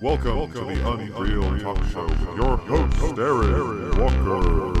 [0.00, 4.79] Welcome, Welcome to the Unreel Talk Show with your host, Aaron Walker.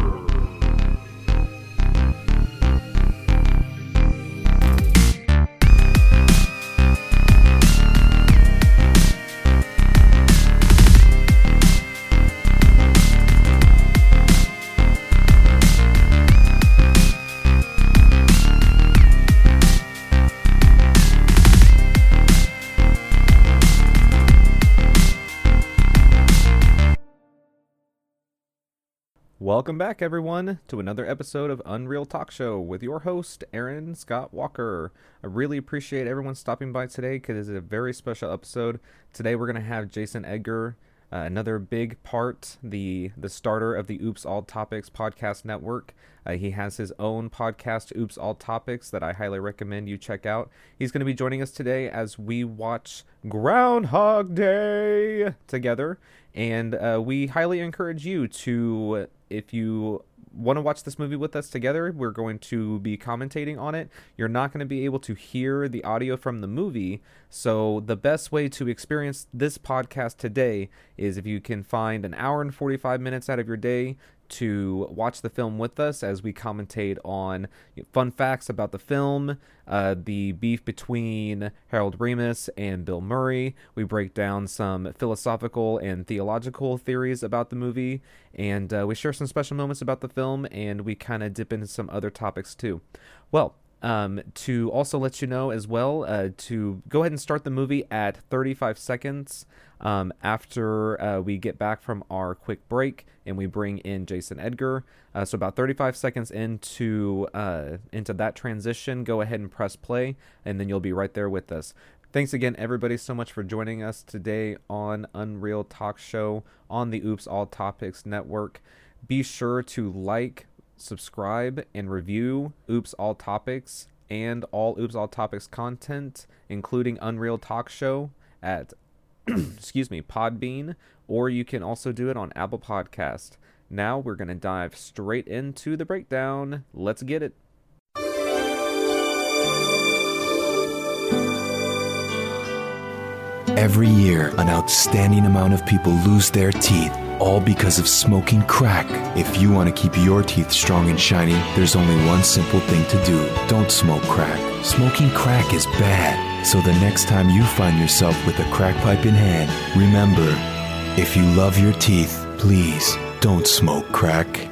[29.60, 34.32] Welcome back, everyone, to another episode of Unreel Talk Show with your host, Aaron Scott
[34.32, 34.90] Walker.
[35.22, 38.80] I really appreciate everyone stopping by today because it's a very special episode.
[39.12, 40.78] Today, we're going to have Jason Edgar,
[41.12, 45.94] uh, another big part, the the starter of the Oops All Topics podcast network.
[46.24, 50.24] Uh, he has his own podcast, Oops All Topics, that I highly recommend you check
[50.24, 50.48] out.
[50.78, 55.98] He's going to be joining us today as we watch Groundhog Day together.
[56.34, 61.34] And uh, we highly encourage you to if you want to watch this movie with
[61.34, 63.88] us together, we're going to be commentating on it.
[64.16, 67.02] You're not going to be able to hear the audio from the movie.
[67.28, 72.14] So, the best way to experience this podcast today is if you can find an
[72.14, 73.96] hour and 45 minutes out of your day
[74.30, 77.48] to watch the film with us as we commentate on
[77.92, 83.54] fun facts about the film, uh, the beef between Harold Ramis and Bill Murray.
[83.74, 88.02] We break down some philosophical and theological theories about the movie,
[88.34, 91.52] and uh, we share some special moments about the film, and we kind of dip
[91.52, 92.80] into some other topics too.
[93.30, 97.44] Well, um, to also let you know as well uh, to go ahead and start
[97.44, 99.46] the movie at 35 seconds
[99.80, 104.38] um, after uh, we get back from our quick break and we bring in Jason
[104.38, 104.84] Edgar.
[105.14, 110.16] Uh, so about 35 seconds into uh, into that transition, go ahead and press play,
[110.44, 111.74] and then you'll be right there with us.
[112.12, 117.00] Thanks again, everybody, so much for joining us today on Unreel Talk Show on the
[117.04, 118.60] Oops All Topics Network.
[119.06, 125.46] Be sure to like, subscribe, and review Oops All Topics and all Oops All Topics
[125.46, 128.10] content, including Unreal Talk Show
[128.42, 128.72] at
[129.26, 130.76] excuse me, Podbean,
[131.08, 133.32] or you can also do it on Apple Podcast.
[133.68, 136.64] Now we're going to dive straight into the breakdown.
[136.74, 137.34] Let's get it.
[143.56, 148.86] Every year, an outstanding amount of people lose their teeth, all because of smoking crack.
[149.16, 152.84] If you want to keep your teeth strong and shiny, there's only one simple thing
[152.88, 154.64] to do don't smoke crack.
[154.64, 156.46] Smoking crack is bad.
[156.46, 160.34] So the next time you find yourself with a crack pipe in hand, remember
[161.00, 164.48] if you love your teeth, please don't smoke crack.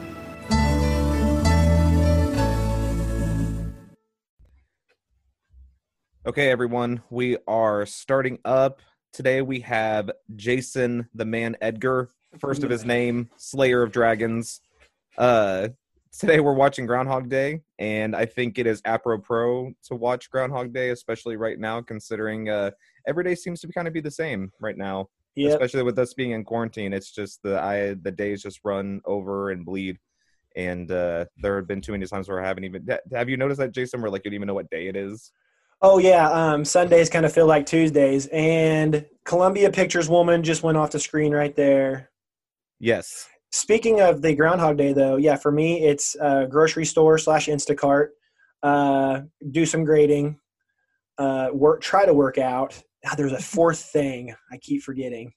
[6.27, 8.81] Okay, everyone, we are starting up.
[9.15, 14.61] Today we have Jason the Man Edgar, first of his name, Slayer of Dragons.
[15.17, 15.69] Uh,
[16.19, 20.91] today we're watching Groundhog Day, and I think it is apropos to watch Groundhog Day,
[20.91, 22.71] especially right now, considering uh,
[23.07, 25.09] every day seems to kind of be the same right now.
[25.37, 25.53] Yep.
[25.53, 29.51] Especially with us being in quarantine, it's just the I the days just run over
[29.51, 29.99] and bleed.
[30.57, 32.89] And uh, there have been too many times where I haven't even.
[33.13, 34.01] Have you noticed that, Jason?
[34.01, 35.31] Where like you don't even know what day it is?
[35.81, 40.77] Oh yeah, um, Sundays kind of feel like Tuesdays, and Columbia Pictures woman just went
[40.77, 42.11] off the screen right there.
[42.81, 43.29] Yes.
[43.51, 48.09] Speaking of the Groundhog Day, though, yeah, for me it's uh, grocery store slash Instacart.
[48.63, 50.39] Uh, do some grading.
[51.17, 51.81] Uh, work.
[51.81, 52.81] Try to work out.
[53.07, 55.33] Ah, there's a fourth thing I keep forgetting,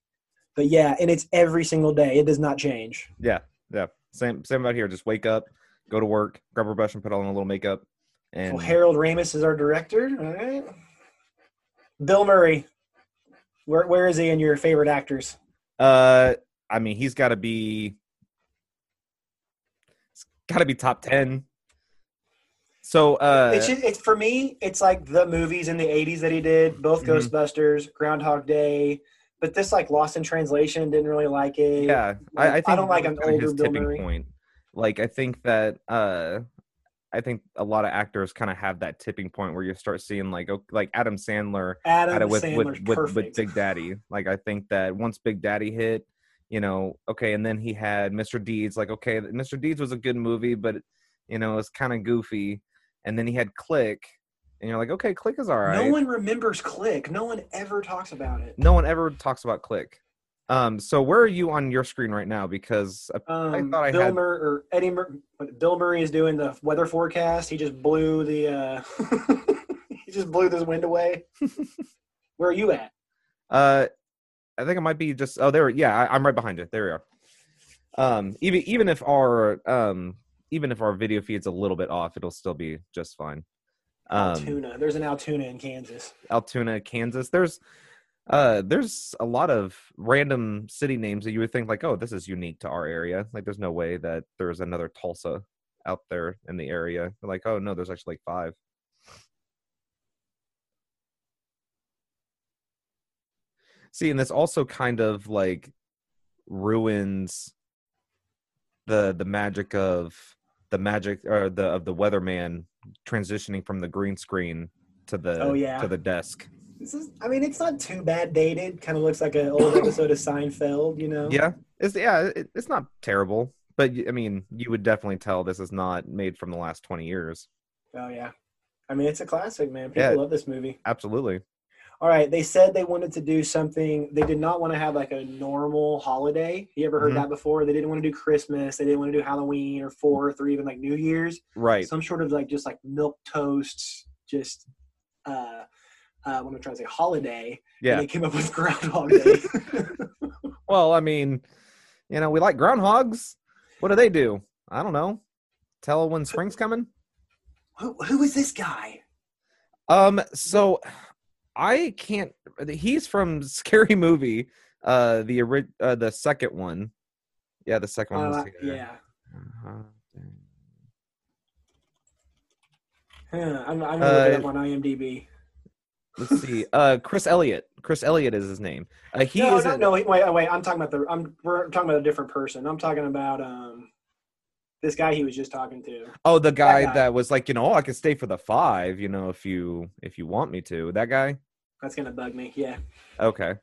[0.56, 2.20] but yeah, and it's every single day.
[2.20, 3.10] It does not change.
[3.20, 3.40] Yeah,
[3.74, 3.88] yeah.
[4.12, 4.88] Same same about here.
[4.88, 5.46] Just wake up,
[5.90, 7.84] go to work, grab a brush and put on a little makeup.
[8.34, 10.10] And Well, Harold Ramis is our director.
[10.20, 10.64] All right.
[12.04, 12.66] Bill Murray.
[13.66, 15.38] Where where is he in your favorite actors?
[15.80, 16.36] uh
[16.72, 17.98] I mean he's gotta be
[20.48, 21.44] gotta be top ten.
[22.82, 24.58] So uh it's just, it's for me.
[24.62, 27.08] It's like the movies in the '80s that he did, both Mhm.
[27.30, 29.02] Ghostbusters, Groundhog Day.
[29.40, 31.86] But this like Lost in Translation didn't really like it.
[31.86, 33.98] yeah, I, I think I don't like an older his tipping Murray.
[34.00, 34.26] point.
[34.74, 36.40] Like I think that uh
[37.14, 40.02] I think a lot of actors kind of have that tipping point where you start
[40.02, 43.96] seeing like like Adam Sandler Adam had it with with, with, with Big Daddy.
[44.10, 46.06] Like I think that once Big Daddy hit,
[46.52, 48.44] you know, okay, and then he had Mr.
[48.44, 48.76] Deeds.
[48.78, 49.60] Like okay, Mr.
[49.60, 50.76] Deeds was a good movie, but
[51.30, 52.62] you know, it's kind of goofy.
[53.06, 54.04] And then he had Click,
[54.60, 55.84] and you're like, okay, Click is all right.
[55.86, 57.10] No one remembers Click.
[57.10, 58.54] No one ever talks about it.
[58.60, 59.98] no one ever talks about Click.
[60.50, 62.46] Um, so where are you on your screen right now?
[62.46, 64.14] Because I, I Um, thought I Bill had.
[64.14, 65.16] Murray or Eddie Mur-
[65.58, 67.50] Bill Murray is doing the weather forecast.
[67.50, 68.82] He just blew the uh,
[70.06, 71.24] he just blew this wind away.
[72.38, 72.92] Where are you at?
[73.50, 73.88] Uh,
[74.62, 75.40] I think it might be just.
[75.40, 75.70] Oh, there.
[75.70, 76.72] Yeah, I, I'm right behind it.
[76.72, 77.04] There we are.
[77.98, 80.16] Um, even even if our um
[80.52, 83.44] even if our video feed's a little bit off, it'll still be just fine.
[84.10, 84.78] Um, Altoona.
[84.78, 86.14] There's an Altoona in Kansas.
[86.30, 87.30] Altoona, Kansas.
[87.30, 87.60] There's
[88.30, 92.12] uh there's a lot of random city names that you would think like, oh, this
[92.12, 93.26] is unique to our area.
[93.34, 95.44] Like there's no way that there's another Tulsa
[95.86, 97.14] out there in the area.
[97.24, 98.54] Like, oh no, there's actually like five.
[103.92, 105.70] See, and this also kind of like
[106.48, 107.54] ruins
[108.88, 110.16] the the magic of
[110.70, 112.64] the magic or the of the weatherman
[113.08, 114.70] transitioning from the green screen
[115.08, 115.80] to the Oh, yeah.
[115.82, 116.48] to the desk.
[116.80, 117.12] This is.
[117.22, 118.82] I mean, it's not too bad dated.
[118.82, 121.00] Kind of looks like an old episode of Seinfeld.
[121.00, 121.30] You know.
[121.30, 125.60] Yeah, it's yeah, it, it's not terrible, but I mean, you would definitely tell this
[125.60, 127.48] is not made from the last twenty years.
[127.96, 128.32] Oh yeah.
[128.90, 129.90] I mean, it's a classic, man.
[129.90, 130.10] People Yeah.
[130.18, 130.80] love this movie.
[130.86, 131.42] Absolutely.
[132.02, 134.10] All right, they said they wanted to do something.
[134.12, 136.68] They did not want to have like a normal holiday.
[136.76, 137.16] You ever heard Mhm.
[137.16, 137.64] that before?
[137.64, 138.76] They didn't want to do Christmas.
[138.78, 141.40] They didn't want to do Halloween or Fourth or even like New Year's.
[141.56, 141.88] Right.
[141.88, 144.68] Some sort of like just like milk toasts, just
[145.28, 145.66] uh,
[146.26, 146.86] uh, what am I trying to say?
[146.86, 147.50] Holiday.
[147.52, 147.98] And Yeah.
[147.98, 149.40] they came up with Groundhog Day.
[150.68, 151.42] Well, I mean,
[152.10, 153.36] you know, we like groundhogs.
[153.82, 154.42] What do they do?
[154.70, 155.20] I don't know.
[155.82, 156.88] Tell when spring's coming.
[157.78, 159.02] who, who is this guy?
[159.90, 160.22] Um.
[160.34, 160.80] So,
[161.56, 162.34] I can't.
[162.70, 164.48] He's from Scary Movie.
[164.84, 166.92] Uh, the ori- uh, the second one.
[167.66, 168.34] Yeah, the second one.
[168.34, 168.90] Uh, was yeah.
[169.36, 169.84] Uh-huh.
[173.32, 175.28] Huh, I'm, I'm gonna look it Uh, up on IMDb.
[176.18, 176.66] Let's see.
[176.74, 177.68] Uh, Chris Elliott.
[177.82, 178.88] Chris Elliott is his name.
[179.14, 179.64] Uh, he no, is.
[179.66, 179.92] no, no.
[179.92, 180.48] Wait, wait, wait.
[180.48, 181.06] I'm talking about the.
[181.10, 181.36] I'm.
[181.44, 182.68] We're talking about a different person.
[182.68, 183.90] I'm talking about um,
[184.82, 186.08] this guy he was just talking to.
[186.26, 186.94] Oh, the guy guy.
[186.94, 189.00] that was like, you know, oh, I can stay for the five.
[189.00, 190.92] You know, if you if you want me to.
[190.92, 191.38] That guy.
[191.82, 192.52] That's gonna bug me.
[192.56, 192.78] Yeah.
[193.20, 193.56] Okay.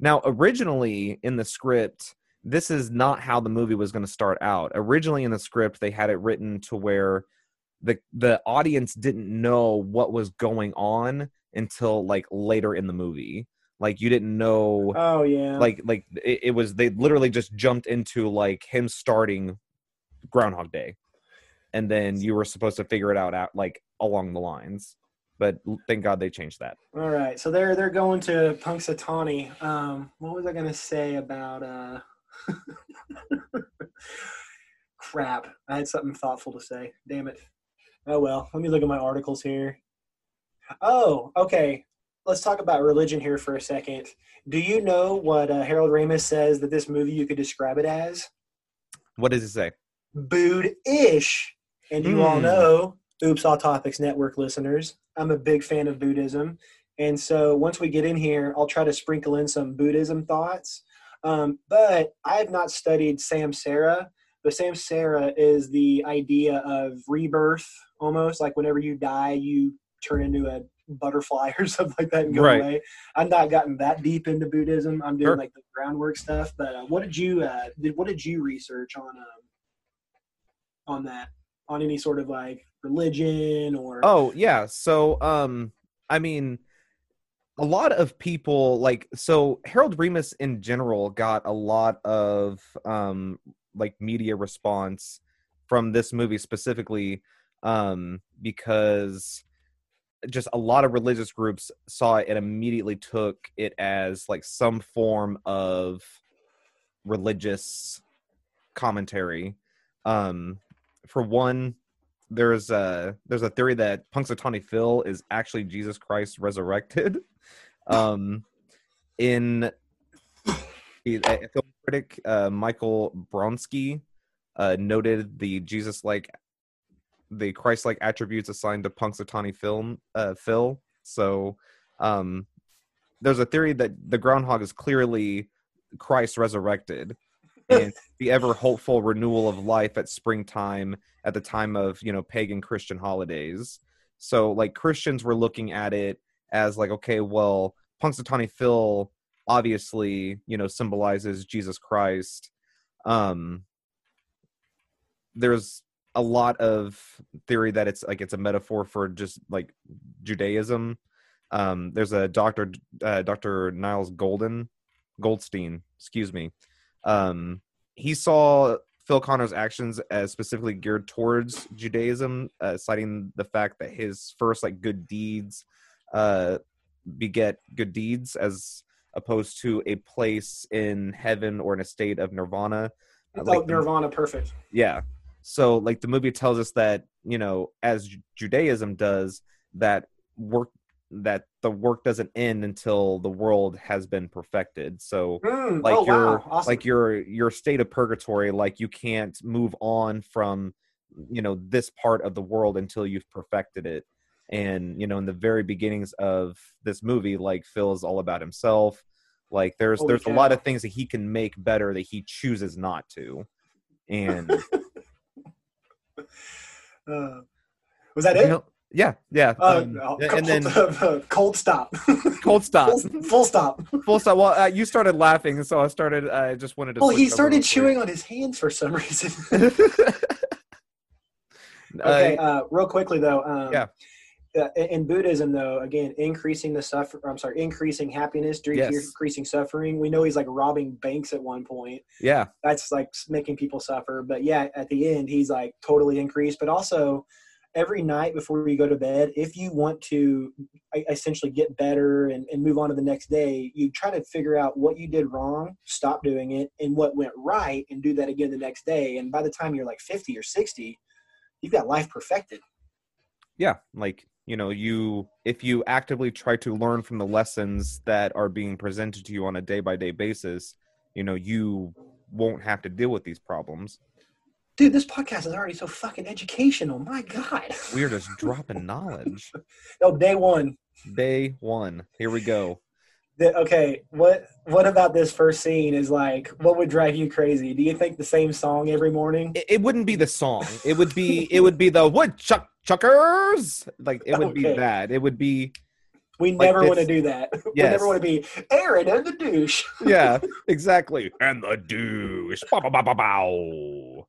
[0.00, 4.36] Now, originally in the script, this is not how the movie was going to start
[4.40, 4.72] out.
[4.74, 7.24] Originally in the script, they had it written to where
[7.82, 13.46] the the audience didn't know what was going on until like later in the movie.
[13.84, 15.58] Like you didn't know Oh yeah.
[15.58, 19.58] like like it, it was they literally just jumped into like him starting
[20.30, 20.96] Groundhog Day,
[21.74, 24.96] and then you were supposed to figure it out out like along the lines.
[25.38, 26.78] But thank God they changed that.
[26.96, 27.38] All right.
[27.38, 29.62] So they're they're going to Punxsutawney.
[29.62, 32.00] Um, what was I gonna say about uh?
[34.96, 35.46] Crap.
[35.68, 36.94] I had something thoughtful to say.
[37.06, 37.38] Damn it.
[38.06, 38.48] Oh well.
[38.54, 39.76] Let me look at my articles here.
[40.80, 41.84] Oh, okay.
[42.26, 44.06] Let's talk about religion here for a second.
[44.48, 47.84] Do you know what uh, Harold Ramis says that this movie you could describe it
[47.84, 48.28] as?
[49.16, 49.72] What does it say?
[50.14, 51.54] Buddh-ish.
[51.92, 52.42] And you all Hmm.
[52.44, 56.58] know, Oops All Topics Network listeners, I'm a big fan of Buddhism.
[56.98, 60.82] And so once we get in here, I'll try to sprinkle in some Buddhism thoughts.
[61.24, 64.08] Um, but I have not studied Samsara.
[64.42, 67.66] But Samsara is the idea of rebirth,
[67.98, 69.72] almost like whenever you die, you
[70.06, 72.60] turn into a butterfly or something like that and go Right.
[72.60, 72.82] away.
[73.16, 75.02] I've not gotten that deep into Buddhism.
[75.04, 75.36] I'm doing Sure.
[75.36, 76.52] like the groundwork stuff.
[76.56, 77.96] But uh, what did you uh, did?
[77.96, 79.42] What did you research on um,
[80.86, 81.28] on that?
[81.68, 84.66] On any sort of like religion or Oh yeah.
[84.66, 85.72] So um,
[86.10, 86.58] I mean,
[87.58, 93.38] a lot of people like so Harold Ramis in general got a lot of um
[93.74, 95.20] like media response
[95.66, 97.22] from this movie specifically
[97.62, 99.43] um because
[100.30, 104.80] just a lot of religious groups saw it and immediately took it as like some
[104.80, 106.02] form of
[107.04, 108.00] religious
[108.74, 109.54] commentary
[110.04, 110.58] um
[111.06, 111.74] for one
[112.30, 117.18] there's a there's a theory that Punxsutawney Phil is actually Jesus Christ resurrected.
[117.86, 118.46] Um,
[119.18, 119.70] in
[121.04, 124.00] the a film critic uh, Michael Bronsky
[124.56, 126.30] uh, noted the Jesus-like,
[127.38, 130.80] the Christ-like attributes assigned to Punxsutawney film uh, Phil.
[131.02, 131.56] So,
[132.00, 132.46] um,
[133.20, 135.48] there's a theory that the groundhog is clearly
[135.98, 137.16] Christ resurrected,
[137.68, 142.22] and the ever hopeful renewal of life at springtime at the time of you know
[142.22, 143.80] pagan christian holidays
[144.18, 146.20] so like christians were looking at it
[146.52, 149.10] as like okay well punxsutawney phil
[149.46, 152.50] obviously you know symbolizes jesus christ
[153.04, 153.64] um
[155.34, 155.82] there's
[156.14, 157.00] a lot of
[157.46, 159.72] theory that it's like it's a metaphor for just like
[160.22, 160.96] judaism
[161.50, 164.68] um there's a dr uh, dr niles golden
[165.20, 166.50] goldstein excuse me
[167.04, 167.60] um
[167.94, 173.90] he saw Phil Connor's actions as specifically geared towards Judaism, uh, citing the fact that
[173.90, 175.66] his first like good deeds
[176.14, 176.56] uh,
[177.18, 178.82] beget good deeds as
[179.14, 182.90] opposed to a place in heaven or in a state of nirvana.
[183.38, 184.54] Uh, like- Nirvana, perfect.
[184.72, 185.02] Yeah.
[185.46, 189.42] So like the movie tells us that, you know, as Judaism does,
[189.74, 190.06] that
[190.38, 190.70] work
[191.10, 195.02] that the work doesn't end until the world has been perfected.
[195.02, 196.44] So Mm, like oh, your wow.
[196.50, 196.70] Awesome.
[196.70, 200.72] like your your state of purgatory, like you can't move on from
[201.30, 204.04] you know this part of the world until you've perfected it.
[204.50, 208.40] And you know, in the very beginnings of this movie, like Phil is all about
[208.40, 209.04] himself.
[209.50, 212.24] Like there's Holy there's a lot of things that he can make better that he
[212.26, 213.46] chooses not to.
[214.08, 214.50] And
[217.06, 217.42] Uh,
[218.16, 218.48] was that You it?
[218.48, 219.54] know- yeah, yeah.
[219.58, 220.62] Uh, um, no, and then
[221.28, 221.94] cold stop.
[222.44, 223.82] cold stop, full, full stop.
[224.04, 224.36] full stop.
[224.38, 226.30] Well, uh, you started laughing, so I started.
[226.30, 227.00] I just wanted to.
[227.00, 229.32] Well, he started chewing on his hands for some reason.
[232.02, 233.42] Uh, okay, uh, real quickly though.
[233.44, 233.86] Um, Yeah.
[234.58, 237.20] Uh, in- in Buddhism, though, again, increasing the suffer.
[237.28, 238.92] I'm sorry, increasing happiness, Yes.
[239.06, 239.98] decreasing suffering.
[239.98, 242.02] We know he's like robbing banks at one point.
[242.20, 244.22] yeah, That's like making people suffer.
[244.26, 246.58] But yeah, at the end, he's like totally increased.
[246.60, 247.26] But also,
[247.74, 250.52] every night before you go to bed, if you want to
[251.10, 254.56] essentially get better and, and move on to the next day, you try to figure
[254.56, 258.28] out what you did wrong, stop doing it, and what went right, and do that
[258.28, 259.16] again the next day.
[259.16, 260.96] And by the time you're like 50 or 60,
[261.62, 262.60] you've got life perfected.
[263.58, 263.74] yeah.
[263.92, 268.48] Like you know, you if you actively try to learn from the lessons that are
[268.48, 270.74] being presented to you on a day by day basis,
[271.14, 271.94] you know, you
[272.30, 273.98] won't have to deal with these problems.
[274.76, 276.98] Dude, this podcast is already so fucking educational.
[276.98, 277.74] My God.
[277.94, 279.52] We are just dropping knowledge.
[280.02, 280.76] no day one.
[281.14, 282.04] Day one.
[282.18, 282.80] Here we go.
[283.38, 286.48] The, okay, what what about this first scene is like?
[286.60, 287.72] What would drive you crazy?
[287.72, 289.52] Do you think the same song every morning?
[289.54, 290.66] It, it wouldn't be the song.
[290.84, 291.48] It would be.
[291.50, 293.88] It would be the woodchuck chuckers.
[293.98, 294.76] Like it would be Okay.
[294.76, 295.10] that.
[295.10, 295.72] It would be.
[296.40, 297.50] We Like never want to do that.
[297.74, 299.84] We never want to be Aaron and the douche.
[300.04, 300.38] Yeah,
[300.68, 301.30] exactly.
[301.40, 302.62] And the douche.
[302.70, 304.26] Bow, bow, bow, bow, bow.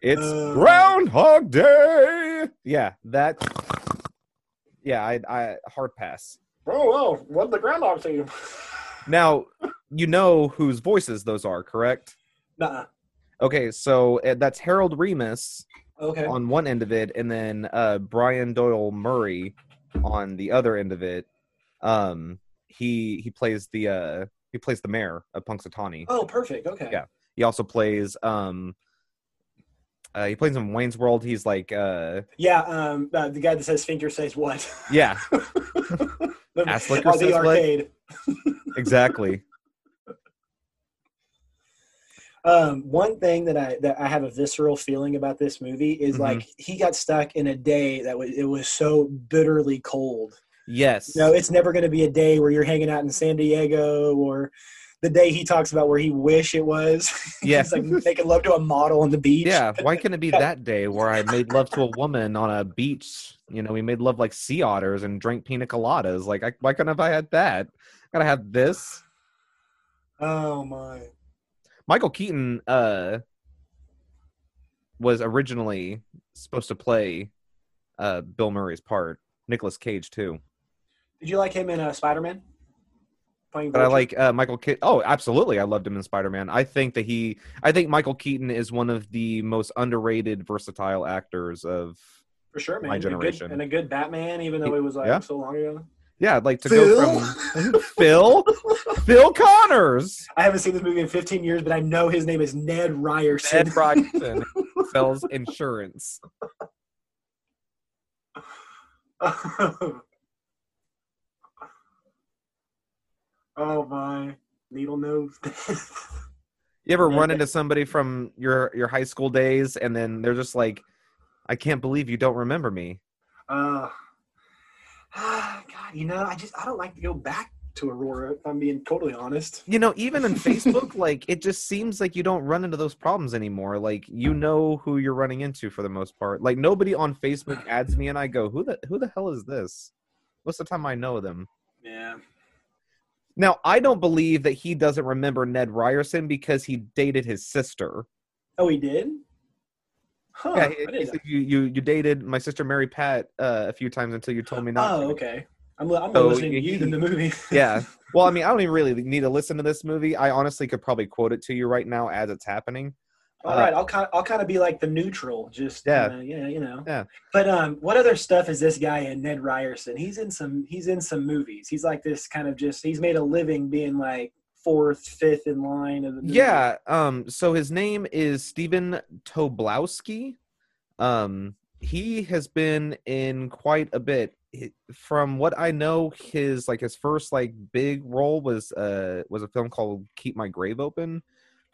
[0.00, 0.52] It's Uh.
[0.54, 2.46] Groundhog Day.
[2.64, 3.36] Yeah, that.
[4.82, 6.38] Yeah, I, I hard pass.
[6.66, 8.26] Oh, well, what the groundhog team?
[9.08, 9.46] Now,
[9.90, 12.14] you know whose voices those are, correct?
[12.58, 12.84] Nah.
[13.40, 15.64] Okay, so uh, that's Harold Ramis
[16.00, 16.26] Okay.
[16.26, 19.54] on one end of it, and then uh, Brian Doyle Murray
[20.04, 21.26] on the other end of it.
[21.80, 22.38] Um,
[22.68, 26.06] he he plays the uh, he plays the mayor of Punxsutawney.
[26.08, 26.66] Oh, perfect.
[26.66, 26.88] Okay.
[26.90, 27.06] Yeah.
[27.36, 28.74] He also plays um
[30.14, 31.24] uh, he plays in Wayne's World.
[31.24, 32.62] He's like uh Yeah.
[32.62, 37.46] Um, uh, the guy that says "Sphincter says what?" yeah, the, Ass licker the what?
[37.46, 37.90] arcade.
[38.76, 39.42] exactly.
[42.44, 46.16] Um, one thing that I that I have a visceral feeling about this movie is
[46.16, 46.20] Mhm.
[46.20, 50.34] like he got stuck in a day that was it was so bitterly cold.
[50.66, 51.16] Yes.
[51.16, 54.14] No, it's never going to be a day where you're hanging out in San Diego
[54.14, 54.50] or
[55.00, 57.10] the day he talks about where he wish it was.
[57.42, 57.62] Yeah.
[57.62, 59.46] He's like making love to a model on the beach.
[59.46, 62.50] yeah, why can it be that day where I made love to a woman on
[62.50, 63.38] a beach?
[63.50, 66.26] You know, we made love like sea otters and drank pina coladas.
[66.26, 67.68] Like, I, why couldn't have I had that?
[68.12, 69.02] Gotta have this.
[70.20, 71.00] Oh my.
[71.88, 73.18] Michael Keaton uh
[75.00, 76.02] was originally
[76.34, 77.30] supposed to play
[77.98, 79.20] uh Bill Murray's part.
[79.48, 80.38] Nicolas Cage too.
[81.20, 82.42] Did you like him in uh, Spider Man?
[83.50, 84.78] Playing But I like uh, Michael Keaton.
[84.82, 85.58] Oh, absolutely!
[85.58, 86.50] I loved him in Spider Man.
[86.50, 91.06] I think that he, I think Michael Keaton is one of the most underrated, versatile
[91.06, 91.96] actors of.
[92.52, 92.90] for sure, man.
[92.90, 93.50] my And a good- generation.
[93.52, 95.20] and a good Batman, even though it was like Yeah.
[95.20, 95.82] so long ago.
[96.20, 96.96] Yeah, like to Phil?
[96.96, 98.44] go from Phil,
[99.04, 102.40] Phil Connors, I haven't seen this movie in 15 years, but I know his name
[102.40, 103.58] is Ned Ryerson.
[103.58, 104.44] Ed Ryerson,
[104.92, 106.20] sells insurance.
[109.20, 110.00] oh
[113.56, 114.34] my
[114.70, 115.38] needle nose.
[116.84, 120.54] You ever run into somebody from your your high school days, and then they're just
[120.54, 120.80] like,
[121.46, 123.00] "I can't believe you don't remember me."
[123.50, 123.90] uh,
[125.88, 128.32] God, you know, I just I don't like to go back to Aurora.
[128.32, 129.62] If I'm being totally honest.
[129.66, 132.94] You know, even in Facebook, like it just seems like you don't run into those
[132.94, 133.78] problems anymore.
[133.78, 136.42] Like you know who you're running into for the most part.
[136.42, 139.44] Like nobody on Facebook adds me, and I go, "Who the who the hell is
[139.44, 139.92] this?"
[140.44, 141.46] Most of the time, I know them.
[141.82, 142.16] Yeah.
[143.36, 148.04] Now, I don't believe that he doesn't remember Ned Ryerson because he dated his sister.
[148.56, 149.10] Oh, he did.
[150.32, 150.54] Huh.
[150.56, 153.90] yeah, he- he said you, you you dated my sister Mary Pat uh, a few
[153.90, 154.90] times until you told me not.
[154.92, 155.12] Oh, to.
[155.12, 155.46] okay.
[155.78, 157.32] I'm, I'm So listening to you than the movie.
[157.52, 157.82] Yeah.
[158.14, 160.16] Well, I mean, I don't even really need to listen to this movie.
[160.16, 162.94] I honestly could probably quote it to you right now as it's happening.
[163.44, 166.16] All Uh, right, I'll kind I'll kind of be like the neutral, just Yeah.
[166.20, 166.82] yeah, yeah, you know.
[166.86, 167.04] Yeah.
[167.32, 169.20] But um, what other stuff is this guy in?
[169.22, 169.96] Ned Ryerson.
[169.96, 170.64] He's in some.
[170.68, 171.68] He's in some movies.
[171.68, 172.82] He's like this kind of just.
[172.82, 174.32] He's made a living being like
[174.64, 176.22] fourth, fifth in line of the.
[176.22, 176.34] movie.
[176.34, 176.76] Yeah.
[176.88, 177.28] Um.
[177.28, 180.36] So his name is Stephen Tobolowsky.
[180.98, 181.54] Um.
[181.80, 184.34] He has been in quite a bit.
[184.92, 189.48] From what I know, his like his first like big role was uh was a
[189.48, 191.22] film called Keep My Grave Open.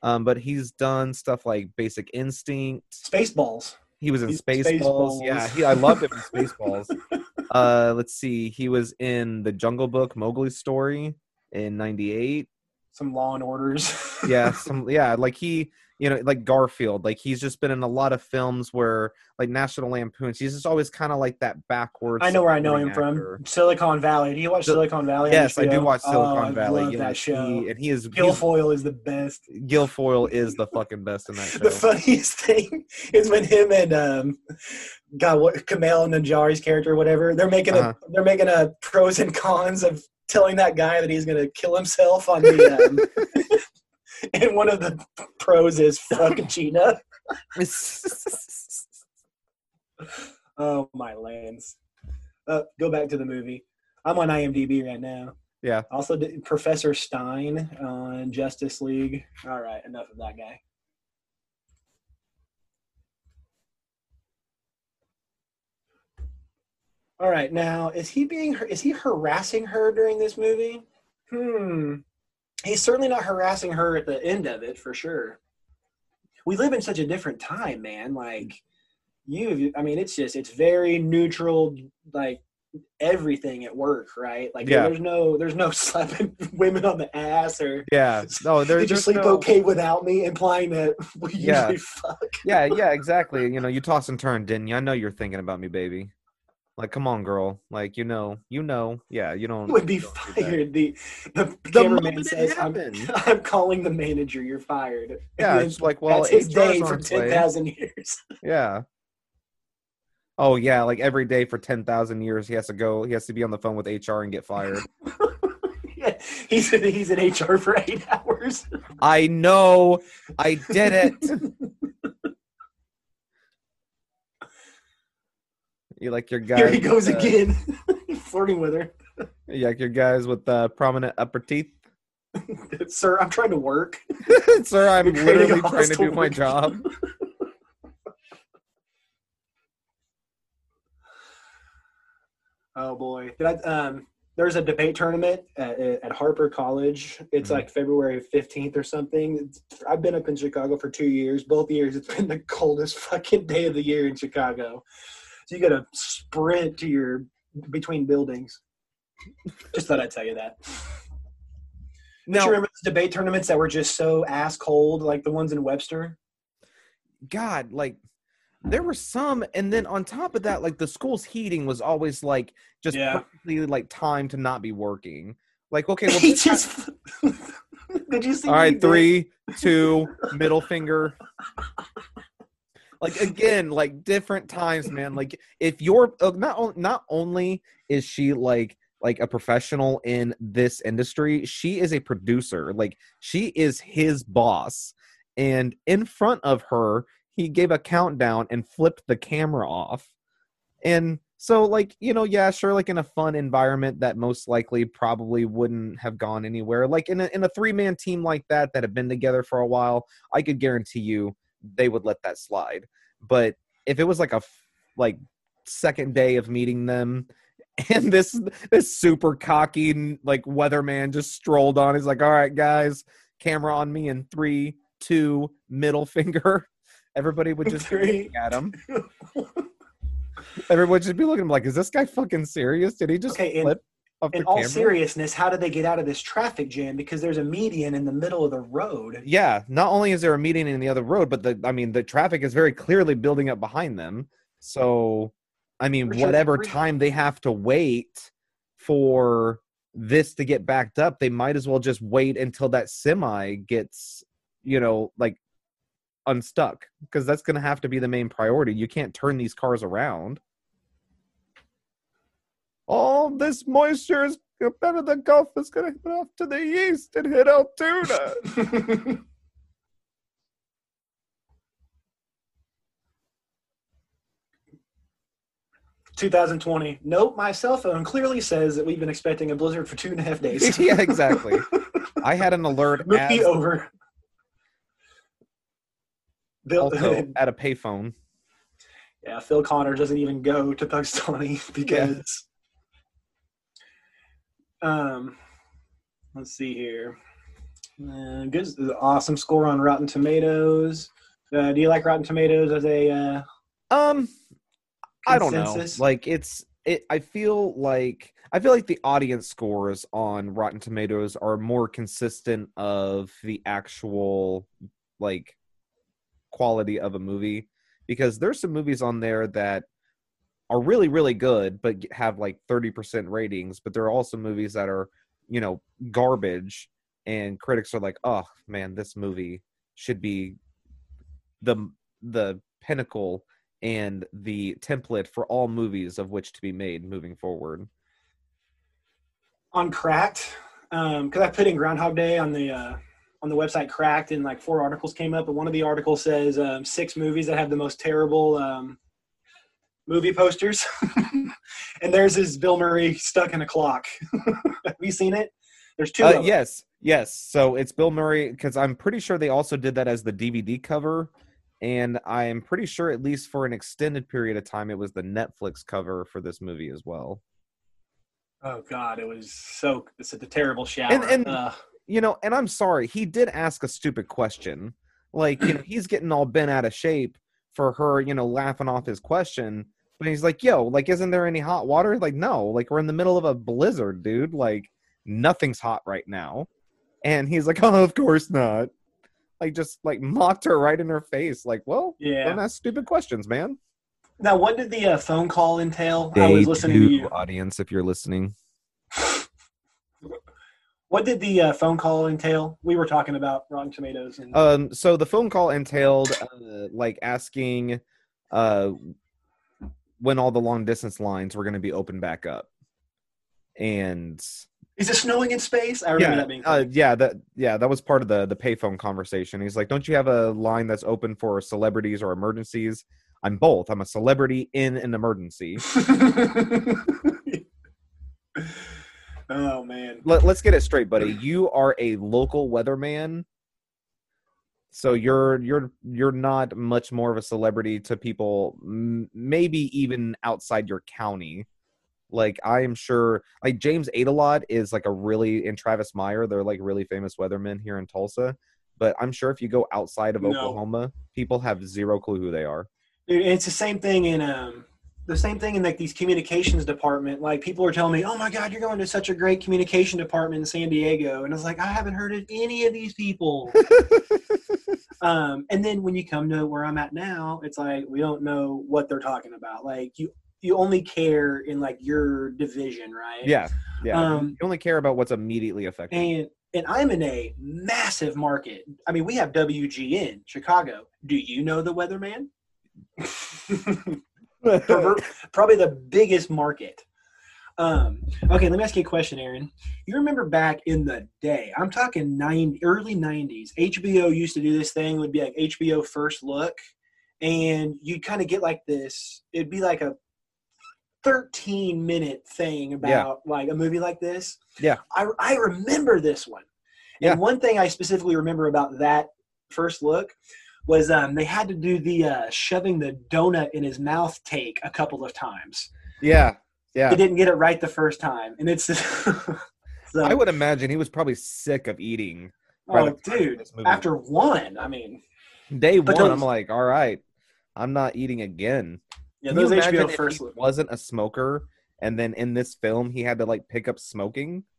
[0.02, 0.25] Um.
[0.25, 2.85] But he's done stuff like Basic Instinct.
[2.93, 3.76] Spaceballs.
[4.00, 5.25] He was in He's Spaceballs.
[5.25, 5.49] Yeah.
[5.49, 5.64] He.
[5.64, 6.88] I loved him in Spaceballs.
[7.50, 7.95] uh.
[7.97, 8.50] Let's see.
[8.50, 11.14] He was in the Jungle Book Mowgli's Story
[11.52, 12.49] in '98
[12.93, 13.95] Some Law and Orders.
[14.28, 15.71] yeah some yeah like he
[16.01, 19.49] you know like garfield like he's just been in a lot of films where like
[19.49, 22.75] national lampoons he's just always kind of like that backwards I know where I know
[22.77, 23.45] him from.
[23.47, 24.35] Silicon Valley.
[24.35, 25.31] Do you watch Sil- Silicon Valley?
[25.31, 27.47] yes i do watch Oh, silicon I valley love yes, that show.
[27.47, 29.43] he, and he is Gilfoyle is the best.
[29.67, 33.93] gilfoyle is the fucking best in that show The funniest thing is when him and
[33.93, 34.39] um,
[35.17, 37.93] God, what Kumail Nanjiani's character, or whatever, they're making Uh-huh.
[38.05, 41.77] a they're making a pros and cons of telling that guy that he's gonna kill
[41.77, 42.89] himself on the.
[42.89, 42.99] Um,
[44.35, 45.04] and one of the
[45.38, 47.00] pros is fuck Gina.
[50.57, 51.76] Oh my lands!
[52.47, 53.64] Uh, go back to the movie.
[54.04, 55.33] I'm on IMDb right now.
[55.62, 59.25] yeah Also, Professor Stein on Justice League.
[59.49, 60.61] All right, enough of that guy.
[67.19, 70.83] All right, now is he being is he harassing her during this movie?
[71.31, 71.97] Hmm.
[72.64, 75.40] He's certainly not harassing her at the end of it for sure.
[76.47, 78.14] We live in such a different time, man.
[78.14, 78.54] Like
[79.26, 81.76] you, I mean, it's just it's very neutral.
[82.12, 82.42] Like
[82.99, 84.50] everything at work, right?
[84.52, 84.88] Like Yeah.
[84.88, 88.97] there's no there's no slapping women on the ass or yeah no there, did you
[88.97, 91.76] sleep no, okay without me, implying that we usually Yeah.
[91.78, 92.18] fuck.
[92.44, 95.38] yeah yeah exactly you know you toss and turn didn't you i know you're thinking
[95.38, 96.11] about me baby
[96.76, 100.16] like come on girl like you know you know yeah you don't would be don't
[100.16, 100.73] fired.
[100.73, 100.97] The
[101.35, 102.76] the, The cameraman says, I'm,
[103.26, 104.43] "I'm calling the manager.
[104.43, 108.23] You're fired." Yeah it's like well that's his day for ten thousand years.
[108.43, 108.82] Yeah.
[110.37, 113.04] Oh yeah, like every day for ten thousand years, he has to go.
[113.04, 114.78] He has to be on the phone with HR and get fired.
[115.97, 118.67] yeah, he's in, he's in HR for eight hours.
[119.00, 120.00] I know.
[120.37, 121.52] I did it.
[126.04, 126.58] You like your guy.
[126.58, 127.54] Here he goes uh, again,
[128.21, 128.93] flirting with her.
[129.49, 131.71] You like your guys with uh, prominent upper teeth?
[132.88, 134.00] Sir, I'm trying to work.
[134.64, 136.76] Sir, I'm You're literally trying to do my job.
[142.76, 147.23] Oh boy, Did I, um, there's a debate tournament at, at Harper College.
[147.30, 147.54] It's Mhm.
[147.54, 149.38] like February 15th or something.
[149.38, 151.45] It's, I've been up in Chicago for two years.
[151.45, 154.82] Both years, it's been the coldest fucking day of the year in Chicago.
[155.47, 157.25] So you got to sprint to your
[157.71, 158.61] between buildings.
[159.75, 160.57] Just thought I'd tell you that.
[162.26, 165.63] Now, remember those debate tournaments that were just so ass cold, like the ones in
[165.63, 166.17] Webster?
[167.28, 167.97] God, like
[168.63, 172.25] there were some, and then on top of that, like the school's heating was always
[172.25, 173.13] like just Yeah.
[173.13, 175.37] perfectly like time to not be working.
[175.71, 176.89] Like, okay, well, he just.
[178.11, 178.49] Did you see?
[178.49, 178.80] All right, right, did?
[178.80, 181.15] three, two, middle finger.
[183.04, 185.14] Like again, like different times, man.
[185.14, 190.80] Like if you're uh, not not only is she like like a professional in this
[190.80, 192.73] industry, she is a producer.
[192.73, 194.95] Like she is his boss,
[195.36, 197.04] and in front of her,
[197.36, 200.08] he gave a countdown and flipped the camera off.
[200.82, 204.86] And so, like, you know, yeah, sure, like in a fun environment that most likely
[204.86, 206.88] probably wouldn't have gone anywhere.
[206.88, 209.58] Like in a, in a three man team like that that have been together for
[209.58, 211.36] a while, I could guarantee you
[211.75, 212.87] they would let that slide.
[213.21, 213.55] But
[213.87, 214.43] if it was like a
[214.97, 215.19] like
[215.67, 217.27] second day of meeting them,
[217.89, 223.05] and this this super cocky like weatherman just strolled on, he's like, "All right, guys,
[223.41, 226.69] camera on me in three, two, middle finger."
[227.17, 228.73] Everybody would just be at him.
[230.69, 232.95] Everyone would just be looking like, "Is this guy fucking serious?
[232.95, 233.81] Did he just Okay, flip
[234.32, 236.97] in all camera?" seriousness, how do they get out of this traffic jam?
[236.97, 239.23] Because there's a median in the middle of the road.
[239.25, 241.93] yeah not only is there a median in the other road but the i mean
[241.93, 244.28] the traffic is very clearly building up behind them
[244.60, 245.32] so
[245.80, 246.26] i mean sure.
[246.26, 248.30] whatever time they have to wait
[248.76, 249.60] for
[249.95, 254.25] this to get backed up they might as well just wait until that semi gets
[254.63, 255.37] you know like
[256.26, 259.54] unstuck because that's going to have to be the main priority you can't turn these
[259.54, 260.41] cars around
[262.86, 264.38] all this moisture is
[264.80, 268.34] better of the Gulf is going to hit off to the east and hit Altoona.
[276.16, 277.00] Two thousand twenty.
[277.02, 280.20] Note my cell phone clearly says that we've been expecting a blizzard for two and
[280.20, 280.78] a half days.
[280.78, 281.58] yeah, exactly.
[282.23, 283.04] I had an alert.
[283.04, 283.90] Movie as, over.
[286.64, 286.92] Bill,
[287.34, 288.14] at a payphone.
[289.25, 292.47] Yeah, Phil Connor doesn't even go to Pugstani because
[294.84, 295.36] um,
[296.34, 297.16] let's see here.
[298.02, 298.68] Uh, good,
[299.00, 301.10] awesome score on Rotten Tomatoes.
[301.56, 303.10] Uh, do you like Rotten Tomatoes as a?
[303.10, 303.42] Uh,
[303.90, 304.28] Um,
[305.26, 305.82] I don't know.
[305.99, 307.06] Like it's it.
[307.08, 312.68] I feel like I feel like the audience scores on Rotten Tomatoes are more consistent
[312.76, 314.68] of the actual
[315.18, 315.56] like
[316.50, 317.68] quality of a movie
[318.06, 319.84] because there's some movies on there that
[320.75, 324.89] are really really good but have like 30% ratings but there are also movies that
[324.89, 325.08] are
[325.49, 326.89] you know garbage
[327.26, 329.63] and critics are like oh man this movie
[329.95, 330.56] should be
[331.63, 331.76] the
[332.23, 333.45] the pinnacle
[333.82, 337.87] and the template for all movies of which to be made moving forward.
[339.73, 340.56] On Cracked
[340.91, 342.97] because I put in Groundhog Day on the uh,
[343.43, 346.23] on the website Cracked, and like four articles came up, and one of the articles
[346.23, 348.97] says um, six movies that have the most terrible um,
[350.06, 350.84] movie posters,
[352.02, 354.06] and there's is Bill Murray stuck in a clock.
[354.86, 355.50] have you seen it?
[355.97, 356.25] There's two.
[356.25, 357.34] Uh, yes, yes.
[357.34, 360.82] So it's Bill Murray because I'm pretty sure they also did that as the DVD
[360.82, 361.30] cover,
[361.80, 365.12] and I am pretty sure at least for an extended period of time it was
[365.12, 367.40] the Netflix cover for this movie as well.
[368.62, 370.06] Oh God, it was so.
[370.19, 371.12] It's a terrible shower.
[371.12, 371.73] And- and- uh,
[372.06, 374.93] You know, and I'm sorry, he did ask a stupid question.
[375.32, 377.38] Like, you know, he's getting all bent out of shape
[377.75, 379.86] for her, you know, laughing off his question.
[380.19, 382.19] But he's like, yo, like, isn't there any hot water?
[382.19, 384.55] Like, no, like, we're in the middle of a blizzard, dude.
[384.55, 384.91] Like,
[385.27, 386.69] nothing's hot right now.
[387.25, 388.91] And he's like, oh, of course not.
[389.61, 391.65] Like, just like mocked her right in her face.
[391.65, 392.45] Like, well, yeah.
[392.45, 393.79] don't ask stupid questions, man.
[394.41, 396.33] Now, what did the uh, phone call entail?
[396.37, 397.29] I was listening to you.
[397.29, 398.55] audience, if you're listening.
[401.15, 402.77] What did the uh, phone call entail?
[402.83, 407.21] We were talking about Rotten Tomatoes and Um, so the phone call entailed uh, like
[407.23, 408.00] asking
[408.50, 408.91] uh,
[410.25, 412.69] when all the long distance lines were going to be opened back up,
[413.78, 414.41] and
[414.97, 416.02] is it snowing in space?
[416.02, 416.63] I remember yeah, that being.
[416.65, 419.60] uh, yeah, that yeah, that was part of the the payphone conversation.
[419.60, 423.04] He's like, "Don't you have a line that's open for celebrities or emergencies?"
[423.43, 423.91] I'm both.
[423.91, 425.76] I'm a celebrity in an emergency.
[429.50, 430.21] oh man.
[430.25, 431.32] Let, let's get it straight, buddy.
[431.32, 433.45] You are a local weatherman,
[434.97, 440.37] so you're you're you're not much more of a celebrity to people, m- maybe even
[440.45, 441.67] outside your county.
[442.30, 446.63] Like I am sure, like James Aydelott is like a really and Travis Meyer, they're
[446.63, 448.57] like really famous weathermen here in Tulsa.
[448.97, 450.50] But I'm sure if you go outside of No.
[450.50, 452.87] Oklahoma, people have zero clue who they are.
[453.26, 454.85] Dude, it's the same thing in um
[455.26, 457.41] the same thing in like these communications department.
[457.41, 460.21] Like people are telling me, "Oh my God, you're going to such a great communication
[460.21, 463.13] department in San Diego," and I was like, "I haven't heard of any of these
[463.15, 463.73] people."
[465.25, 468.43] um, and then when you come to where I'm at now, it's like we don't
[468.43, 469.82] know what they're talking about.
[469.82, 473.47] Like you, you only care in like your division, right?
[473.47, 473.69] Yeah,
[474.04, 474.21] yeah.
[474.21, 476.19] Um, you only care about what's immediately affected.
[476.19, 478.84] And and I'm in a massive market.
[479.06, 481.06] I mean, we have WGN Chicago.
[481.25, 482.49] Do you know the weatherman?
[485.52, 487.00] Probably the biggest market.
[487.76, 489.71] Um, okay, let me ask you a question, Aaron.
[490.06, 491.73] You remember back in the day?
[491.76, 493.71] I'm talking nine early '90s.
[493.78, 495.17] HBO used to do this thing.
[495.17, 496.75] It would be like HBO First Look,
[497.41, 499.43] and you'd kind of get like this.
[499.52, 500.15] It'd be like a
[501.25, 504.58] 13 minute thing about like a movie like this.
[504.78, 504.99] Yeah.
[505.17, 506.63] I I remember this one.
[507.21, 507.32] Yeah.
[507.32, 509.28] And one thing I specifically remember about that
[509.71, 510.32] first look
[510.87, 514.78] was um, they had to do the uh, shoving the donut in his mouth take
[514.82, 515.91] a couple of times.
[516.21, 516.54] yeah,
[516.95, 517.11] yeah.
[517.11, 518.85] He didn't get it right the first time, and it's
[520.13, 522.52] so, I would imagine he was probably sick of eating.
[522.89, 523.87] oh, right at the time of dude.
[523.87, 525.23] After one, I mean,
[525.76, 527.21] Day one, those- I'm like, all right,
[527.75, 529.00] I'm not eating again.
[529.43, 531.69] yeah, Can those imagine HBO first he wasn't a smoker,
[532.00, 534.65] and then in this film he had to like pick up smoking?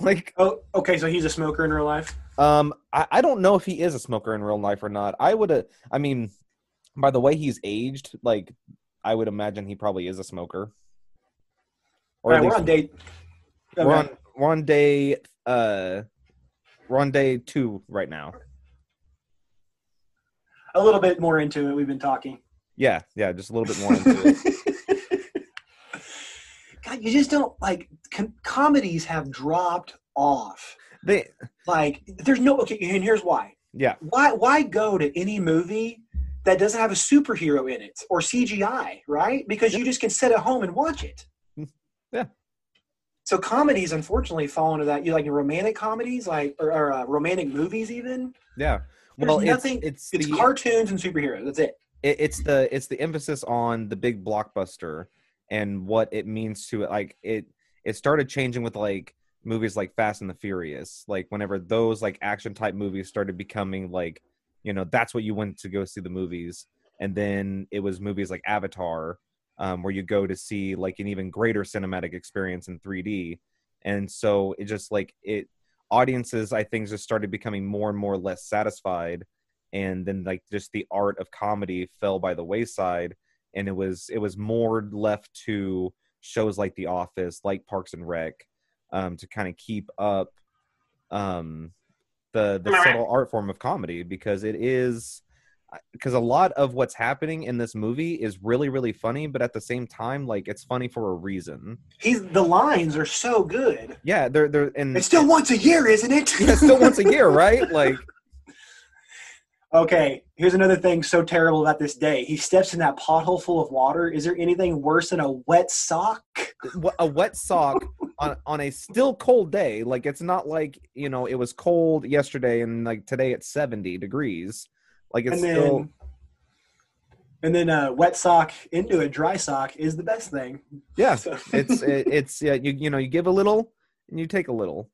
[0.00, 0.96] Like, Oh, okay.
[0.98, 2.16] So he's a smoker in real life.
[2.38, 5.14] um, I, I don't know if he is a smoker in real life or not.
[5.20, 6.30] I would, I mean,
[6.96, 8.54] by the way he's aged, like,
[9.04, 10.72] I would imagine he probably is a smoker.
[12.24, 12.92] At right, we're on date.
[13.76, 16.02] We're on we're on day uh
[16.88, 18.34] we're on day two right now.
[20.74, 21.74] a little bit more into it.
[21.74, 22.40] We've been talking.
[22.76, 25.32] Yeah, yeah, just a little bit more into it.
[26.84, 30.76] God, you just don't like com- comedies have dropped off.
[31.04, 31.28] They
[31.66, 33.54] Like, there's no okay, and here's why.
[33.72, 36.02] yeah, Why why go to any movie
[36.44, 39.46] that doesn't have a superhero in it or CGI, right?
[39.48, 41.26] Because you just can sit at home and watch it.
[42.12, 42.24] Yeah.
[43.24, 45.04] So comedies, unfortunately, fall into that.
[45.04, 48.34] You like romantic comedies, like or, or uh, romantic movies, even.
[48.56, 48.80] Yeah.
[49.16, 49.80] There's Well, nothing.
[49.82, 51.44] it's It's the cartoons and superheroes.
[51.44, 51.74] That's it.
[52.02, 55.06] it, it's the it's the emphasis on the big blockbuster
[55.50, 57.44] and what it means to it like it
[57.84, 62.18] it started changing with like movies like fast and the furious like whenever those like
[62.22, 64.22] action type movies started becoming like
[64.62, 66.66] you know that's what you went to go see the movies
[67.00, 69.18] and then it was movies like avatar
[69.60, 73.38] um, where you go to see like an even greater cinematic experience in 3d
[73.82, 75.48] and so it just like it
[75.90, 79.24] audiences i think just started becoming more and more less satisfied.
[79.72, 83.14] And then like just the art of comedy fell by the wayside.
[83.54, 88.06] And it was it was more left to shows like the office like parks and
[88.06, 88.34] rec
[88.92, 90.28] um, to kind of keep up
[91.10, 91.72] um,
[92.32, 95.22] the the subtle art form of comedy because it is
[95.92, 99.52] because a lot of what's happening in this movie is really really funny but at
[99.52, 103.96] the same time like it's funny for a reason He's the lines are so good.
[104.04, 106.38] yeah they're they're and It's still once a year, isn't it?
[106.40, 107.96] yeah, still once a year right like
[109.72, 112.24] Okay, here's another thing so terrible about this day.
[112.24, 114.08] He steps in that pothole full of water.
[114.08, 116.24] Is there anything worse than a wet sock?
[116.98, 117.80] a wet sock
[118.18, 122.04] on on a still cold day like it's not like you know it was cold
[122.04, 124.68] yesterday and like today it's 70 degrees
[125.12, 125.88] like it's and then, still
[127.42, 130.60] and then a wet sock into a dry sock is the best thing.
[130.96, 133.72] yeah So- it's it, it's yeah you you know you give a little
[134.10, 134.90] and you take a little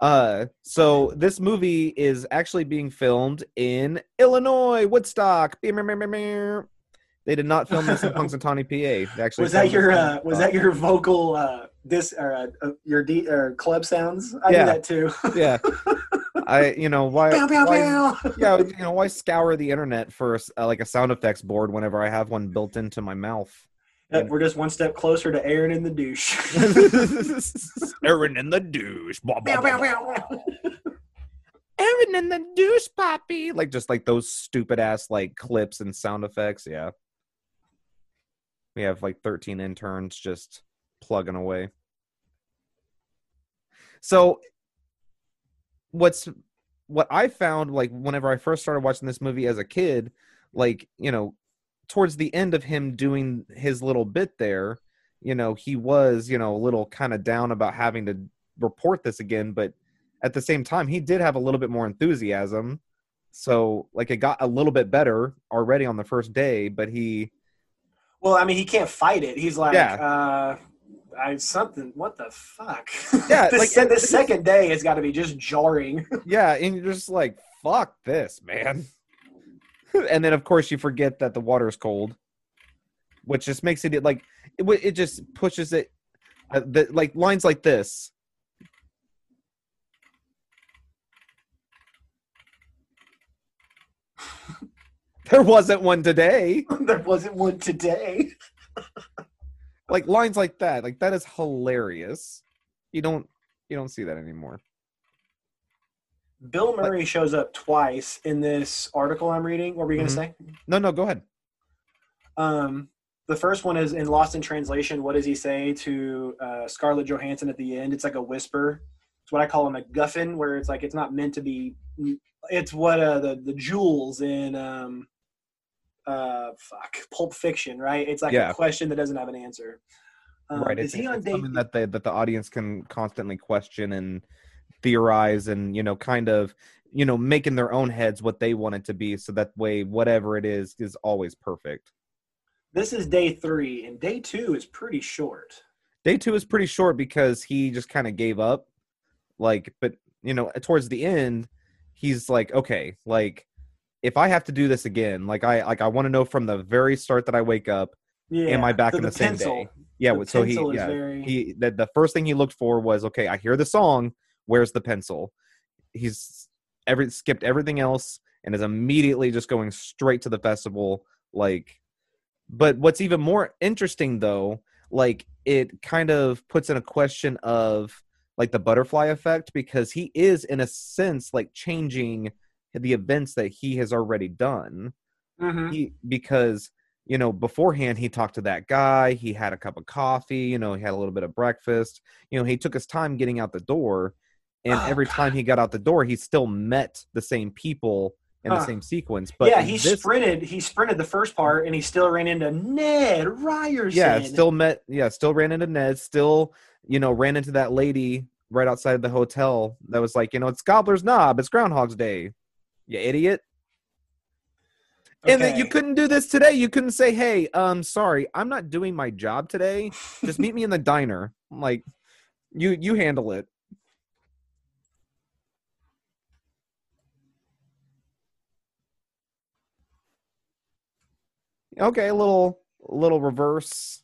[0.00, 7.84] uh so this movie is actually being filmed in illinois woodstock they did not film
[7.86, 11.66] this in punxsutawney pa they actually was that your uh, was that your vocal uh,
[11.84, 14.34] this or uh, uh, your D, or club sounds?
[14.44, 14.64] I Yeah.
[14.64, 15.10] do that too.
[15.38, 15.58] yeah
[16.50, 18.34] i you know why, Bow, bow, why bow.
[18.38, 22.02] yeah, you know, why scour the internet for uh, like a sound effects board whenever
[22.02, 23.54] I have one built into my mouth?
[24.12, 26.34] Yep, we're just one step closer to Aaron in the douche.
[28.04, 29.20] Aaron in the douche.
[29.20, 30.42] Blah, blah, Bow, bow, bow.
[31.78, 33.52] Aaron in the douche, poppy.
[33.52, 36.66] Like just like those stupid ass like clips and sound effects.
[36.68, 36.90] Yeah.
[38.74, 40.62] We have like 13 interns just
[41.00, 41.68] plugging away.
[44.00, 44.40] So
[45.92, 46.28] what's
[46.86, 50.10] what I found like whenever I first started watching this movie as a kid,
[50.52, 51.34] like, you know,
[51.88, 54.78] towards the end of him doing his little bit there,
[55.20, 58.16] you know, he was, you know, a little kind of down about having to
[58.58, 59.72] report this again, but
[60.22, 62.80] at the same time, he did have a little bit more enthusiasm.
[63.30, 67.30] So, like, it got a little bit better already on the first day, but he,
[68.20, 69.38] Well, I mean, he can't fight it.
[69.38, 69.94] He's like, Yeah.
[69.94, 70.56] uh,
[71.18, 71.92] I something.
[71.94, 72.88] What the fuck?
[73.28, 76.06] Yeah, this, like, the second day has got to be just jarring.
[76.26, 78.86] yeah, and you're just like, fuck this, man.
[80.08, 82.14] and then, of course, you forget that the water's cold,
[83.24, 84.22] which just makes it like,
[84.58, 85.90] it, it just pushes it,
[86.52, 88.12] uh, the, like, lines like this.
[95.30, 96.66] There wasn't one today.
[96.80, 98.32] there wasn't one today.
[99.90, 102.42] Like lines like that like that is hilarious
[102.92, 103.28] you don't
[103.68, 104.60] you don't see that anymore
[106.50, 109.74] Bill Murray shows up twice in this article I'm reading.
[109.76, 110.16] What were you Mhm.
[110.16, 110.54] going to say?
[110.66, 111.22] no no go ahead
[112.36, 112.88] Um,
[113.26, 115.02] the first one is in Lost in Translation.
[115.02, 117.92] What does he say to uh, Scarlett Johansson at the end?
[117.92, 118.82] It's like a whisper.
[119.22, 121.76] It's what I call a MacGuffin, where it's like it's not meant to be.
[122.48, 125.06] It's what uh, the the jewels in um,
[126.10, 128.08] uh, fuck Pulp Fiction, right?
[128.08, 128.50] It's like Yeah.
[128.50, 129.80] a question that doesn't have an answer.
[130.50, 131.32] Um, right Is it's, he on date?
[131.32, 134.22] something that the that the audience can constantly question and
[134.82, 136.54] theorize and you know kind of
[136.92, 139.84] you know making their own heads what they want it to be so that way
[139.84, 141.92] whatever it is is always perfect
[142.72, 145.62] This is day three, and day two is pretty short.
[146.04, 148.66] day two is pretty short because he just kind of gave up
[149.38, 151.48] like but you know towards the end
[151.94, 153.46] he's like okay like
[154.02, 156.46] if i have to do this again like i like i want to know from
[156.46, 157.90] the very start that i wake up
[158.30, 158.48] Yeah.
[158.54, 159.54] Am I back the, in the same pencil.
[159.64, 159.68] day?
[159.98, 163.04] yeah The so he yeah very- he the, the first thing he looked for was
[163.04, 164.12] okay i hear the song
[164.46, 165.32] where's the pencil
[165.92, 166.48] he's
[166.86, 171.80] every skipped everything else and is immediately just going straight to the festival like
[172.48, 178.02] but what's even more interesting though like it kind of puts in a question of
[178.38, 182.30] like the butterfly effect because he is in a sense like changing
[182.74, 184.92] the events that he has already done
[185.40, 185.72] Mhm.
[185.72, 186.70] he because
[187.06, 190.58] you know beforehand he talked to that guy he had a cup of coffee you
[190.58, 193.40] know he had a little bit of breakfast you know he took his time getting
[193.40, 194.14] out the door
[194.64, 195.12] and Oh, every God.
[195.14, 198.80] time he got out the door he still met the same people in the same
[198.80, 199.30] sequence.
[199.38, 200.40] But yeah, he this, sprinted.
[200.40, 203.98] He sprinted the first part, and he still ran into Ned Ryerson.
[203.98, 206.54] yeah, still met, yeah, still ran into Ned, still,
[206.88, 210.48] you know, ran into that lady right outside the hotel that was like, you know,
[210.48, 212.32] it's Gobbler's Knob, it's Groundhog's Day,
[212.90, 213.42] you idiot.
[215.26, 216.52] And that you couldn't do this today.
[216.52, 219.90] You couldn't say, "Hey, um, sorry, I'm not doing my job today.
[220.24, 221.84] Just meet me in the diner." I'm like,
[222.52, 223.46] you you handle it.
[231.78, 234.02] Okay, a little a little reverse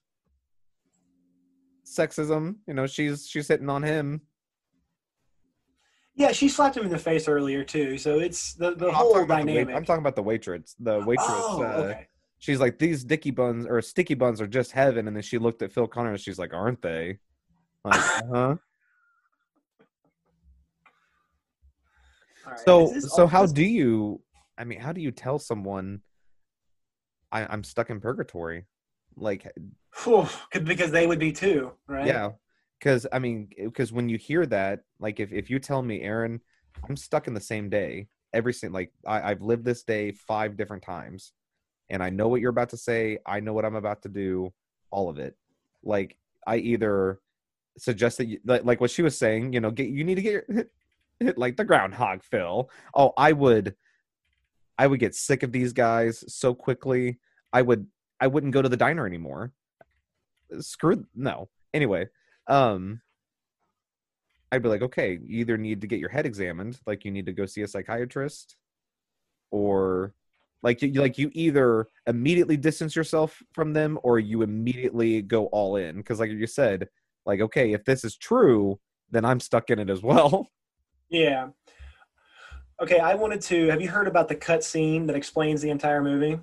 [1.84, 2.56] sexism.
[2.68, 4.20] You know, she's she's hitting on him.
[6.16, 7.98] Yeah, she slapped him in the face earlier too.
[7.98, 9.76] So it's the the I'm whole talking the wait- dynamic.
[9.76, 10.74] I'm talking about the waitress.
[10.80, 11.26] The waitress.
[11.28, 12.08] Oh, uh, okay.
[12.38, 15.62] she's like these dicky buns or sticky buns are just heaven and then she looked
[15.62, 17.18] at phil connors she's like aren't they
[17.84, 18.58] like All
[22.46, 22.58] right.
[22.64, 24.20] so so how do you
[24.58, 26.00] i mean how do you tell someone
[27.32, 28.66] I, i'm stuck in purgatory
[29.16, 29.50] like
[30.62, 32.06] because they would be too, right?
[32.06, 32.30] yeah
[32.78, 36.40] because i mean because when you hear that like if, if you tell me aaron
[36.88, 40.56] i'm stuck in the same day every single like I, i've lived this day five
[40.56, 41.32] different times
[41.90, 44.52] and i know what you're about to say i know what i'm about to do
[44.90, 45.36] all of it.
[45.82, 47.20] Like i either
[47.78, 50.22] suggest that you, like, like what she was saying you know get you need to
[50.22, 50.66] get your
[51.20, 52.70] hit like the groundhog phil.
[52.94, 53.74] Oh i would
[54.78, 57.18] i would get sick of these guys so quickly
[57.52, 57.86] i would
[58.20, 59.52] i wouldn't go to the diner anymore.
[60.60, 61.48] Screw no.
[61.74, 62.08] Anyway
[62.48, 63.00] um
[64.52, 67.26] i'd be like okay you either need to get your head examined like you need
[67.26, 68.56] to go see a psychiatrist
[69.50, 70.14] or
[70.62, 75.76] like you like you either immediately distance yourself from them or you immediately go all
[75.76, 76.88] in because like you said
[77.24, 78.78] like okay if this is true
[79.10, 80.48] then i'm stuck in it as well
[81.08, 81.48] Yeah.
[82.82, 83.68] Okay, I wanted to.
[83.68, 86.38] Have you heard about the cut scene that explains the entire movie?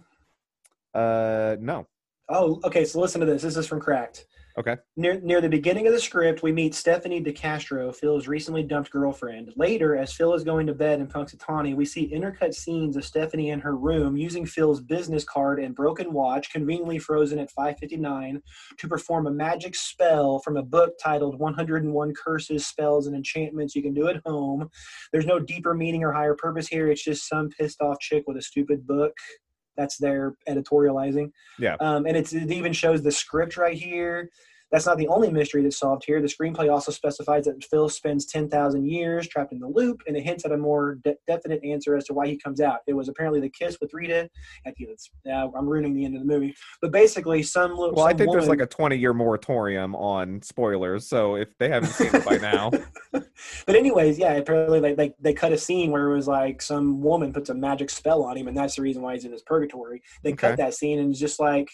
[0.94, 1.88] uh no
[2.30, 2.86] Oh, okay.
[2.86, 3.42] So listen to this.
[3.42, 4.26] This is from Cracked.
[4.56, 4.78] Okay.
[4.96, 9.52] Near near the beginning of the script, we meet Stephanie DeCastro, Phil's recently dumped girlfriend.
[9.56, 13.50] Later, as Phil is going to bed in Punxsutawney, we see intercut scenes of Stephanie
[13.50, 18.42] in her room using Phil's business card and broken watch, conveniently frozen at 5:59,
[18.78, 23.82] to perform a magic spell from a book titled 101 Curses, Spells, and Enchantments You
[23.82, 24.70] Can Do at Home.
[25.12, 26.92] There's no deeper meaning or higher purpose here.
[26.92, 29.14] It's just some pissed off chick with a stupid book.
[29.76, 31.32] That's their editorializing.
[31.60, 31.76] Yeah.
[31.80, 34.30] Um, and it's, it even shows the script right here.
[34.74, 36.20] That's not the only mystery that's solved here.
[36.20, 40.24] The screenplay also specifies that Phil spends 10,000 years trapped in the loop, and it
[40.24, 42.80] hints at a more de- definite answer as to why he comes out.
[42.88, 44.30] It was apparently the kiss with Rita.
[44.66, 46.56] I think it's, uh, I'm ruining the end of the movie.
[46.82, 47.94] But basically, some little.
[47.94, 51.70] well i some think there's like a 20 year moratorium on spoilers so if they
[51.70, 52.72] haven't seen it by now
[53.66, 57.02] but anyways, yeah, apparently like they, they cut a scene where it was like some
[57.02, 59.42] woman puts a magic spell on him, and that's the reason why he's in his
[59.44, 60.02] purgatory.
[60.24, 61.70] They cut that scene, and it's just like,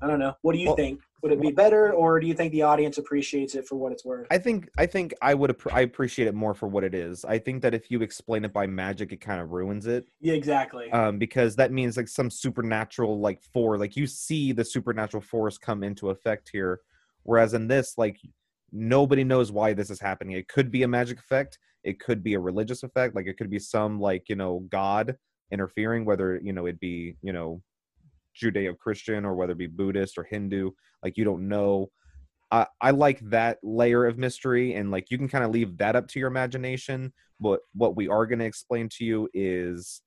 [0.00, 0.34] I don't know.
[0.42, 1.00] What do you Well- think?
[1.24, 4.04] Would it be better, or do you think the audience appreciates it for what it's
[4.04, 4.26] worth?
[4.30, 7.24] I think I think I would I appreciate it more for what it is.
[7.24, 10.06] I think that if you explain it by magic, it kind of ruins it.
[10.20, 10.92] yeah, exactly.
[10.92, 15.56] Um, because that means like some supernatural like force, like you see the supernatural force
[15.56, 16.80] come into effect here.
[17.22, 18.20] Whereas in this, like
[18.70, 20.36] nobody knows why this is happening.
[20.36, 21.58] It could be a magic effect.
[21.84, 23.14] It could be a religious effect.
[23.14, 25.16] Like it could be some like you know God
[25.50, 27.62] interfering, whether you know it'd be you know
[28.40, 30.70] Judeo-Christian or whether it be Buddhist or Hindu.
[31.02, 31.90] Like you don't know.
[32.50, 35.96] I, I like that layer of mystery and like you can kind of leave that
[35.96, 40.02] up to your imagination but what we are going to explain to you is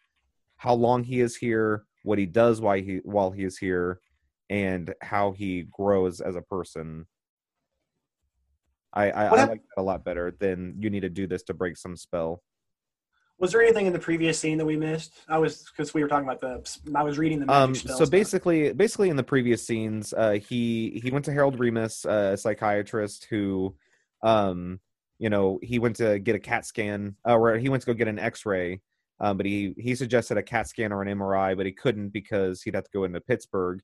[0.55, 3.99] how long he is here what he does while he while he is here
[4.49, 7.05] and how he grows as a person
[8.93, 11.53] i i, I like that a lot better than you need to do this to
[11.53, 12.41] break some spell
[13.39, 15.13] was there anything in the previous scene that we missed?
[15.29, 16.95] I was because we were talking about the.
[16.95, 18.09] I was reading the um so stuff.
[18.09, 22.37] basically basically in the previous scenes uh he he went to Harold Ramis uh, a
[22.37, 23.75] psychiatrist who
[24.23, 24.79] um
[25.19, 27.93] you know he went to get a cat scan uh, or he went to go
[27.93, 28.81] get an x-ray
[29.19, 32.61] um but he he suggested a cat scan or an mri but he couldn't because
[32.61, 33.81] he'd have to go into pittsburgh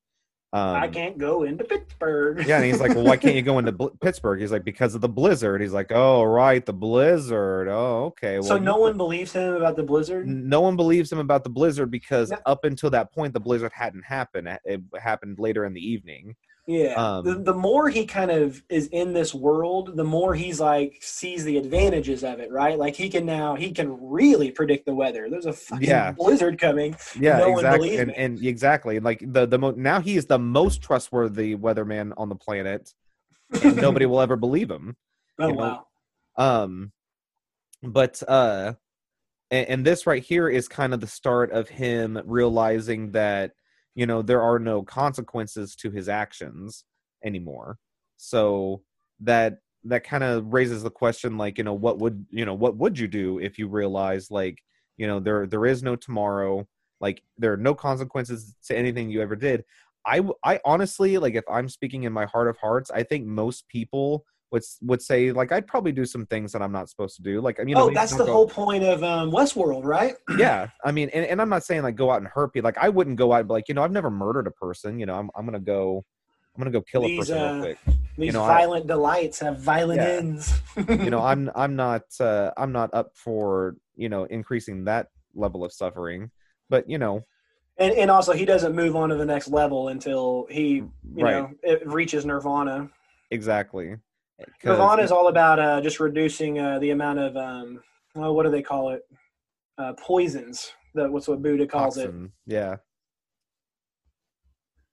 [0.54, 2.45] um I can't go into Pittsburgh.
[2.47, 4.93] yeah and he's like well why can't you go into Bl- pittsburgh he's like because
[4.95, 8.95] of the blizzard he's like oh right the blizzard oh okay well so no one
[8.95, 10.28] believes him about the blizzard.
[10.28, 12.38] no one believes him about the blizzard because No.
[12.45, 16.36] up until that point the blizzard hadn't happened it happened later in the evening
[16.66, 16.93] Yeah.
[16.93, 20.97] Um, the, the more he kind of is in this world, the more he's like
[21.01, 22.80] sees the advantages of it, right?
[22.80, 25.30] Like he can now he can really predict the weather.
[25.30, 26.14] There's a fucking Yeah.
[26.14, 26.95] blizzard coming.
[27.20, 30.82] yeah No exactly and, and exactly like the the mo- now he is the most
[30.82, 32.93] trustworthy weatherman on the planet
[33.61, 34.95] and nobody will ever believe him
[35.39, 35.86] Oh you know,
[36.38, 36.64] wow.
[36.64, 36.91] um
[37.82, 38.74] but uh
[39.51, 43.51] and, and this right here is kind of the start of him realizing that
[43.96, 46.86] you know there are no consequences to his actions
[47.24, 47.78] anymore.
[48.18, 48.84] So
[49.20, 52.78] that that kind of raises the question like you know what would you know what
[52.78, 54.58] would you do if you realize like
[54.98, 56.66] you know there there is no tomorrow
[57.02, 59.64] like there are no consequences to anything you ever did?
[60.06, 63.68] I i honestly like if i'm speaking in my heart of hearts i think most
[63.70, 67.24] people would would say like i'd probably do some things that i'm not supposed to
[67.24, 70.14] do like you know oh, that's the go- whole point of um, Westworld, right?
[70.38, 72.78] yeah i mean and, and i'm not saying like go out and hurt people like
[72.78, 75.06] i wouldn't go out and be like you know i've never murdered a person you
[75.08, 76.06] know i'm, I'm gonna go
[76.56, 77.78] i'm gonna go kill a person uh, real quick
[78.18, 80.08] These know, I- violent delights have violent Yeah.
[80.08, 80.54] ends.
[80.88, 85.66] you know i'm i'm not uh i'm not up for you know increasing that level
[85.66, 86.30] of suffering
[86.70, 87.26] but you know
[87.78, 90.76] and and also he doesn't move on to the next level until he
[91.16, 92.88] you right know it reaches nirvana.
[93.32, 93.95] exactly
[94.63, 97.81] Nirvana is all about uh, just reducing uh, the amount of um,
[98.15, 99.03] oh, what do they call it?
[99.77, 100.71] Uh, poisons.
[100.95, 102.13] That what's what Buddha calls it.
[102.45, 102.75] yeah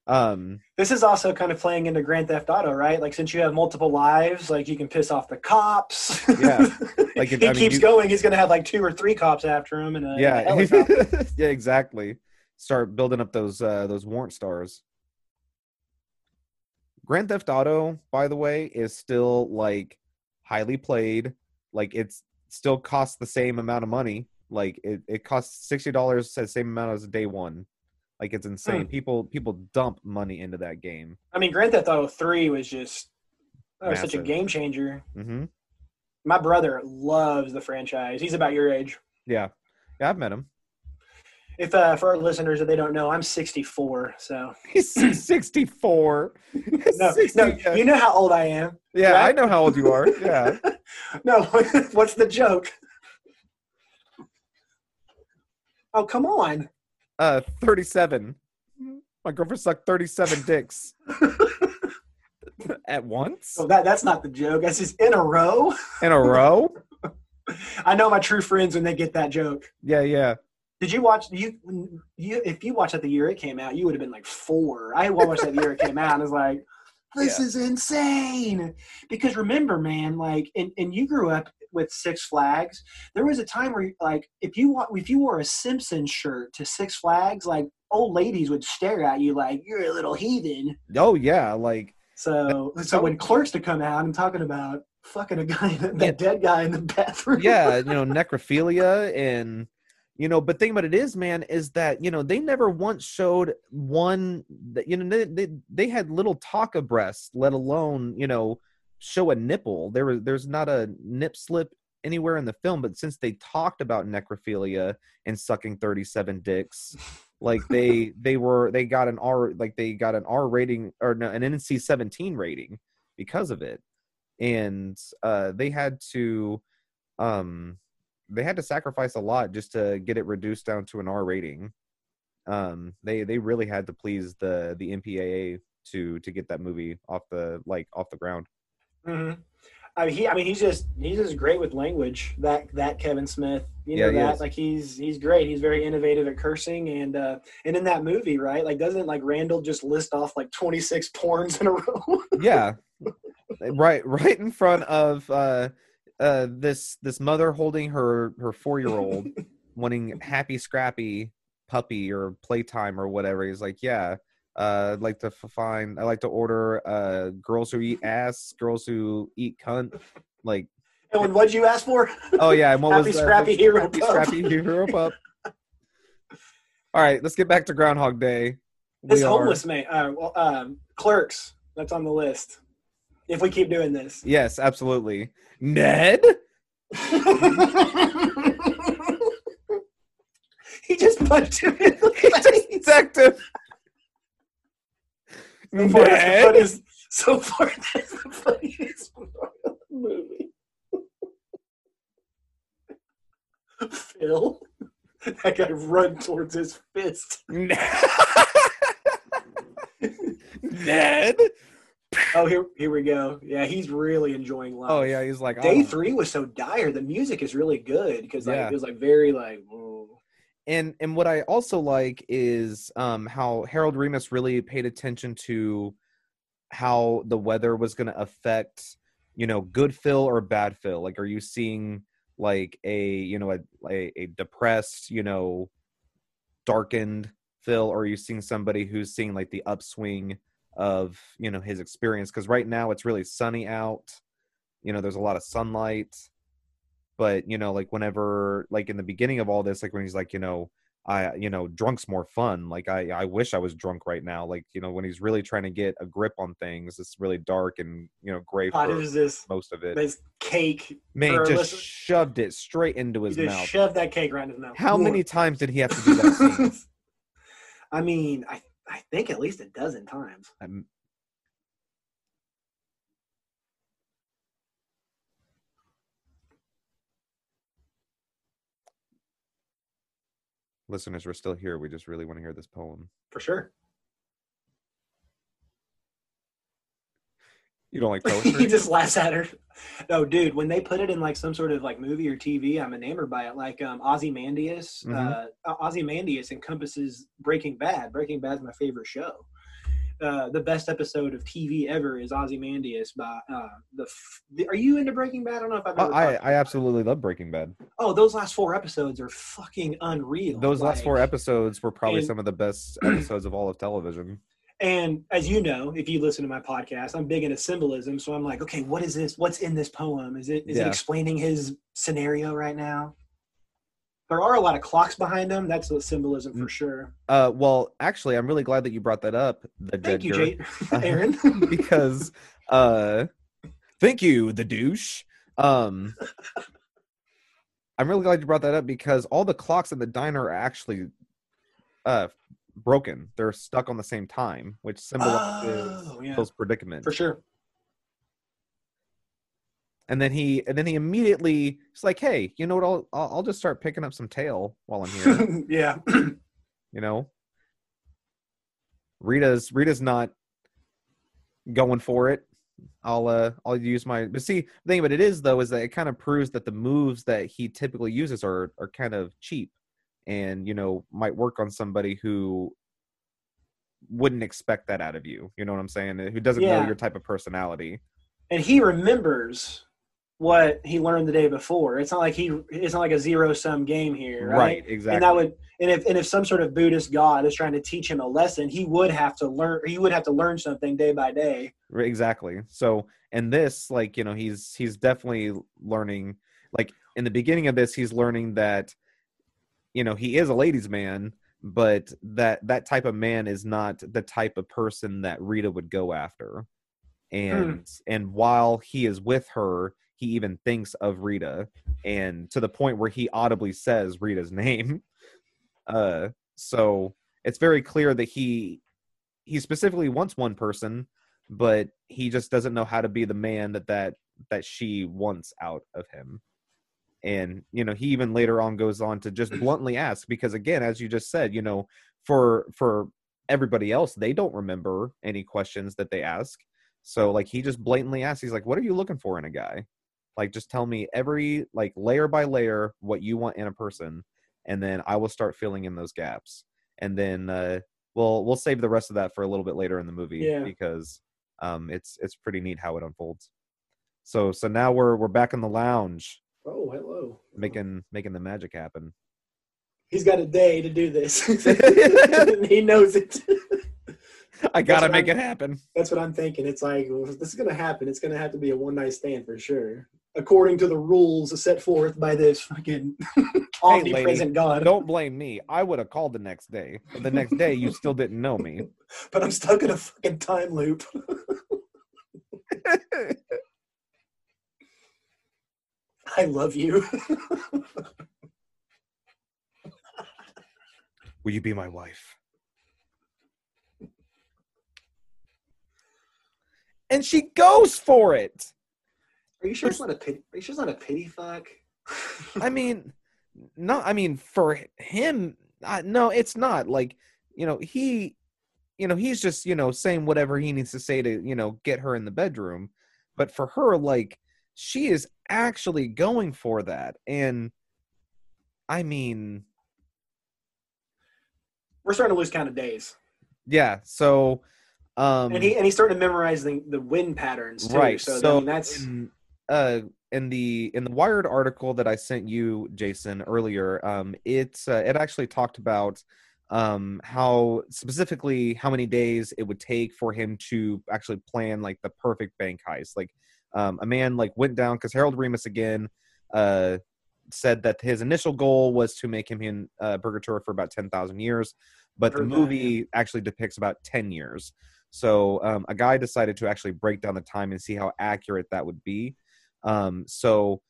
[0.06, 3.00] um This is also kind of playing into Grand Theft Auto, right?
[3.00, 6.26] Like since you have multiple lives, like you can piss off the cops.
[6.40, 6.66] Yeah.
[7.16, 8.08] Like, he if- I mean, keeps you- going.
[8.08, 10.54] He's going to have like two or three cops after him, and yeah
[11.36, 12.16] yeah exactly
[12.56, 14.82] start building up those uh those warrant stars
[17.10, 19.98] grand theft auto by the way is still like
[20.42, 21.32] highly played.
[21.72, 24.28] Like it's still costs the same amount of money.
[24.48, 27.66] Like it, it costs $60 the same amount as day one.
[28.20, 28.86] Like it's insane.
[28.86, 31.16] People people dump money into that game.
[31.32, 33.08] I mean, Grand Theft Auto Three was just
[33.80, 35.02] that was such a game changer.
[35.14, 35.44] hmm
[36.24, 38.20] My brother loves the franchise.
[38.20, 38.98] He's about your age.
[39.26, 39.48] yeah.
[39.98, 40.46] Yeah i've met him
[41.60, 44.14] If uh, for our listeners that they don't know, I'm 64.
[44.16, 46.32] So he's 64
[46.96, 48.78] no, 60, no, you know how old I am.
[48.94, 50.56] yeah i know how old you are yeah
[51.22, 51.42] No,
[51.92, 52.72] what's the joke?
[55.92, 56.68] Oh, come on.
[57.18, 58.34] Uh, 37.
[59.24, 60.94] My girlfriend sucked 37 dicks
[62.88, 64.62] at once Well, that that's not the joke.
[64.62, 65.74] That's just in a row.
[66.00, 66.72] in a row.
[67.84, 69.64] I know my true friends when they get that joke.
[69.82, 70.36] Yeah, yeah.
[70.80, 71.58] Did you watch you
[72.16, 74.26] you if you watched that the year it came out, you would have been like
[74.26, 74.92] four.
[74.96, 76.64] I watched that the year it came out and was like,
[77.16, 77.44] this Yeah.
[77.44, 78.74] is insane.
[79.10, 82.82] Because remember, man, like and, and you grew up with Six Flags.
[83.14, 86.64] There was a time where like if you if you wore a Simpsons shirt to
[86.64, 90.76] Six Flags, like old ladies would stare at you like you're a little heathen.
[90.96, 95.44] Oh yeah, like So so when clerks to come out and talking about fucking a
[95.44, 96.10] guy that Yeah.
[96.12, 97.42] dead guy in the bathroom.
[97.42, 99.66] yeah, you know, necrophilia and
[100.20, 103.06] you know, but thing about it is, man, is that you know they never once
[103.06, 108.12] showed one that you know they they, they had little talk of breasts, let alone
[108.18, 108.60] you know
[108.98, 109.90] show a nipple.
[109.90, 111.72] There was there's not a nip slip
[112.04, 114.94] anywhere in the film, but since they talked about necrophilia
[115.24, 116.94] and sucking 37 dicks,
[117.40, 121.14] like they they were they got an R like they got an R rating or
[121.14, 122.78] no, an NC 17 rating
[123.16, 123.80] because of it,
[124.38, 126.60] and uh, they had to
[127.18, 127.78] um
[128.30, 131.24] they had to sacrifice a lot just to get it reduced down to an R
[131.24, 131.72] rating.
[132.46, 135.60] Um, they they really had to please the the MPAA
[135.92, 138.46] to to get that movie off the like off the ground.
[139.04, 139.32] hmm
[139.96, 140.28] I mean, he.
[140.28, 142.34] I mean, he's just he's just great with language.
[142.38, 145.48] That that Kevin Smith, you Yeah, know he that like he's he's great.
[145.48, 148.64] He's very innovative at cursing and uh and in that movie, right?
[148.64, 152.22] Like, doesn't like Randall just list off like twenty six porns in a row?
[152.40, 152.74] yeah
[153.72, 155.68] right right in front of uh
[156.20, 159.26] uh this this mother holding her her four year old
[159.76, 161.32] wanting happy scrappy
[161.68, 164.16] puppy or playtime or whatever he's like yeah
[164.56, 168.84] uh i'd like to find i like to order uh girls who eat ass girls
[168.84, 169.98] who eat cunt
[170.44, 170.66] like
[171.12, 172.08] and what'd you ask for?
[172.38, 174.08] oh yeah and what Happy was Scrappy Hero happy Pup.
[174.10, 175.12] scrappy hero pup
[176.94, 178.56] all right let's get back to groundhog day
[179.02, 181.54] This We are- homeless man, uh, well, um, clerks.
[181.76, 182.60] That's on the list.
[183.30, 184.22] If we keep doing this.
[184.24, 186.20] yes absolutely ned
[190.84, 192.66] he just punched him in the face.
[192.70, 193.40] detective
[195.72, 196.44] So far, that's the Ned?
[196.44, 199.30] funniest, so far, that's the funniest part
[199.64, 200.50] of the movie.
[203.92, 204.60] Phil,
[205.44, 207.44] that guy run towards his fist.
[207.48, 207.76] Ned.
[212.34, 213.38] Oh, here, here we go.
[213.42, 214.90] Yeah, he's really enjoying life.
[214.90, 215.84] Oh yeah, he's like Day oh.
[215.84, 216.90] three was so dire.
[216.90, 218.68] The music is really good because like, Yeah.
[218.68, 219.64] it was like very like.
[219.68, 220.08] whoa.
[220.66, 225.94] And and what I also like is um how Harold Ramis really paid attention to
[226.70, 228.96] how the weather was going to affect
[229.34, 231.00] you know good Phil or bad Phil.
[231.00, 232.02] Like, are you seeing
[232.38, 233.58] like a you know a
[233.88, 235.70] a, a depressed you know
[236.66, 237.30] darkened
[237.60, 240.38] Phil, or are you seeing somebody who's seeing like the upswing
[240.76, 242.30] of you know his experience?
[242.30, 244.10] Because right now it's really sunny out.
[244.82, 246.14] You know, there's a lot of sunlight,
[247.18, 250.14] but you know, like whenever like in the beginning of all this, like when he's
[250.14, 250.70] like, you know,
[251.06, 252.68] I you know, drunk's more fun.
[252.68, 254.46] Like I I wish I was drunk right now.
[254.46, 257.38] Like you know, when he's really trying to get a grip on things, it's really
[257.38, 259.96] dark and you know gray How for this most of it.
[259.96, 260.98] this cake?
[261.14, 263.66] Man just listen- shoved it straight into his mouth.
[263.66, 264.76] shoved that cake right in his mouth.
[264.76, 266.80] How many times did he have to do that?
[267.92, 270.50] I mean, I I think at least a dozen times.
[270.60, 270.84] Um,
[280.88, 281.78] Listeners, we're still here.
[281.78, 283.08] We just really want to hear this poem.
[283.30, 283.70] For sure.
[287.92, 288.42] You don't like those.
[288.42, 289.46] he just laughs at her.
[290.08, 292.80] No, dude, when they put it in like some sort of like movie or TV,
[292.82, 293.56] I'm enamored by it.
[293.56, 295.04] Like um, Ozymandias.
[295.06, 295.48] Mhm.
[295.66, 298.12] Uh, Ozymandias encompasses Breaking Bad.
[298.12, 299.32] Breaking Bad's my favorite show.
[300.22, 304.68] Uh, the best episode of TV ever is Ozymandias by uh, the, f- the.
[304.68, 305.54] Are you into Breaking Bad?
[305.54, 306.44] I don't know if I've I, ever.
[306.44, 307.74] I, I absolutely love Breaking Bad.
[307.98, 310.60] Oh, those last four episodes are fucking unreal.
[310.60, 313.78] Those last four episodes were probably and- some of the best episodes of all of
[313.78, 314.40] television.
[314.80, 318.18] And as you know, if you listen to my podcast, I'm big into symbolism.
[318.18, 319.36] So I'm like, okay, what is this?
[319.36, 320.36] What's in this poem?
[320.36, 320.84] Is it is Yeah.
[320.84, 323.14] it explaining his scenario right now?
[324.30, 325.68] There are a lot of clocks behind him.
[325.68, 326.68] That's the symbolism for Mm.
[326.70, 327.14] sure.
[327.28, 330.32] Uh, well, actually, I'm really glad that you brought that up, the Thank you.
[330.34, 330.58] Jay,
[330.92, 331.36] Aaron.
[331.68, 332.30] because
[332.68, 333.26] uh
[333.98, 335.24] thank you the douche
[335.58, 336.14] um
[337.98, 340.52] i'm really glad you brought that up because all the clocks in the diner are
[340.54, 341.08] actually
[342.06, 342.28] uh
[342.84, 343.28] broken.
[343.36, 346.34] They're stuck on the same time which symbolizes Oh, yeah.
[346.34, 347.40] phil's predicament for sure.
[350.08, 352.84] and then he and then he immediately he's like hey you know what?
[352.84, 355.64] I'll i'll, I'll just start picking up some tail while i'm here.
[355.68, 355.96] Yeah.
[356.92, 357.28] you know?
[359.20, 360.30] Rita's rita's not
[361.72, 362.46] going for it.
[363.04, 365.82] I'll uh i'll use my but see the thing about it is though is that
[365.82, 369.38] it kind of proves that the moves that he typically uses are are kind of
[369.40, 369.70] cheap
[370.26, 372.70] and you know might work on somebody who
[374.08, 376.94] wouldn't expect that out of you you know what i'm saying who doesn't know your
[376.94, 378.00] type of personality
[378.50, 379.84] and he remembers
[380.40, 381.98] what he learned the day before.
[381.98, 384.82] It's not like he it's not like a zero sum game here, right?
[384.86, 387.72] exactly And that would and if and if some sort of Buddhist god is trying
[387.72, 390.56] to teach him a lesson, he would have to learn he would have to learn
[390.56, 391.74] something day by day.
[391.94, 395.52] Exactly so and this like you know he's he's definitely
[395.82, 396.36] learning
[396.72, 398.94] like in the beginning of this he's learning that
[399.94, 401.32] you know he is a ladies man
[401.62, 405.90] but that that type of man is not the type of person that rita would
[405.90, 406.66] go after.
[407.32, 411.68] And and while he is with her he even thinks of rita
[412.04, 415.02] and to the point where he audibly says rita's name.
[415.86, 417.14] Uh so
[417.44, 418.80] it's very clear that he
[419.44, 421.06] he specifically wants one person
[421.48, 424.14] but he just doesn't know how to be the man that that
[424.50, 426.40] that she wants out of him
[427.22, 430.82] and you know he even later on goes on to just bluntly ask because again
[430.82, 431.86] as you just said you know
[432.24, 433.08] for for
[433.48, 436.58] everybody else they don't remember any questions that they ask.
[437.02, 439.50] So like he just blatantly asks he's like what are you looking for in a
[439.50, 439.86] guy?
[440.36, 444.22] Like just tell me every like layer by layer what you want in a person
[444.66, 446.64] and then i will start filling in those gaps.
[446.98, 447.80] And then uh
[448.14, 450.38] we'll we'll save the rest of that for a little bit later in the movie
[450.38, 450.62] Yeah.
[450.62, 451.20] because
[451.62, 453.50] um it's it's pretty neat how it unfolds.
[454.22, 457.40] So so now we're we're back in the lounge Oh, hello.
[457.56, 459.12] making making the magic happen
[460.08, 461.46] He's got a day to do this.
[462.68, 463.38] he knows it.
[464.74, 466.66] i gotta make I'm- it happen That's what I'm thinking.
[466.66, 468.08] It's like well, this is gonna happen.
[468.08, 471.58] It's gonna have to be a one night stand for sure, according to the rules
[471.62, 473.14] set forth by this fucking
[473.82, 474.84] omnipresent God.
[474.84, 477.90] don't blame me i would have called the next day but the next day you
[477.92, 478.82] still didn't know me
[479.32, 481.02] But I'm stuck in a fucking time loop.
[486.36, 487.04] I love you.
[491.44, 492.36] will you be my wife
[497.10, 498.72] and she goes for it
[499.62, 500.38] Are you sure it's not a pity?
[500.52, 501.66] Are you sure it's not a pity fuck?
[502.60, 503.12] I mean,
[503.76, 506.88] no, I mean for him, uh, no, it's not.
[506.88, 507.16] Like,
[507.54, 508.36] you know, he,
[508.98, 511.78] you know, he's just you know saying whatever he needs to say to you know
[511.84, 512.90] get her in the bedroom.
[513.36, 514.38] But for her, like,
[514.80, 517.70] she is actually going for that, and
[518.88, 519.64] I mean,
[522.02, 523.16] We're starting to lose count of days,
[523.66, 523.98] yeah.
[524.04, 524.62] So,
[525.18, 527.98] um, and he and he's starting to memorize the, the wind patterns too.
[527.98, 528.18] right.
[528.20, 529.30] So, So, I mean, that's when,
[529.68, 530.00] uh,
[530.32, 535.02] in the in the Wired article that I sent you, Jason, earlier, um, it's uh,
[535.04, 536.22] it actually talked about
[536.70, 541.98] um how specifically how many days it would take for him to actually plan like
[542.02, 543.28] the perfect bank heist like
[543.74, 546.08] um a man like went down because Harold Ramis again
[546.52, 546.98] uh
[547.52, 551.40] said that his initial goal was to make him in uh, purgatory for about 10,000
[551.40, 551.74] years
[552.20, 554.72] but the movie actually depicts about 10 years.
[555.10, 558.66] So um, a guy decided to actually break down the time and see how accurate
[558.70, 559.36] that would be.
[559.82, 560.82] Um, so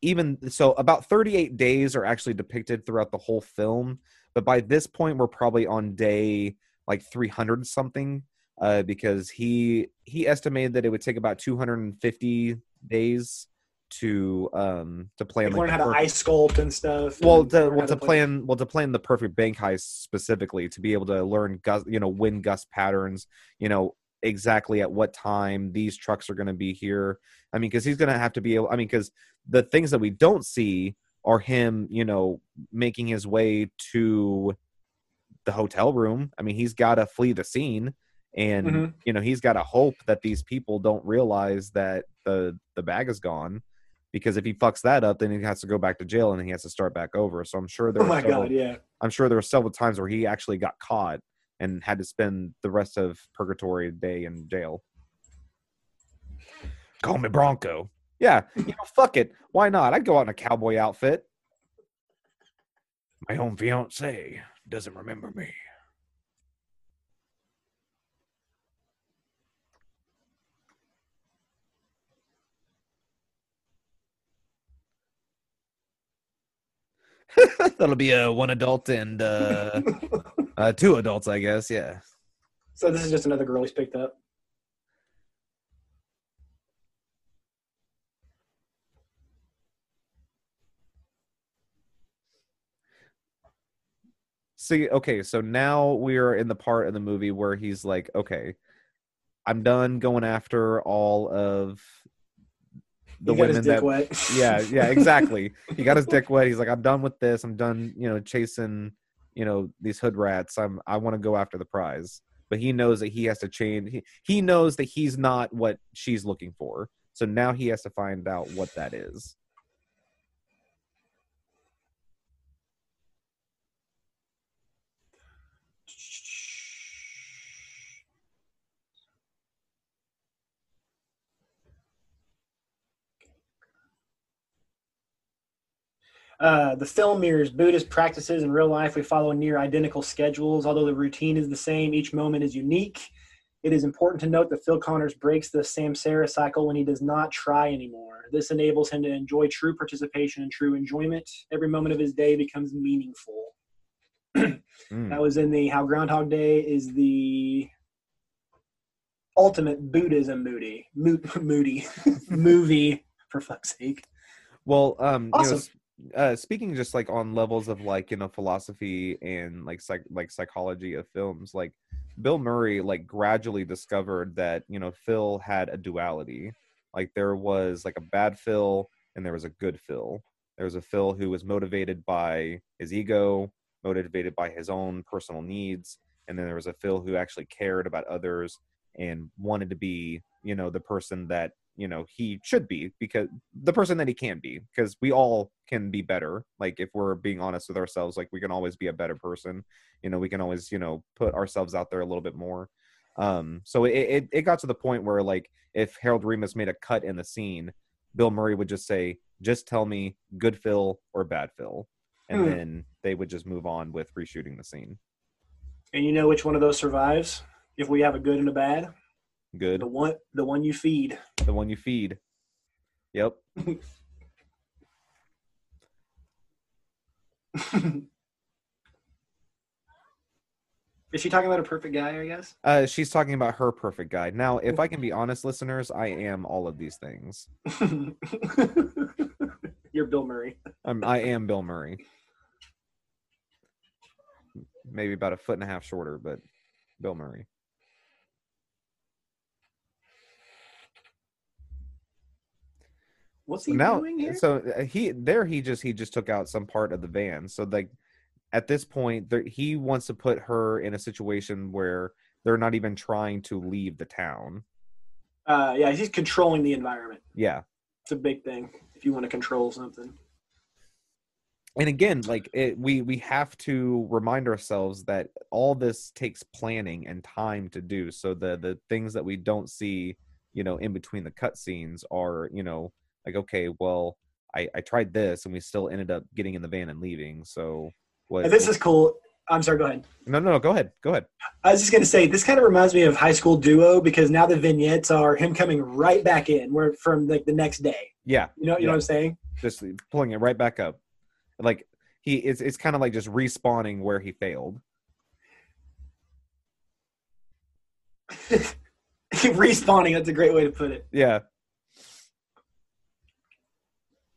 [0.00, 3.98] even so about 38 days are actually depicted throughout the whole film
[4.34, 6.56] but by this point we're probably on day
[6.86, 8.22] like 300 something
[8.60, 13.46] uh, because he he estimated that it would take about 250 days
[13.90, 17.20] to um to plan Like learn how to ice sculpt and stuff.
[17.20, 20.80] well to well to play- plan well to plan the perfect bank heist specifically to
[20.80, 23.26] be able to learn gust you know wind gust patterns
[23.58, 27.18] you know exactly at what time these trucks are going to be here
[27.52, 29.10] i mean because he's going to have to be able i mean because
[29.48, 32.40] the things that we don't see are him you know
[32.72, 34.56] making his way to
[35.44, 37.94] the hotel room i mean he's got to flee the scene
[38.36, 38.94] and Mhm.
[39.04, 43.08] you know he's got to hope that these people don't realize that the the bag
[43.08, 43.62] is gone
[44.12, 46.42] because if he fucks that up then he has to go back to jail and
[46.42, 47.44] he has to start back over.
[47.44, 48.76] So i'm sure there Oh my several- god, yeah.
[49.00, 51.20] i'm sure there were several times where he actually got caught
[51.60, 54.82] and had to spend the rest of purgatory day in jail.
[57.02, 57.90] Call me bronco.
[58.18, 59.32] Yeah you know fuck it.
[59.52, 59.94] Why not?
[59.94, 61.24] I'd go out in a cowboy outfit.
[63.28, 65.52] My own fiance doesn't remember me
[77.78, 79.80] That'll be a one adult and uh,
[80.56, 81.70] uh, two adults, I guess.
[81.70, 82.00] Yeah.
[82.74, 84.18] so this is just another girl he's picked up.
[94.56, 98.08] See, okay, so now we are in the part of the movie where he's like,
[98.14, 98.54] okay,
[99.46, 101.82] I'm done going after all of
[103.24, 103.82] the he women dick that.
[103.82, 104.30] wet.
[104.36, 105.52] Yeah, yeah, exactly.
[105.76, 106.46] he got his dick wet.
[106.46, 107.44] He's like, I'm done with this.
[107.44, 108.92] I'm done, you know, chasing,
[109.34, 110.58] you know, these hood rats.
[110.58, 112.20] I'm, I want to go after the prize.
[112.50, 113.90] But he knows that he has to change.
[113.90, 116.88] He, he knows that he's not what she's looking for.
[117.14, 119.36] So now he has to find out what that is.
[136.44, 138.96] Uh, the film mirrors Buddhist practices in real life.
[138.96, 140.66] We follow near identical schedules.
[140.66, 143.00] Although the routine is the same, each moment is unique.
[143.62, 147.00] It is important to note that Phil Connors breaks the samsara cycle when he does
[147.00, 148.24] not try anymore.
[148.30, 151.26] This enables him to enjoy true participation and true enjoyment.
[151.50, 153.54] Every moment of his day becomes meaningful.
[154.92, 155.08] Mm.
[155.08, 157.68] That was in the How Groundhog Day is the
[159.36, 161.86] ultimate Buddhism moody, mo- moody
[162.28, 164.04] movie for fuck's sake.
[164.66, 165.62] Well, um, you know, Awesome.
[166.14, 170.30] Uh, speaking just like on levels of like you know philosophy and like psych like
[170.30, 171.72] psychology of films, like
[172.20, 176.52] Bill Murray like gradually discovered that you know Phil had a duality.
[176.94, 180.22] Like there was like a bad Phil and there was a good Phil.
[180.56, 185.42] There was a Phil who was motivated by his ego, motivated by his own personal
[185.42, 188.58] needs, and then there was a Phil who actually cared about others
[188.96, 193.28] and wanted to be you know the person that you know he should be because
[193.62, 197.14] the person that he can be because we all can be better like if we're
[197.14, 199.64] being honest with ourselves like we can always be a better person
[200.02, 202.68] you know we can always you know put ourselves out there a little bit more
[203.16, 206.68] um so it it, it got to the point where like if Harold Ramis made
[206.68, 207.72] a cut in the scene
[208.14, 211.88] bill murray would just say just tell me good phil or bad phil
[212.28, 212.46] and Hmm.
[212.46, 214.98] then they would just move on with reshooting the scene
[215.92, 217.42] And you know which one of those survives?
[217.76, 218.94] If we have a good and a bad,
[219.58, 221.18] good the one the one you feed.
[221.44, 222.18] The one you feed
[223.12, 223.36] yep
[231.14, 232.20] Is she talking about a perfect guy?
[232.20, 232.56] I guess.
[232.64, 234.30] Uh, she's talking about her perfect guy.
[234.30, 237.46] Now, if I can be honest, listeners, I am all of these things.
[239.92, 240.56] You're Bill Murray.
[240.84, 242.04] I'm, I am Bill Murray.
[244.90, 246.40] Maybe about a foot and a half shorter, but
[247.00, 247.46] Bill Murray.
[253.46, 254.34] What's he now, doing here?
[254.34, 257.48] so uh, he there he just he just took out some part of the van.
[257.48, 257.90] So like
[258.52, 262.12] at this point, there, he wants to put her in a situation where
[262.44, 264.62] they're not even trying to leave the town.
[265.46, 267.20] Uh, yeah, he's controlling the environment.
[267.34, 267.62] Yeah.
[268.02, 270.12] It's a big thing if you want to control something.
[271.78, 277.06] and again like it, we we have to remind ourselves that all this takes planning
[277.08, 280.16] and time to do so the the things that we don't see
[280.52, 282.92] you know in between the cutscenes are you know
[283.26, 284.16] like okay well
[284.54, 287.44] i i tried this and we still ended up getting in the van and leaving
[287.44, 287.90] so
[288.28, 289.14] what And this is cool.
[289.50, 289.76] I'm sorry.
[289.76, 290.04] Go ahead.
[290.26, 291.26] no no no go ahead go ahead
[291.62, 294.30] I was just gonna say this kind of reminds me of High School Duo because
[294.30, 298.12] now the vignettes are him coming right back in, where from like the next day.
[298.24, 299.36] yeah You know, you know what I'm saying?
[299.60, 300.98] just pulling it right back up
[301.60, 301.86] like
[302.22, 304.80] he it's it's kind of like just respawning where he failed
[309.34, 310.14] Respawning.
[310.14, 311.06] That's a great way to put it.
[311.12, 311.40] Yeah.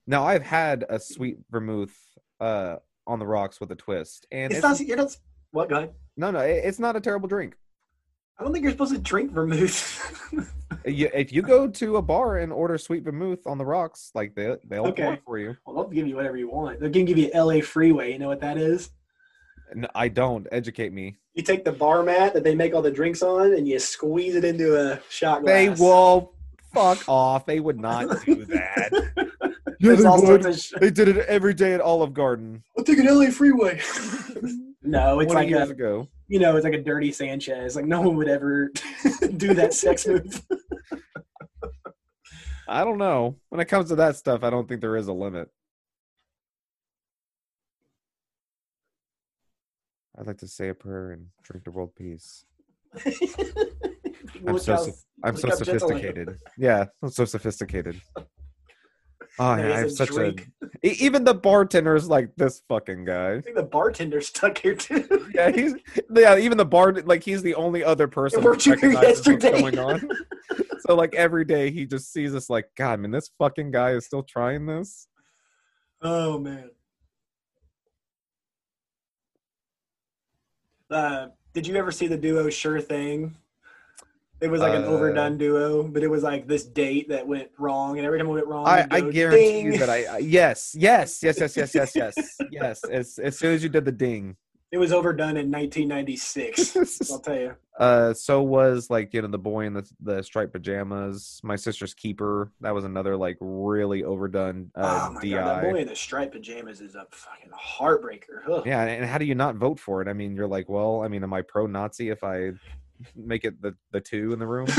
[0.08, 1.96] Now I've had a sweet vermouth
[2.40, 4.88] uh on the rocks with a twist, and It's it's, not.
[4.88, 5.16] You're not.
[5.52, 5.72] What?
[5.72, 5.94] Ahead.
[6.18, 7.56] no, no, it- it's not a terrible drink.
[8.40, 10.24] I don't think you're supposed to drink vermouth.
[10.86, 14.36] You, if you go to a bar and order sweet vermouth on the rocks, like
[14.36, 15.58] they they'll pour it for you.
[15.66, 16.80] well, they'll give you whatever you want.
[16.80, 18.14] They're gonna give you LA Freeway.
[18.14, 18.92] You know what that is?
[19.76, 20.48] No, I don't.
[20.52, 21.18] Educate me.
[21.34, 24.36] You take the bar mat that they make all the drinks on, and you squeeze
[24.36, 25.54] it into a shot glass.
[25.54, 26.34] They will
[26.74, 27.46] fuck off.
[27.46, 29.30] They would not do that.
[29.80, 30.60] There's they would.
[30.60, 32.64] sh- They did it every day at Olive Garden.
[32.78, 33.80] I'll take an LA Freeway.
[34.82, 36.08] no, it's like years a, ago.
[36.28, 37.76] you know, it's like a dirty Sanchez.
[37.76, 38.72] Like no one would ever
[39.38, 40.42] do that sex move.
[42.68, 43.38] I don't know.
[43.50, 45.50] When it comes to that stuff, I don't think there is a limit.
[50.20, 52.44] I'd like to say a prayer and drink the world peace.
[54.48, 54.86] I'm so how-
[55.24, 56.38] I'm so how gentle sophisticated.
[56.58, 58.02] Yeah, I'm so sophisticated.
[59.40, 60.50] Oh, yeah, I have such drink.
[60.84, 60.88] a.
[61.04, 63.34] Even the bartender is like this fucking guy.
[63.34, 65.28] I think the bartender's stuck here too.
[65.34, 65.76] Yeah, he's
[66.10, 66.38] yeah.
[66.38, 69.62] Even the bar, like he's the only other person that here what's yesterday.
[69.62, 70.10] going on.
[70.80, 74.06] so like every day he just sees us like, God, man, this fucking guy is
[74.06, 75.08] still trying this.
[76.02, 76.72] Oh man.
[80.90, 83.36] Uh, did you ever see the duo Sure Thing?
[84.40, 87.50] It was like an overdone uh, duo, but it was like this date that went
[87.58, 89.66] wrong, and every time it went wrong, I, go, I guarantee ding.
[89.66, 92.84] you that I, I yes, yes, yes, yes, yes, yes, yes, yes.
[92.84, 94.36] As as soon as you did the ding,
[94.72, 97.12] it was overdone in 1996.
[97.12, 97.56] I'll tell you.
[97.80, 101.96] Uh, so was like you know the boy in the the striped pajamas, my sister's
[101.96, 102.52] keeper.
[102.62, 104.70] That was another like really overdone.
[104.76, 105.30] Uh, oh my DI.
[105.32, 108.48] god, that boy in the striped pajamas is a fucking heartbreaker.
[108.48, 108.68] Ugh.
[108.68, 110.08] Yeah, and how do you not vote for it?
[110.08, 112.52] I mean, you're like, well, I mean, am I pro Nazi if I
[113.16, 114.66] make it the the two in the room?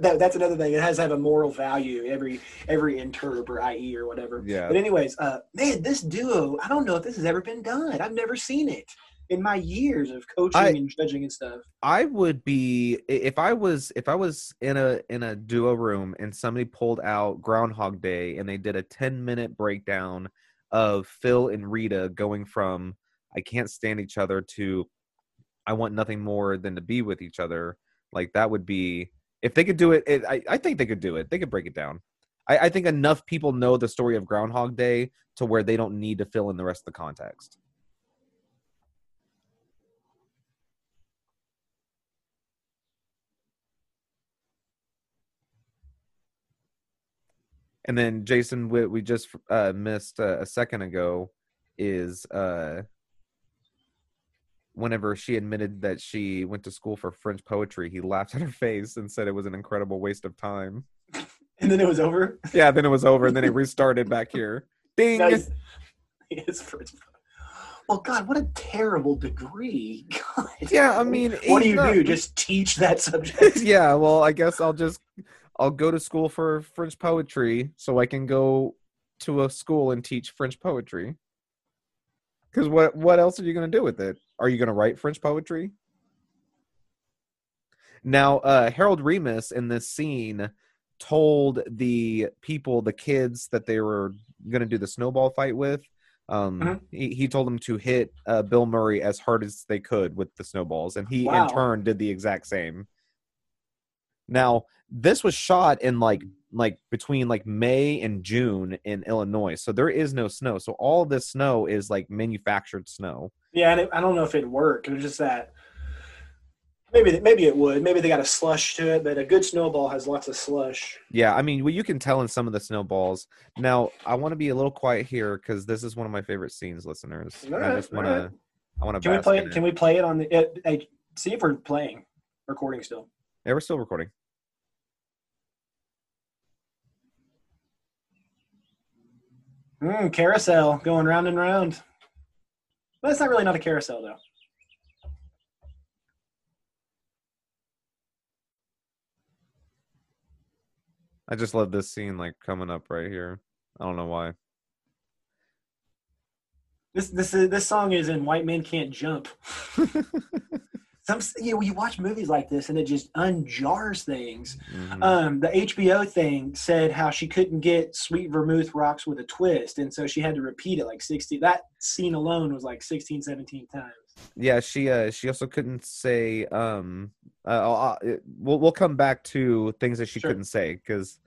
[0.00, 0.72] that, that's another thing.
[0.72, 2.06] It has to have a moral value.
[2.06, 4.42] Every every interp or IE or whatever.
[4.46, 4.68] Yeah.
[4.68, 6.56] But anyways, uh, man, this duo.
[6.62, 8.00] I don't know if this has ever been done.
[8.00, 8.90] I've never seen it
[9.30, 11.60] in my years of coaching I- and judging and stuff.
[11.82, 16.14] I would be if I was if I was in a in a duo room
[16.18, 20.28] and somebody pulled out Groundhog Day and they did a 10 minute breakdown
[20.72, 22.96] of Phil and Rita going from
[23.34, 24.86] I can't stand each other to
[25.70, 27.76] I want nothing more than to be with each other.
[28.10, 30.98] Like that would be if they could do it, it I, I think they could
[30.98, 31.30] do it.
[31.30, 32.00] They could break it down.
[32.48, 36.00] I, I think enough people know the story of Groundhog Day to where they don't
[36.00, 37.58] need to fill in the rest of the context.
[47.84, 51.30] And then Jason, we, we just uh, missed uh, a second ago,
[51.78, 52.82] is uh,
[54.74, 58.48] whenever she admitted that she went to school for French poetry, he laughed at her
[58.48, 60.84] face and said it was an incredible waste of time.
[61.58, 62.38] And then it was over.
[62.54, 64.66] Yeah, then it was over, and then he restarted back here.
[64.96, 65.18] Ding.
[65.18, 65.50] Nice.
[66.30, 66.84] Yes, for-
[67.88, 70.06] Well, God, what a terrible degree.
[70.36, 70.46] God.
[70.70, 72.04] Yeah, I mean, what do you not- do?
[72.04, 73.56] Just teach that subject?
[73.62, 75.00] yeah, well, I guess I'll just
[75.58, 78.76] I'll go to school for French poetry so I can go
[79.20, 81.16] to a school and teach French poetry.
[82.50, 84.18] Because what what else are you going to do with it?
[84.38, 85.70] Are you going to write French poetry?
[88.02, 90.50] Now, uh, Harold Ramis in this scene
[90.98, 94.12] told the people, the kids that they were
[94.48, 95.82] going to do the snowball fight with.
[96.28, 96.80] Um, Mhm.
[96.90, 100.34] he, he told them to hit uh, Bill Murray as hard as they could with
[100.36, 101.46] the snowballs, and he Wow.
[101.48, 102.86] in turn did the exact same.
[104.28, 106.22] Now, this was shot in like
[106.52, 110.58] like between like May and June in Illinois, so there is no snow.
[110.58, 113.32] So all this snow is like manufactured snow.
[113.52, 114.88] Yeah, and it, I don't know if it'd work.
[114.88, 115.52] It was just that
[116.92, 117.82] maybe maybe it would.
[117.82, 120.98] Maybe they got a slush to it, but a good snowball has lots of slush.
[121.10, 123.26] Yeah, I mean, well, you can tell in some of the snowballs.
[123.58, 126.22] Now, I want to be a little quiet here because this is one of my
[126.22, 127.44] favorite scenes, listeners.
[127.44, 128.32] And I just want to.
[128.80, 129.00] I want to.
[129.00, 129.50] Can we play it?
[129.52, 130.36] Can we play it on the?
[130.36, 132.04] It, hey, see if we're playing,
[132.46, 133.08] recording still.
[133.46, 134.10] Yeah, we're still recording.
[139.82, 141.80] Mm, carousel going round and round.
[143.00, 144.16] But it's not really not a carousel though.
[151.28, 153.40] I just love this scene like coming up right here.
[153.78, 154.32] I don't know why.
[156.92, 159.28] This this is this song is in White Men Can't Jump.
[161.18, 164.58] Some you, know, you watch movies like this and it just unjars things.
[164.72, 165.02] Mhm.
[165.02, 169.78] Um, the HBO thing said how she couldn't get Sweet Vermouth Rocks with a twist,
[169.78, 171.38] and so she had to repeat it like 60.
[171.38, 173.92] That scene alone was like 16, 17 times.
[174.36, 177.10] yeah, she uh she also couldn't say um
[177.46, 180.30] uh, I'll- it- we'll we'll come back to things that she Sure.
[180.30, 181.18] couldn't say because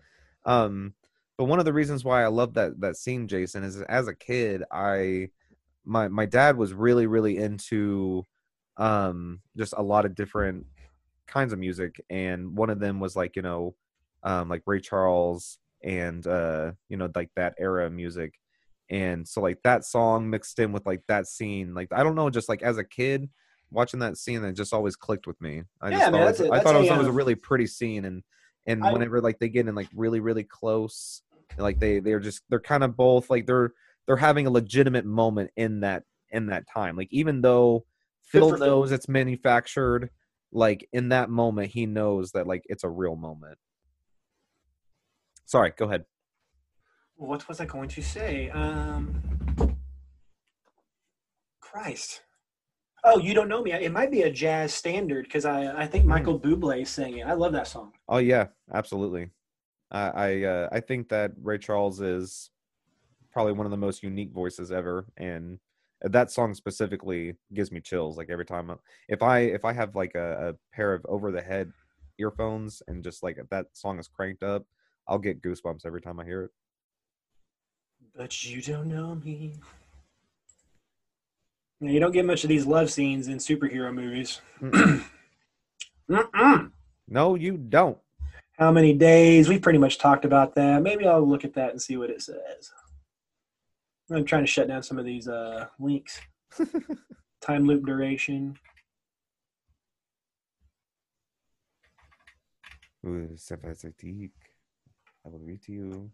[0.45, 0.93] um
[1.37, 4.13] but one of the reasons why I love that that scene Jason is as a
[4.13, 5.29] kid I
[5.85, 8.25] my my dad was really really into
[8.77, 10.65] um just a lot of different
[11.27, 13.75] kinds of music and one of them was like you know
[14.23, 18.33] um like Ray Charles and uh you know like that era of music.
[18.89, 22.29] And so like that song mixed in with like that scene like i don't know
[22.29, 23.29] just like as a kid
[23.71, 25.63] watching that scene it just always clicked with me.
[25.81, 27.15] I Yeah, just man, always, that's a- i thought it was a, always a um,
[27.15, 28.23] really pretty scene and
[28.67, 31.21] and I- whenever like they get in like really really close
[31.57, 33.71] like they they're just they're kind of both like they're
[34.05, 36.95] they're having a legitimate moment in that in that time.
[36.97, 37.85] Like even though
[38.39, 38.67] phil for Phil.
[38.67, 40.09] knows it's manufactured
[40.51, 43.57] like in that moment he knows that like it's a real moment
[45.45, 46.05] sorry go ahead
[47.15, 48.49] What was I going to say?
[48.49, 49.21] Um,
[51.61, 52.21] Christ.
[53.05, 53.71] Oh, you don't know me.
[53.71, 57.25] It might be a jazz standard because I I think Michael Bublé sang it.
[57.27, 57.91] I love that song.
[58.07, 59.29] Oh yeah, absolutely.
[59.91, 62.49] I I, uh, I think that Ray Charles is
[63.31, 65.59] probably one of the most unique voices ever, and
[66.03, 68.17] that song specifically gives me chills.
[68.17, 68.75] Like every time, uh,
[69.07, 71.71] if I if I have like a, a pair of over the head
[72.19, 74.65] earphones and just like if that song is cranked up,
[75.07, 76.51] I'll get goosebumps every time I hear it.
[78.15, 79.53] But you don't know me.
[81.79, 84.41] Yeah, you don't get much of these love scenes in superhero movies.
[87.07, 87.97] No, you don't.
[88.57, 89.49] How many days?
[89.49, 90.81] We pretty much talked about that.
[90.81, 92.71] Maybe I'll look at that and see what it says.
[94.13, 96.19] I'm trying to shut down some of these uh, links.
[97.41, 98.55] Time loop duration.
[103.05, 104.31] Ooh, sympathetic.
[105.25, 106.11] I will read to you.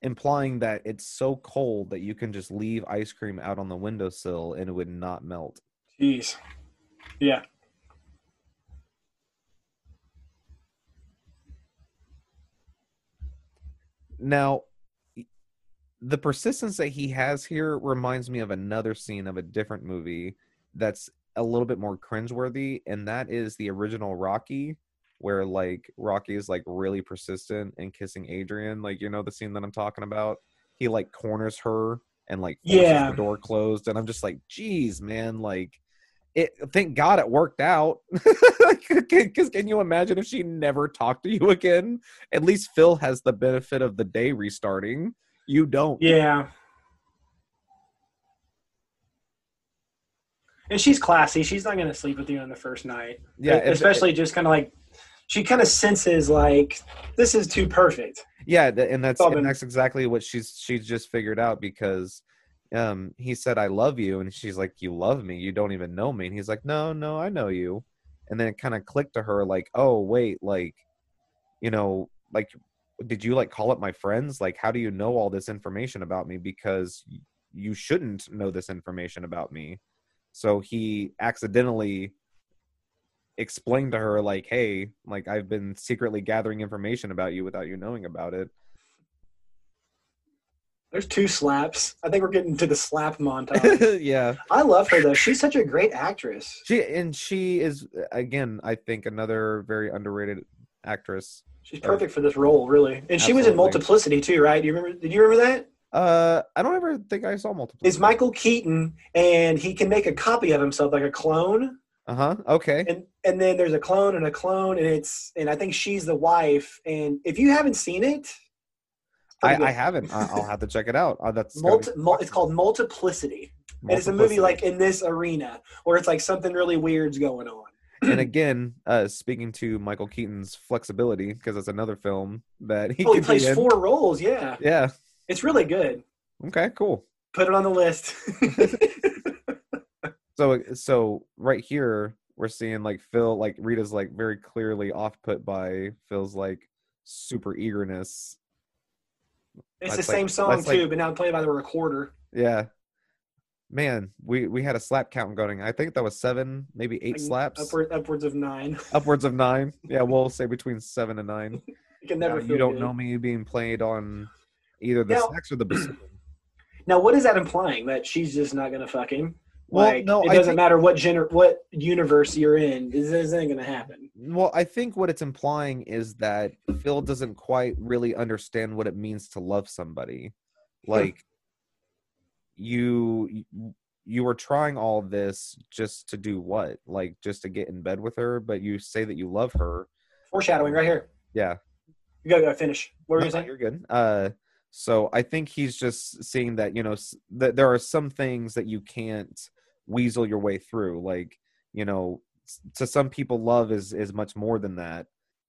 [0.00, 3.76] Implying that it's so cold that you can just leave ice cream out on the
[3.76, 5.60] windowsill and it would not melt.
[6.00, 6.36] Jeez.
[7.20, 7.42] Yeah.
[14.22, 14.62] Now,
[16.00, 20.36] the persistence that he has here reminds me of another scene of a different movie
[20.74, 24.76] that's a little bit more cringeworthy, and that is the original Rocky,
[25.18, 28.80] where like Rocky is like really persistent in kissing Adrian.
[28.82, 30.38] Like, you know, the scene that I'm talking about?
[30.76, 31.98] He like corners her
[32.28, 33.10] and like forces Yeah.
[33.10, 35.80] the door closed, and I'm just like, geez, man, like.
[36.34, 37.98] It, thank God it worked out.
[39.08, 42.00] Because can you imagine if she never talked to you again?
[42.32, 45.14] at least Phil has the benefit of the day restarting.
[45.46, 46.00] You don't.
[46.02, 46.48] Yeah.
[50.70, 51.42] And she's classy.
[51.42, 53.20] She's not going to sleep with you on the first night.
[53.38, 54.72] Yeah, if- Especially just kind of like,
[55.26, 56.80] she kind of senses like,
[57.16, 58.24] this is too perfect.
[58.46, 62.22] yeah, and that's and that's exactly what she's she's just figured out because
[62.74, 64.20] um he said I love you.
[64.20, 65.36] And she's like you love me?
[65.36, 66.26] You don't even know me.
[66.26, 67.84] And he's like no no I know you.
[68.28, 70.74] And then it kind of clicked to her like oh wait like
[71.60, 72.48] you know like
[73.06, 74.40] did you like call up my friends?
[74.40, 76.38] Like how do you know all this information about me?
[76.38, 77.04] Because
[77.52, 79.80] you shouldn't know this information about me.
[80.32, 82.12] So he accidentally
[83.38, 87.76] explained to her like hey like i've been secretly gathering information about you without you
[87.78, 88.50] knowing about it
[90.92, 91.96] There's two slaps.
[92.04, 93.98] I think we're getting to the slap montage.
[94.02, 95.14] yeah I love her though.
[95.14, 96.60] She's such a great actress.
[96.64, 100.44] she and she is again i think another very underrated
[100.84, 103.04] actress She's perfect for this role, really.
[103.08, 104.60] And she was in Multiplicity too, right?
[104.60, 104.98] Do you remember?
[104.98, 105.68] Did you remember that?
[105.92, 110.06] uh i don't ever think i saw multiple It's Michael Keaton, and he can make
[110.06, 111.78] a copy of himself, like a clone.
[112.06, 115.54] uh-huh okay and and then there's a clone and a clone and it's and i
[115.54, 118.34] think she's the wife and if you haven't seen it
[119.42, 120.12] I, I haven't.
[120.12, 121.18] I'll have to check it out.
[121.20, 123.52] Uh, that's Multi, mul- it's called multiplicity.
[123.82, 127.48] And it's a movie like in this arena where it's like something really weird's going
[127.48, 127.64] on.
[128.02, 133.12] And again uh speaking to michael keaton's flexibility because it's another film that he oh
[133.12, 134.56] he plays four roles yeah.
[134.60, 134.88] Yeah.
[135.28, 136.02] It's really good.
[136.46, 137.04] Okay cool.
[137.32, 138.14] Put it on the list.
[140.36, 145.44] So so right here we're seeing like Phil, like Rita's like very clearly off put
[145.44, 146.68] by Phil's like
[147.04, 148.38] super eagerness.
[149.82, 152.14] It's the same song that's like- too, but now played by the recorder.
[152.32, 152.66] Yeah.
[153.70, 155.62] Man, we we had a slap count going.
[155.62, 157.60] I think that was seven, maybe eight Like, slaps.
[157.60, 158.78] Upward, upwards of nine.
[158.92, 159.72] Upwards of nine.
[159.88, 161.62] Yeah, we'll say between seven and nine.
[162.02, 162.40] You can Now, never.
[162.40, 162.80] you don't good.
[162.80, 164.28] know me being played on
[164.80, 165.96] either the Now- sax or the bassoon.
[166.84, 167.86] Now, what is that implying?
[167.86, 169.36] That she's just not gonna fuck him?
[169.72, 172.90] Well, like, no, it doesn't think- matter what gener- what universe you're in.
[172.90, 174.10] This isn't gonna happen.
[174.14, 178.94] Well, I think what it's implying is that Phil doesn't quite really understand what it
[178.94, 180.32] means to love somebody.
[180.86, 181.24] Like
[182.56, 183.44] you
[184.04, 186.78] you were trying all this just to do what?
[186.86, 189.86] Like just to get in bed with her, but you say that you love her.
[190.30, 191.08] Foreshadowing right here.
[191.32, 191.56] Yeah.
[192.24, 192.92] You gotta go finish.
[193.06, 193.46] What were No, you saying?
[193.46, 193.86] You're good.
[193.88, 194.30] Uh
[194.70, 196.96] so I think he's just seeing that, you know,
[197.30, 199.38] that there are some things that you can't
[199.86, 201.02] weasel your way through.
[201.02, 201.38] Like,
[201.72, 202.20] you know,
[202.76, 205.06] to some people love is is much more than that.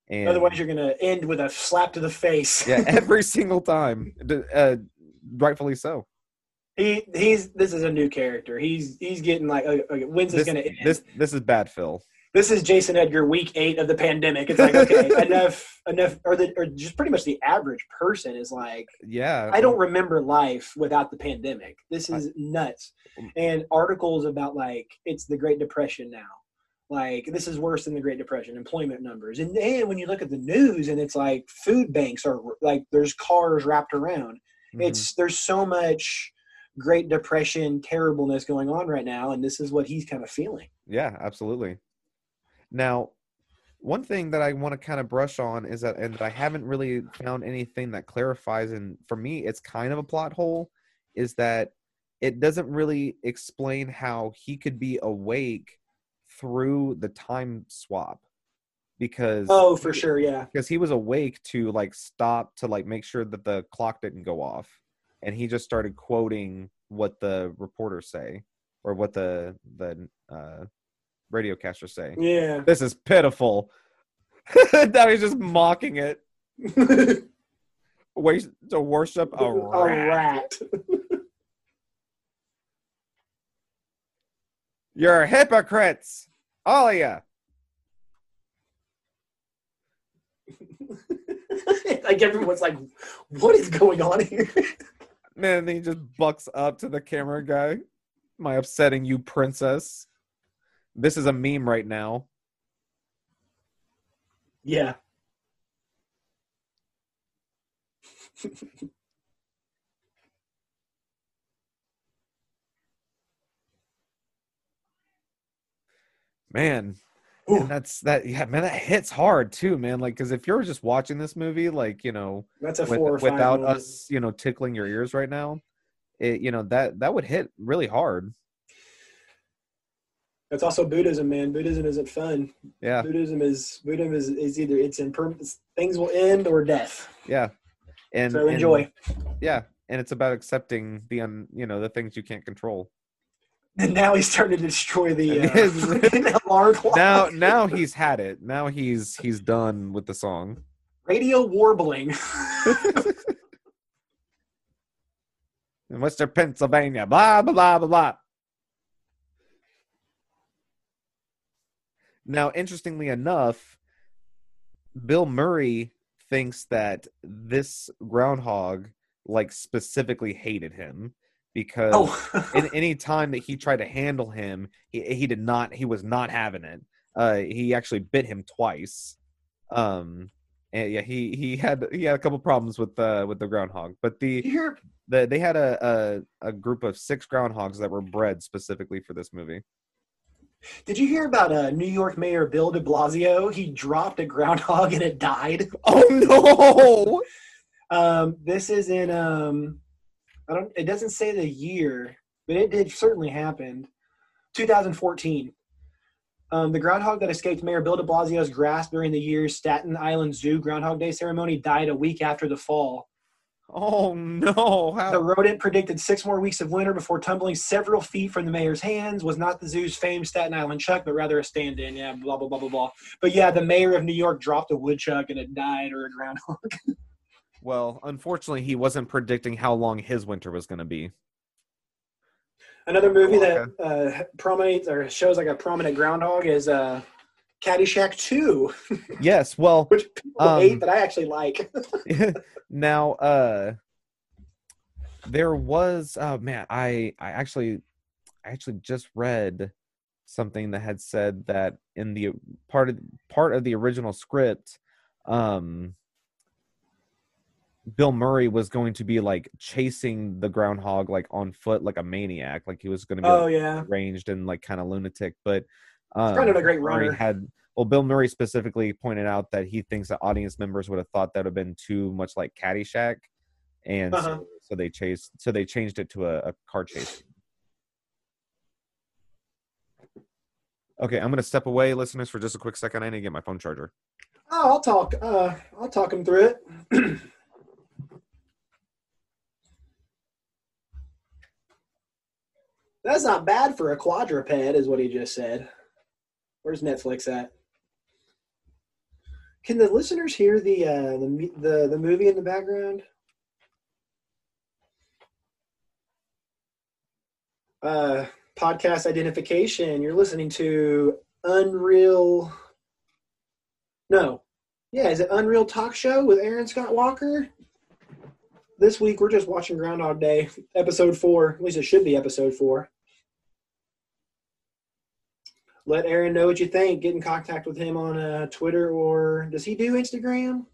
[0.09, 2.67] And Otherwise, you're gonna end with a slap to the face.
[2.67, 4.13] yeah every single time
[4.53, 4.75] uh,
[5.37, 6.05] rightfully so
[6.75, 8.57] he he's this is a new character.
[8.57, 10.77] He's he's getting like when's this, this, gonna end?
[10.83, 12.01] this this is bad phil
[12.33, 14.49] this is Jason Edgar week eight of the pandemic.
[14.49, 18.51] It's like okay, enough enough or the or just pretty much the average person is
[18.51, 21.77] like yeah I don't remember life without the pandemic.
[21.91, 22.93] This is nuts.
[23.35, 26.29] And articles about like it's the Great Depression now.
[26.89, 29.39] Like this is worse than the Great Depression, employment numbers.
[29.39, 32.83] And then when you look at the news and it's like food banks are like
[32.91, 34.39] there's cars wrapped around.
[34.75, 34.87] Mhm.
[34.87, 36.31] It's there's so much
[36.79, 40.69] Great Depression terribleness going on right now, and this is what he's kind of feeling.
[40.87, 41.77] yeah absolutely
[42.73, 43.09] now
[43.79, 46.29] one thing that i want to kind of brush on is that and that i
[46.29, 50.69] haven't really found anything that clarifies and for me it's kind of a plot hole
[51.15, 51.71] is that
[52.19, 55.77] it doesn't really explain how he could be awake
[56.39, 58.19] through the time swap
[58.99, 60.45] because Oh, for sure, yeah.
[60.45, 64.23] because he was awake to like stop to like make sure that the clock didn't
[64.23, 64.69] go off
[65.21, 68.43] and he just started quoting what the reporters say
[68.83, 70.65] or what the the uh
[71.33, 72.59] radio casters say Yeah.
[72.65, 73.69] this is pitiful
[74.73, 76.21] now he's just mocking it
[78.15, 80.07] Wait to worship a A rat.
[80.07, 80.59] rat.
[84.95, 86.27] you're hypocrites
[86.65, 87.17] all of you
[92.03, 92.77] like everyone's like,
[93.29, 94.49] what is going on here?
[95.35, 97.77] man he just bucks up to the camera guy
[98.37, 100.05] my upsetting you princess
[100.95, 102.25] this is a meme right now.
[104.63, 104.95] Yeah.
[116.53, 116.95] man.
[117.47, 119.99] And that's that yeah man that hits hard too man.
[119.99, 123.15] Like because if you're just watching this movie like you know That's a with, four
[123.15, 123.33] or five.
[123.33, 125.59] without us you know tickling your ears right now
[126.19, 128.33] it you know that that would hit really hard
[130.53, 131.51] That's also Buddhism, man.
[131.51, 132.53] Buddhism isn't fun.
[132.79, 137.09] yeah Buddhism is Buddhism is, is either it's in purpose things will end or death.
[137.27, 137.49] yeah
[138.13, 138.91] and So and- enjoy.
[139.41, 142.91] yeah and it's about accepting the un you know the things you can't control
[143.79, 146.95] And now he's starting to destroy the uh, alarm clock.
[147.07, 150.61] now now he's had it now he's he's done with the song
[151.07, 152.09] radio warbling.
[155.89, 158.13] in Western Pennsylvania, blah blah blah blah blah.
[162.25, 163.77] Now, interestingly enough,
[165.05, 165.91] Bill Murray
[166.29, 168.89] thinks that this groundhog
[169.25, 171.13] like specifically hated him
[171.53, 175.73] because oh, in any time that he tried to handle him, he, he did not
[175.73, 176.81] he was not having it.
[177.15, 179.17] Uh, he actually bit him twice.
[179.71, 180.31] Um,
[180.71, 183.95] and yeah, he he had he had a couple problems with uh with the groundhog,
[184.01, 184.41] but the
[185.07, 189.13] the, they had a, a a group of six groundhogs that were bred specifically for
[189.13, 189.61] this movie.
[190.85, 193.53] Did you hear about uh, New York Mayor Bill De Blasio?
[193.53, 195.69] He dropped a groundhog and it died.
[195.85, 197.23] Oh no!
[197.89, 199.79] Um, this is in um,
[200.49, 200.71] I don't.
[200.75, 203.87] It doesn't say the year, but it did certainly happened.
[204.55, 205.53] 2014.
[206.51, 210.35] Um, the groundhog that escaped Mayor Bill De Blasio's grasp during the year's Staten Island
[210.35, 213.09] Zoo Groundhog Day ceremony died a week after the fall.
[213.75, 214.95] Oh no!
[215.11, 218.81] The rodent predicted six more weeks of winter before tumbling several feet from the mayor's
[218.81, 219.23] hands.
[219.23, 221.95] Was not the zoo's famed Staten Island Chuck, but rather a stand-in.
[221.95, 222.91] Yeah, blah blah blah blah blah.
[223.19, 226.11] But yeah, the mayor of New York dropped a woodchuck and it died, or a
[226.11, 226.57] groundhog.
[227.65, 231.11] Well, unfortunately, he wasn't predicting how long his winter was going to be.
[232.85, 237.01] Another movie Oh, that uh, prominent or shows like a prominent groundhog is uh,
[237.63, 238.73] Caddyshack Two,
[239.21, 239.57] Yes.
[239.57, 241.71] Well, which people Um, hate, but I actually like.
[242.69, 243.73] now uh
[245.27, 247.79] there was oh man i i actually
[248.45, 249.71] i actually just read
[250.25, 252.31] something that had said that in the
[252.67, 252.99] part of
[253.29, 254.79] part of the original script
[255.27, 255.93] um
[257.95, 262.03] bill murray was going to be like chasing the groundhog like on foot like a
[262.03, 264.87] maniac like he was going to be oh like, yeah, ranged and like kind of
[264.87, 265.63] lunatic but
[266.15, 267.11] um, kind of a great Murray runner.
[267.11, 271.07] had well bill murray specifically pointed out that he thinks that audience members would have
[271.09, 273.15] thought that would have been too much like caddyshack
[273.85, 274.37] and Uh-huh.
[274.39, 277.23] so, so they chased so they changed it to a, a car chase
[281.01, 283.31] okay i'm gonna step away listeners for just a quick second i need to get
[283.31, 283.91] my phone charger
[284.55, 285.15] Oh, I'll talk.
[285.19, 286.53] Uh, I'll talk him through
[286.91, 287.19] it.
[293.03, 295.67] That's not bad for a quadruped, is what he just said.
[296.63, 297.51] Where's Netflix at?
[299.65, 303.03] Can the listeners hear the uh, the the the movie in the background?
[307.81, 308.25] Uh,
[308.57, 310.01] podcast identification.
[310.01, 312.51] You're listening to Unreel.
[314.09, 314.41] No,
[314.93, 317.49] yeah, is it Unreel Talk Show with Aaron Scott Walker?
[318.79, 321.55] This week we're just watching Groundhog Day, episode four.
[321.55, 322.89] At least it should be episode four.
[325.85, 327.01] Let Aaron know what you think.
[327.01, 330.65] Get in contact with him on uh, Twitter or does he do Instagram?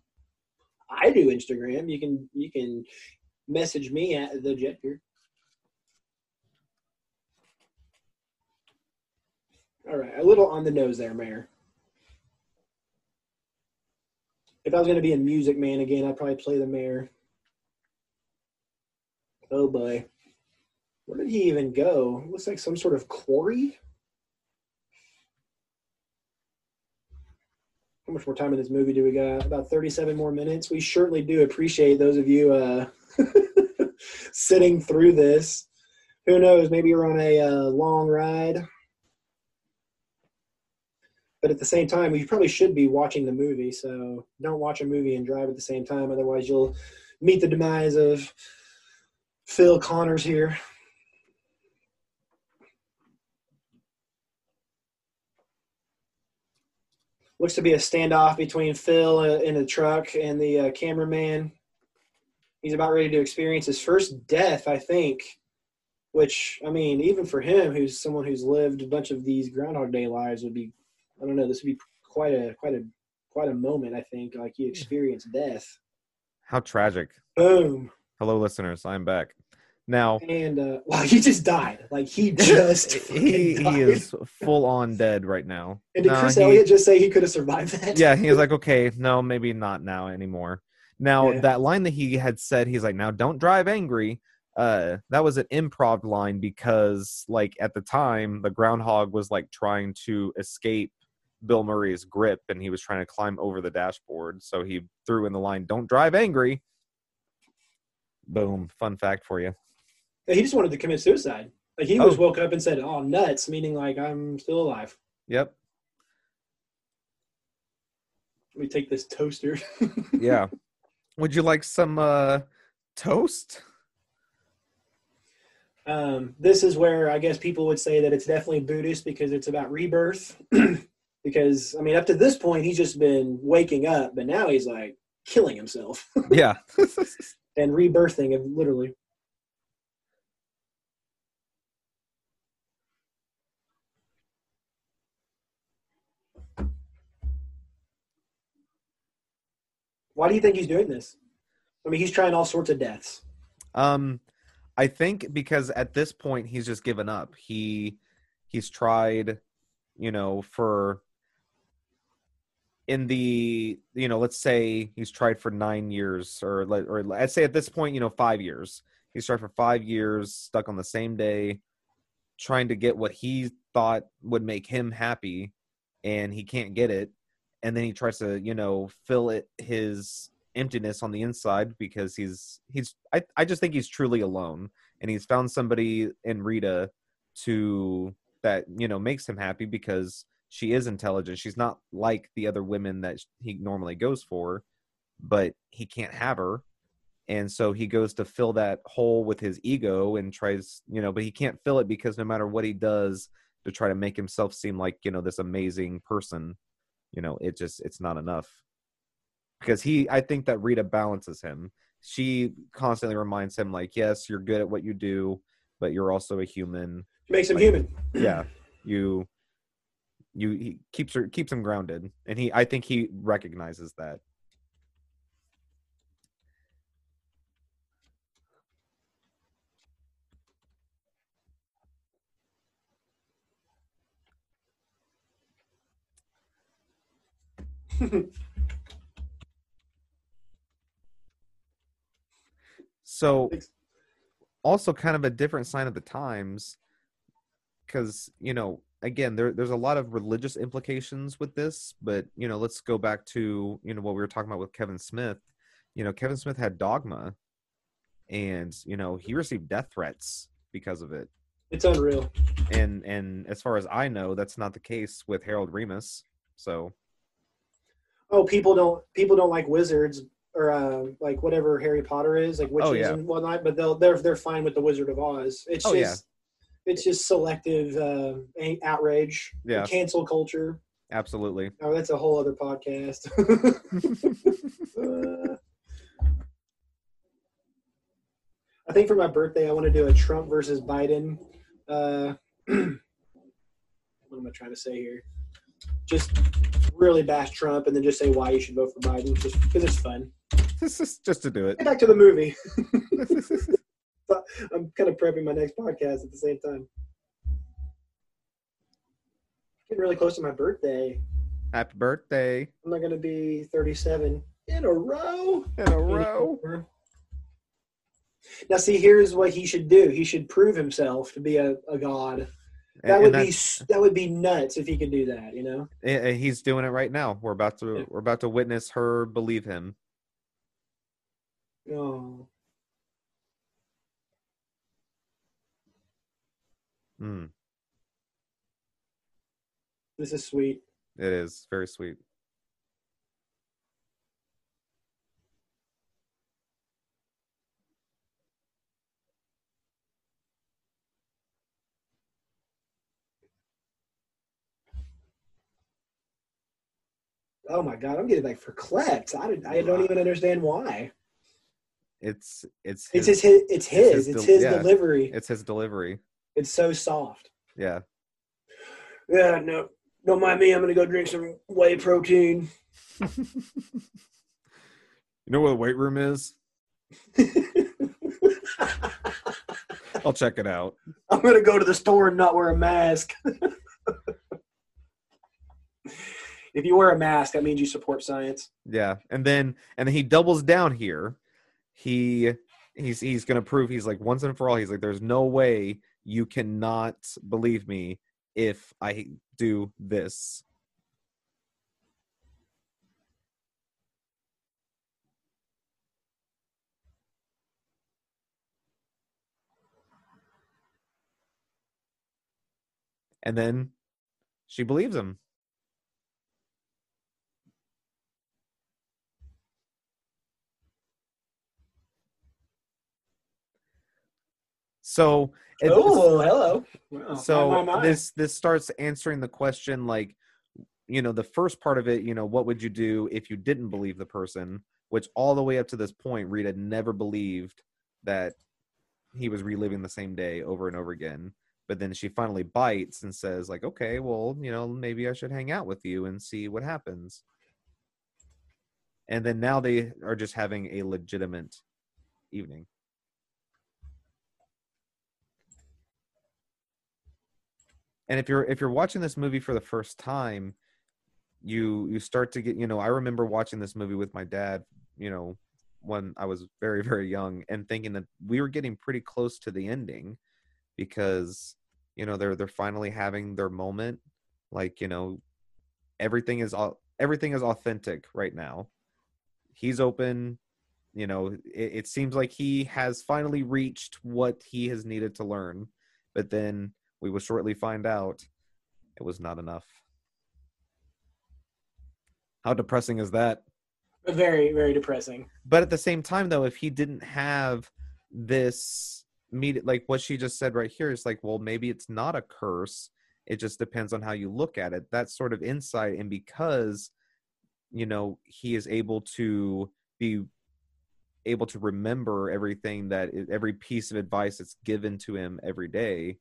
[0.90, 1.90] I do Instagram.
[1.90, 2.84] You can you can
[3.48, 5.00] message me at the Jedgar.
[9.90, 11.50] All right, a little on the nose there, Mayor.
[14.64, 17.10] If I was going to be a music man again, I'd probably play the mayor.
[19.50, 20.06] Oh boy.
[21.06, 22.24] Where did he even go?
[22.30, 23.80] Looks like some sort of quarry.
[28.10, 29.46] How much more time in this movie do we got?
[29.46, 30.72] About 37 more minutes.
[30.72, 32.88] We certainly do appreciate those of you uh,
[34.32, 35.68] sitting through this.
[36.26, 36.72] Who knows?
[36.72, 38.66] Maybe you're on a uh, long ride.
[41.44, 43.72] But at the same time, you probably should be watching the movie.
[43.72, 46.10] So don't watch a movie and drive at the same time.
[46.10, 46.76] Otherwise, you'll
[47.22, 48.34] meet the demise of
[49.46, 50.58] Phil Connors here.
[57.40, 61.52] Looks to be a standoff between Phil uh, in the truck and the uh, cameraman.
[62.62, 65.22] He's about ready to experience his first death, I think.
[66.12, 69.92] Which, I mean, even for him, who's someone who's lived a bunch of these Groundhog
[69.92, 70.74] Day lives, would be,
[71.22, 72.84] I don't know, this would be quite a quite a
[73.32, 73.96] quite a moment.
[73.96, 75.78] I think, like he experienced death.
[76.42, 77.92] how tragic Boom.
[78.18, 79.36] hello listeners i'm back
[79.90, 81.86] now And uh, wow, he just died.
[81.92, 84.14] Like he just he, he is
[84.44, 87.32] full on dead right now And did Chris he- Elliott just say he could have
[87.32, 87.98] survived that?
[88.00, 90.62] yeah, he was like, okay, no, maybe not now anymore.
[91.00, 91.42] Now Yeah.
[91.42, 94.22] that line that he had said, he's like, now don't drive angry.
[94.58, 99.50] Uh, that was an improv line because, like, at the time, the groundhog was like
[99.52, 100.92] trying to escape
[101.46, 104.44] Bill Murray's grip, and he was trying to climb over the dashboard.
[104.44, 106.62] So he threw in the line, "Don't drive angry."
[108.28, 108.70] Boom!
[108.78, 109.54] Fun fact for you.
[110.28, 111.52] He just wanted to commit suicide.
[111.78, 112.22] Like he was Oh.
[112.22, 114.98] woke up and said, "Oh, nuts," meaning like I'm still alive.
[115.28, 115.54] Yep.
[118.56, 119.58] Let me take this toaster.
[120.20, 120.48] Yeah.
[121.18, 122.40] Would you like some uh,
[122.96, 123.62] toast?
[125.86, 129.48] um, this is where I guess people would say that it's definitely Buddhist because it's
[129.48, 130.40] about rebirth.
[131.24, 134.68] because I mean, up to this point, he's just been waking up, but now he's
[134.68, 136.58] like killing himself yeah.
[137.58, 138.94] and rebirthing, literally.
[150.20, 151.16] Why do you think he's doing this?
[151.86, 153.22] I mean, he's trying all sorts of deaths.
[153.74, 154.20] Um,
[154.76, 157.36] I think because at this point he's just given up.
[157.36, 158.00] He
[158.50, 159.40] he's tried,
[159.98, 161.04] you know, for
[162.86, 167.34] in the you know, let's say he's tried for nine years, or let or let's
[167.34, 168.82] say at this point, you know, five years.
[169.14, 171.62] He's tried for five years, stuck on the same day,
[172.38, 175.54] trying to get what he thought would make him happy,
[176.04, 177.10] and he can't get it.
[177.64, 182.16] And then he tries to, you know, fill it his emptiness on the inside because
[182.16, 184.70] he's he's I, I just think he's truly alone
[185.00, 186.90] and he's found somebody in Rita
[187.44, 191.38] to that you know makes him happy because she is intelligent.
[191.38, 194.64] She's not like the other women that he normally goes for
[195.22, 196.64] but he can't have her.
[197.28, 201.12] And so he goes to fill that hole with his ego and tries you know
[201.12, 203.30] but he can't fill it because no matter what he does
[203.66, 206.56] to try to make himself seem like you know this amazing person
[207.12, 208.48] you know it just it's not enough.
[209.60, 211.72] Because he i think that rita balances him.
[212.02, 215.42] She constantly reminds him like yes you're good at what you do
[215.82, 217.06] but you're also a human.
[217.30, 217.88] Makes him Like- human.
[218.14, 218.44] yeah
[218.86, 219.28] you
[220.34, 222.10] you he keeps her keeps him grounded.
[222.26, 224.20] And he i think he recognizes that
[243.04, 243.50] so
[244.64, 246.78] also kind of a different sign of the times
[247.86, 252.48] because you know again there, there's a lot of religious implications with this but you
[252.48, 255.38] know let's go back to you know what we were talking about with kevin smith.
[255.96, 257.34] You know kevin smith had dogma
[258.30, 261.28] and you know he received death threats because of it.
[261.72, 262.32] It's unreal.
[262.72, 266.24] and and as far as i know that's not the case with harold ramis
[266.56, 266.94] so
[268.32, 270.22] Oh, people don't people don't like wizards
[270.54, 273.14] or uh, like whatever Harry Potter is, like witches Oh, yeah.
[273.14, 273.64] and whatnot.
[273.64, 275.66] But they'll they're they're fine with the Wizard of Oz.
[275.68, 276.02] It's Oh, yeah.
[276.04, 276.26] just
[276.86, 278.36] it's just selective uh,
[278.84, 280.80] outrage, yeah cancel culture.
[281.12, 283.28] absolutely Oh, that's a whole other podcast.
[284.98, 285.56] Uh,
[288.90, 291.38] I think for my birthday, I want to do a Trump versus Biden.
[291.88, 292.34] Uh,
[292.68, 295.22] what am I trying to say here?
[296.08, 296.32] Just
[297.00, 299.84] really bash Trump and then just say why you should vote for Biden, just because
[299.84, 300.32] it's fun.
[300.82, 302.56] just to do it Get back to the movie.
[304.74, 306.88] I'm kind of prepping my next podcast at the same time.
[309.90, 311.20] Getting really close to my birthday.
[311.74, 315.66] happy birthday I'm not going to be 37 in a row.
[315.78, 316.86] in a row.
[318.70, 320.10] Now, see, here's what he should do.
[320.10, 322.48] He should prove himself to be a, a god.
[323.04, 323.52] That would be
[323.88, 325.56] that would be nuts if he could do that.
[325.56, 325.88] You know?
[326.04, 329.66] and- he's doing it right now we're about to we're about to witness her believe
[329.66, 329.96] him
[331.92, 332.48] Oh,
[337.22, 337.50] Mm,
[340.18, 340.82] this is sweet.
[341.18, 342.18] it is very sweet
[357.72, 359.36] Oh my god, I'm getting like verklempt.
[359.40, 361.12] I don't, I don't even understand why.
[362.20, 364.78] it's it's It's his, his, it's his, his it's his yeah.
[364.80, 365.30] delivery.
[365.34, 366.18] it's his delivery
[366.56, 367.52] It's so soft.
[367.78, 368.00] yeah
[369.30, 369.90] Yeah, no,
[370.26, 370.72] don't mind me.
[370.74, 372.70] I'm gonna go drink some whey protein.
[373.20, 373.28] you
[375.48, 376.56] know where the weight room is
[380.26, 380.96] i'll check it out
[381.30, 383.34] I'm gonna go to the store and not wear a mask.
[386.74, 388.70] if you wear a mask, that means you support science.
[388.86, 391.36] yeah and then and then he doubles down here.
[391.94, 392.54] He
[392.96, 396.00] he's he's gonna prove he's like once and for all he's like there's no way
[396.26, 397.16] you cannot
[397.48, 398.20] believe me
[398.56, 399.26] if i
[399.58, 400.64] do this.
[413.44, 413.92] And then
[414.68, 415.40] she believes him
[425.20, 425.52] so
[425.82, 426.86] it- Oh, hello.
[427.12, 427.36] Wow.
[427.36, 428.02] so My, my, my.
[428.02, 430.36] this this starts answering the question like
[431.08, 433.58] you know the first part of it you know what would you do if you
[433.58, 437.82] didn't believe the person which all the way up to this point rita never believed
[438.24, 438.54] that
[439.34, 441.52] he was reliving the same day over and over again
[441.88, 445.52] but then she finally bites and says like okay well you know maybe i should
[445.52, 447.44] hang out with you and see what happens
[449.28, 451.76] and then now they are just having a legitimate
[452.52, 452.86] evening
[458.30, 460.74] and if you're if you're watching this movie for the first time
[461.62, 464.84] you you start to get you know i remember watching this movie with my dad
[465.18, 465.58] you know
[466.02, 469.72] when i was very very young and thinking that we were getting pretty close to
[469.72, 470.38] the ending
[471.00, 471.76] because
[472.20, 474.20] you know they're they're finally having their moment.
[474.72, 475.42] Like you know
[476.20, 478.90] everything is all everything is authentic right now.
[479.74, 480.60] He's open
[481.16, 485.46] you know it, it seems like he has finally reached what he has needed to
[485.46, 485.88] learn.
[486.36, 488.44] But then we will shortly find out
[489.18, 489.86] it was not enough
[492.64, 493.64] how depressing is that
[494.28, 495.48] very, very depressing.
[495.66, 497.90] But at the same time, though, if he didn't have
[498.32, 502.36] this meet, like what she just said right here, is like, well, maybe it's not
[502.36, 503.10] a curse.
[503.46, 505.10] It just depends on how you look at it.
[505.12, 507.12] That sort of insight, and because
[507.92, 509.90] you know he is able to
[510.20, 510.44] be
[511.46, 516.38] able to remember everything that every piece of advice that's given to him every day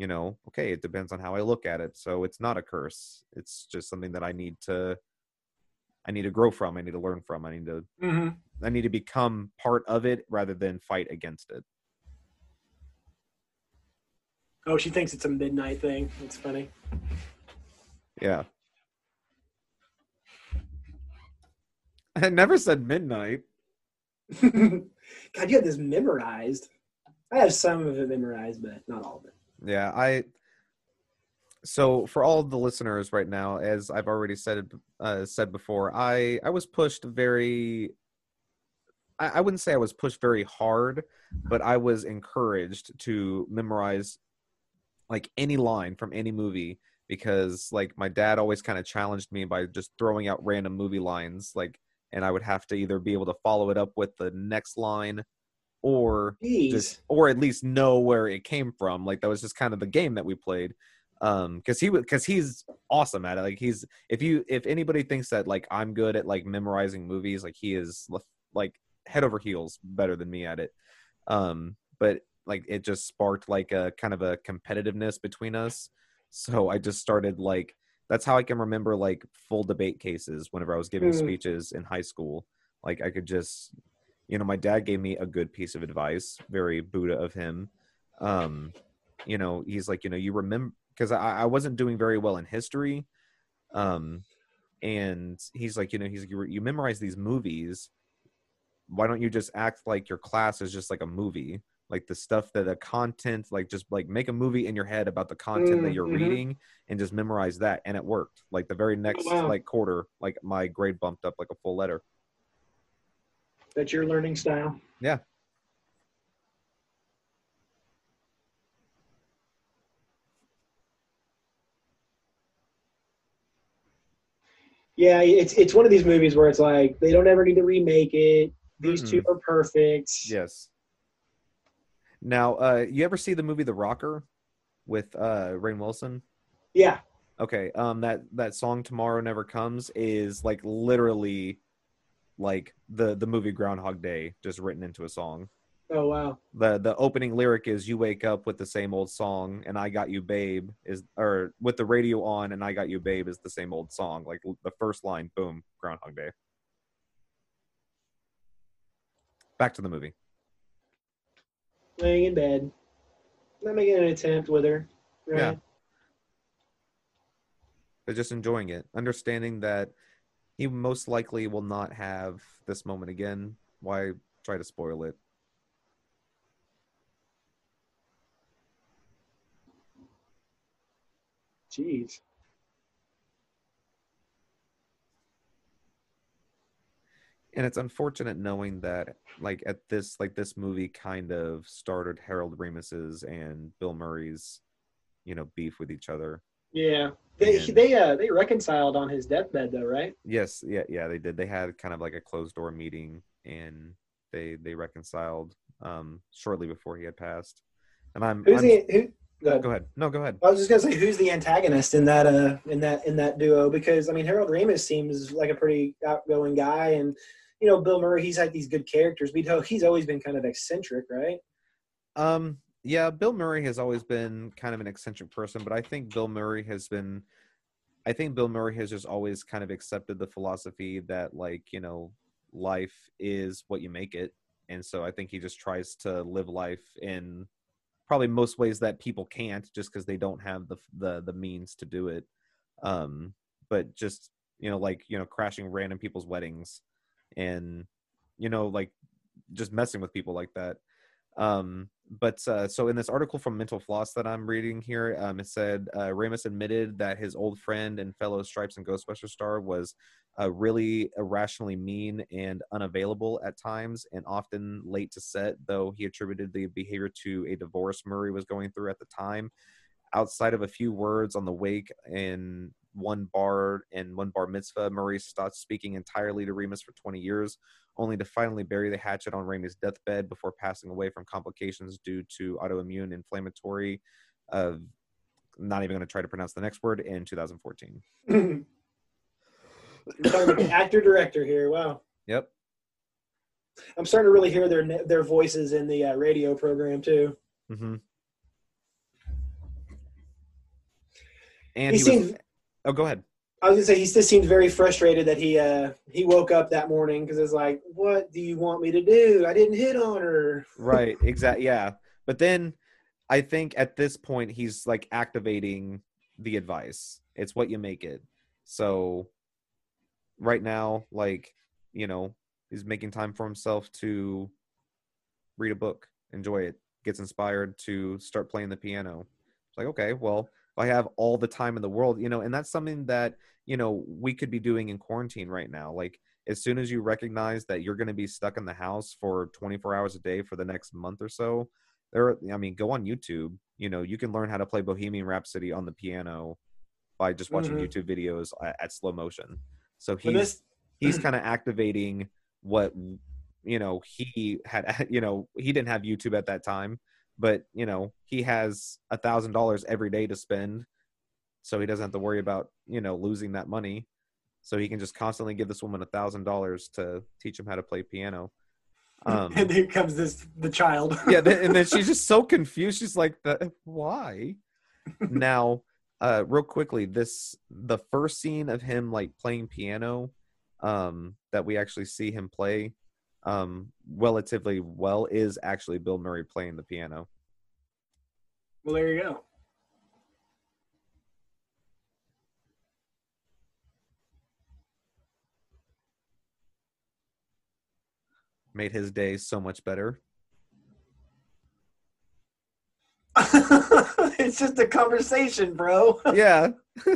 [0.00, 2.62] you know okay it depends on how i look at it so it's not a
[2.62, 4.96] curse it's just something that i need to
[6.08, 8.30] i need to grow from i need to learn from i need to Mm-hmm.
[8.64, 11.62] i need to become part of it rather than fight against it
[14.66, 16.10] Oh, she thinks it's a midnight thing.
[16.22, 16.68] It's funny.
[18.22, 18.42] yeah
[22.16, 23.40] i never said midnight
[24.40, 26.68] God, you have this memorized.
[27.32, 29.34] I have some of it memorized, but not all of it.
[29.64, 30.24] Yeah, I.
[31.62, 36.40] So for all the listeners right now, as I've already said uh, said before, I
[36.42, 37.90] I was pushed very.
[39.18, 41.04] I, I wouldn't say I was pushed very hard,
[41.44, 44.18] but I was encouraged to memorize
[45.10, 46.78] like any line from any movie
[47.08, 51.00] because like my dad always kind of challenged me by just throwing out random movie
[51.00, 51.78] lines like
[52.12, 54.78] and I would have to either be able to follow it up with the next
[54.78, 55.24] line
[55.82, 56.70] or Jeez.
[56.70, 59.80] just or at least know where it came from like that was just kind of
[59.80, 60.74] the game that we played
[61.22, 65.02] um because he would because he's awesome at it like he's if you if anybody
[65.02, 68.08] thinks that like i'm good at like memorizing movies like he is
[68.54, 68.74] like
[69.06, 70.72] head over heels better than me at it
[71.26, 75.90] um but like it just sparked like a kind of a competitiveness between us
[76.30, 77.74] so i just started like
[78.08, 81.18] that's how i can remember like full debate cases whenever i was giving Mm.
[81.18, 82.46] speeches in high school
[82.82, 83.70] like i could just
[84.30, 87.70] you know my dad gave me a good piece of advice very buddha of him.
[88.20, 88.74] Um
[89.26, 92.38] you know he's like you know you remember because I, I wasn't doing very well
[92.38, 93.06] in history.
[93.74, 94.24] Um
[94.82, 97.90] and he's like you know he's you, you memorize these movies.
[98.88, 101.60] Why don't you just act like your class is just like a movie?
[101.90, 105.08] Like the stuff that the content like just like make a movie in your head
[105.08, 106.14] about the content that Mm, you're mhm.
[106.14, 106.56] reading
[106.88, 107.82] and just memorize that.
[107.84, 108.42] And it worked.
[108.52, 109.48] Like the very next wow.
[109.48, 112.02] like quarter like my grade bumped up like a full letter
[113.74, 114.80] That's your learning style.
[115.00, 115.18] Yeah.
[124.96, 127.62] Yeah, it's it's one of these movies where it's like they don't ever need to
[127.62, 128.52] remake it.
[128.80, 130.10] These two are perfect.
[130.26, 130.68] Yes.
[132.22, 134.24] Now, uh, you ever see the movie The Rocker
[134.86, 136.22] with uh, Rainn Wilson?
[136.74, 136.98] Yeah.
[137.38, 141.58] Okay, um, that that song "Tomorrow Never Comes" is like literally
[142.40, 145.48] like the the movie Groundhog Day, just written into a song.
[145.92, 146.38] Oh wow.
[146.54, 149.88] the The opening lyric is "You wake up with the same old song," and "I
[149.88, 153.38] got you, babe" is or with the radio on, and "I got you, babe" is
[153.38, 154.24] the same old song.
[154.24, 156.30] Like the first line, boom, Groundhog Day.
[159.58, 160.14] Back to the movie.
[161.98, 162.70] Laying in bed.
[163.62, 164.88] Not making an attempt with her.
[165.26, 165.38] Right?
[165.38, 165.54] Yeah.
[168.06, 169.90] but just enjoying it, understanding that
[170.60, 173.56] he most likely will not have this moment again.
[173.80, 174.10] Why
[174.44, 175.16] try to spoil it?
[181.70, 182.20] Jeez.
[187.54, 192.58] And it's unfortunate knowing that, like at this, like this movie kind of started Harold
[192.58, 194.60] Ramis's and Bill Murray's,
[195.24, 196.42] you know, beef with each other.
[196.72, 197.10] Yeah.
[197.38, 200.14] They And- they uh they reconciled on his deathbed though, right?
[200.24, 201.36] Yes, yeah, yeah, they did.
[201.36, 203.94] They had kind of like a closed door meeting, and
[204.32, 207.62] they they reconciled um shortly before he had passed.
[208.14, 209.08] And I'm, Who's I'm the who?
[209.42, 209.62] Go ahead.
[209.62, 209.84] go ahead.
[209.96, 210.38] No, go ahead.
[210.42, 213.38] I was just gonna say who's the antagonist in that uh in that in that
[213.38, 217.16] duo because I mean Harold Ramis seems like a pretty outgoing guy and
[217.58, 220.44] you know Bill Murray he's had these good characters but he's always been kind of
[220.44, 221.38] eccentric right
[222.16, 226.14] Um, yeah, Bill Murray has always been kind of an eccentric person, but I think
[226.14, 227.22] Bill Murray has been,
[228.06, 231.80] I think Bill Murray has just always kind of accepted the philosophy that, like, you
[231.80, 232.10] know,
[232.52, 234.32] life is what you make it.
[234.70, 237.46] And so I think he just tries to live life in
[238.06, 241.74] probably most ways that people can't just because they don't have the, the, the means
[241.76, 242.24] to do it.
[242.82, 243.34] Um,
[243.68, 246.80] but just, you know, like, you know, crashing random people's weddings
[247.36, 247.84] and,
[248.38, 248.90] you know, like
[249.52, 250.78] just messing with people like that
[251.36, 251.88] um
[252.18, 255.46] but uh, so in this article from mental floss that i'm reading here um, it
[255.46, 259.94] said uh, Ramis admitted that his old friend and fellow stripes and ghostbuster star was
[260.40, 266.04] uh, really irrationally mean and unavailable at times and often late to set though he
[266.04, 269.50] attributed the behavior to a divorce murray was going through at the time.
[270.14, 274.90] Outside of a few words on the wake and one bar and one bar mitzvah,
[274.90, 277.58] Murray stopped speaking entirely to Ramis for 20 years,
[278.00, 282.24] only to finally bury the hatchet on Ramis's deathbed before passing away from complications due
[282.38, 284.00] to autoimmune inflammatory.
[284.50, 284.72] Uh,
[285.58, 288.02] not even going to try to pronounce the next word in 2014.
[288.28, 288.64] You're
[290.24, 291.70] talking about actor director here.
[291.70, 292.00] Wow.
[292.26, 292.48] Yep.
[293.98, 297.36] I'm starting to really hear their their voices in the uh, radio program too.
[297.70, 297.96] Mm-hmm.
[301.76, 302.34] And He he, was.
[302.86, 303.22] Oh, go ahead.
[303.62, 306.70] I was gonna say he just seemed very frustrated that he uh he woke up
[306.70, 309.44] that morning because it's like, what do you want me to do?
[309.46, 310.66] I didn't hit on her.
[310.78, 311.92] right exactly yeah
[312.26, 312.72] but then
[313.28, 316.00] i think at this point he's like activating
[316.38, 318.22] the advice it's what you make it
[318.64, 319.26] so
[320.38, 321.54] right now like
[321.92, 322.34] you know
[322.70, 324.50] he's making time for himself to
[325.58, 329.26] read a book enjoy it gets inspired to start playing the piano
[329.68, 330.48] it's like okay well
[330.80, 333.34] i have all the time in the world you know and that's something that
[333.66, 335.92] you know we could be doing in quarantine right now.
[335.92, 339.16] Like as soon as you recognize that you're going to be stuck in the house
[339.20, 341.68] for 24 hours a day for the next month or so
[342.12, 343.56] there i mean go on youtube.
[343.78, 346.58] You know you can learn how to play bohemian rhapsody on the piano
[347.18, 347.82] by just watching Mhm.
[347.82, 349.58] youtube videos at, at slow motion.
[349.98, 350.62] So he's this
[351.00, 352.28] he's kind of activating
[352.62, 352.92] what
[353.62, 356.98] you know he had you know he didn't have youtube at that time
[357.40, 360.84] but you know he has a thousand dollars every day to spend
[361.62, 364.06] so he doesn't have to worry about you know losing that money.
[364.62, 367.76] So he can just constantly give this woman a thousand dollars to teach him how
[367.76, 368.50] to play piano.
[369.26, 371.14] Um and here comes this the child.
[371.28, 373.00] yeah th- and then she's just so confused.
[373.00, 374.54] She's like the, why?
[375.28, 375.82] Now
[376.22, 380.30] uh real quickly this the first scene of him like playing piano
[380.82, 382.94] um that we actually see him play
[383.44, 387.26] um relatively well is actually bill murray playing the piano
[388.84, 389.44] well, there you go.
[398.72, 400.20] made his day so much better
[404.38, 406.20] it's just a conversation, bro.
[406.34, 406.68] yeah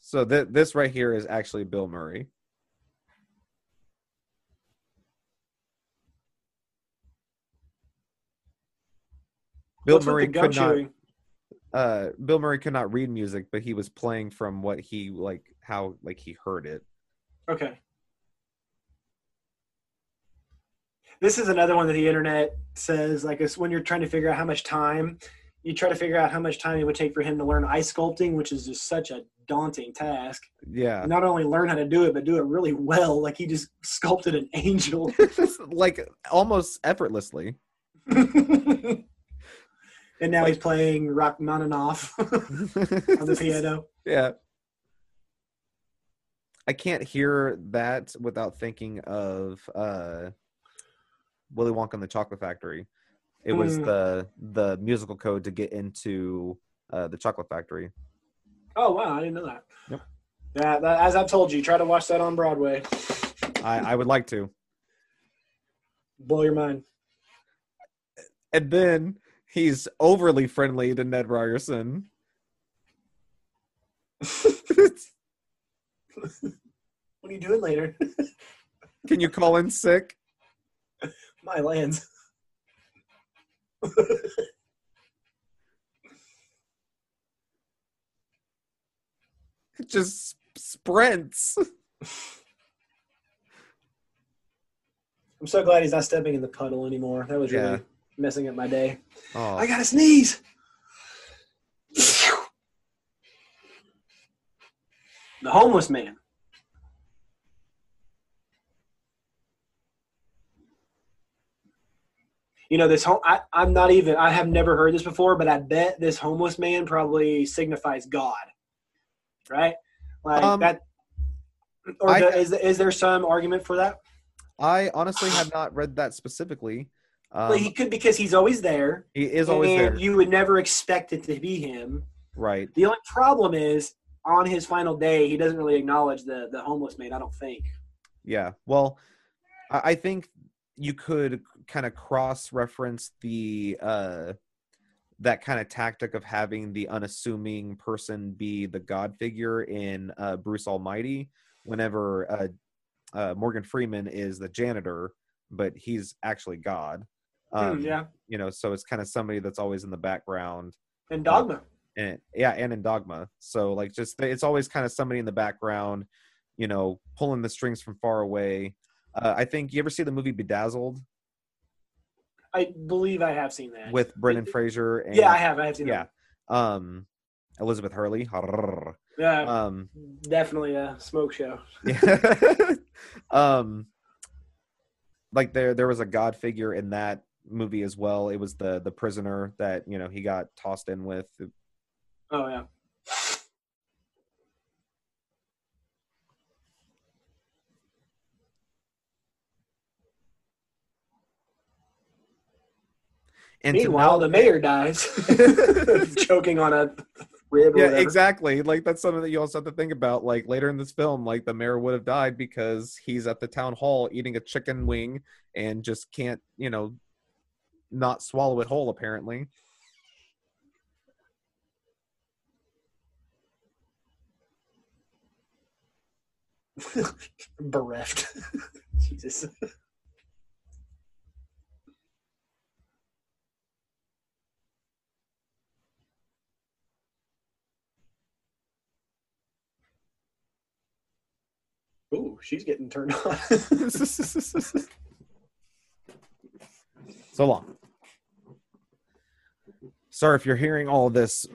[0.00, 2.28] so th- this right here is actually bill murray
[9.86, 10.78] bill What's murray could not
[11.74, 15.54] uh bill murray could not read music but he was playing from what he like
[15.60, 16.82] how like he heard it
[17.48, 17.78] Okay.
[21.20, 24.30] This is another one that the internet says like it's when you're trying to figure
[24.30, 25.18] out how much time
[25.62, 27.64] you try to figure out how much time it would take for him to learn
[27.64, 30.42] ice sculpting, which is just such a daunting task.
[30.68, 33.20] yeah Not only learn how to do it, but do it really well.
[33.20, 35.12] Like he just sculpted an angel.
[35.70, 36.00] like
[36.30, 37.54] almost effortlessly
[40.22, 42.18] and now he's playing Rachmaninoff on and Off
[43.20, 43.86] on the piano.
[44.06, 44.30] yeah
[46.68, 50.30] i can't hear that without thinking of uh
[51.54, 52.86] willy wonka and the chocolate factory
[53.44, 53.84] it was Hmm.
[53.84, 56.56] the the musical code to get into
[56.92, 57.90] uh the chocolate factory
[58.74, 59.64] Oh wow, I didn't know that.
[59.90, 60.00] Yep.
[60.56, 62.82] Yeah, that, as I've told you, try to watch that on Broadway.
[63.62, 64.48] i i would like to
[66.18, 66.84] Blow your mind.
[68.54, 69.16] and then
[69.52, 72.06] he's overly friendly to ned ryerson
[77.20, 77.96] What are you doing later?
[79.06, 80.16] can you call in sick
[81.44, 82.08] My lands.
[89.78, 91.58] It just sprints
[95.40, 97.26] I'm so glad he's not stepping in the puddle anymore.
[97.28, 97.78] That was really Yeah.
[98.18, 98.98] Messing up my day.
[99.34, 100.40] oh I gotta sneeze.
[105.42, 106.16] The homeless man.
[112.70, 113.18] You know this home.
[113.24, 114.16] I, I'm not even.
[114.16, 118.34] I have never heard this before, but I bet this homeless man probably signifies God,
[119.50, 119.74] right?
[120.24, 120.80] Like Um, that.
[122.00, 123.98] Or I- the, is is there some argument for that?
[124.58, 126.88] i honestly have not read that specifically
[127.32, 130.28] um, well, he could because he's always there, he is always and there you would
[130.28, 132.04] never expect it to be him.
[132.36, 133.94] right The only problem is
[134.24, 137.12] on his final day, he doesn't really acknowledge the the homeless man.
[137.12, 137.64] I don't think.
[138.24, 138.52] Yeah.
[138.66, 138.98] Well,
[139.70, 140.28] I, I think
[140.76, 144.32] you could kind of cross reference the uh
[145.20, 150.36] that kind of tactic of having the unassuming person be the god figure in uh
[150.36, 151.30] Bruce Almighty
[151.62, 152.48] whenever uh,
[153.16, 155.12] uh Morgan Freeman is the janitor
[155.52, 157.04] but he's actually God.
[157.52, 160.74] Hmm, Um yeah, you know, so it's kind of somebody that's always in the background.
[161.10, 161.62] and Dogma.
[161.96, 163.28] and yeah, and in Dogma.
[163.38, 166.04] So like, just it's always kind of somebody in the background,
[166.56, 168.74] you know, pulling the strings from far away.
[169.14, 170.98] Uh, I think you ever see the movie Bedazzled
[172.54, 173.92] I believe I have seen that.
[173.92, 174.98] with Brendan Fraser?
[174.98, 175.58] And, yeah, I have.
[175.58, 176.04] I have seen yeah,
[176.48, 177.06] um,
[177.60, 178.28] Elizabeth Hurley.
[179.18, 179.90] Yeah, Um,
[180.22, 181.58] definitely a smoke show.
[181.84, 182.74] Yeah.
[183.30, 183.86] um
[185.34, 188.28] like there there was a god figure in that movie as well.
[188.28, 191.26] It was the the prisoner that, you know, he got tossed in with.
[192.30, 192.64] Oh yeah.
[203.64, 205.06] And Meanwhile, know- the mayor dies,
[206.26, 206.94] choking on a
[207.50, 207.74] rib.
[207.76, 208.62] Yeah, exactly.
[208.62, 210.24] Like that's something that you also have to think about.
[210.24, 213.46] Like later in this film, like the mayor would have died because he's at the
[213.46, 215.20] town hall eating a chicken wing
[215.54, 216.94] and just can't, you know,
[217.92, 219.46] not swallow it whole apparently.
[227.60, 228.26] Bereft.
[229.00, 229.46] Jesus.
[242.14, 243.36] Ooh, she's getting turned on.
[247.32, 247.76] so long.
[250.22, 251.46] Sorry if you're hearing all this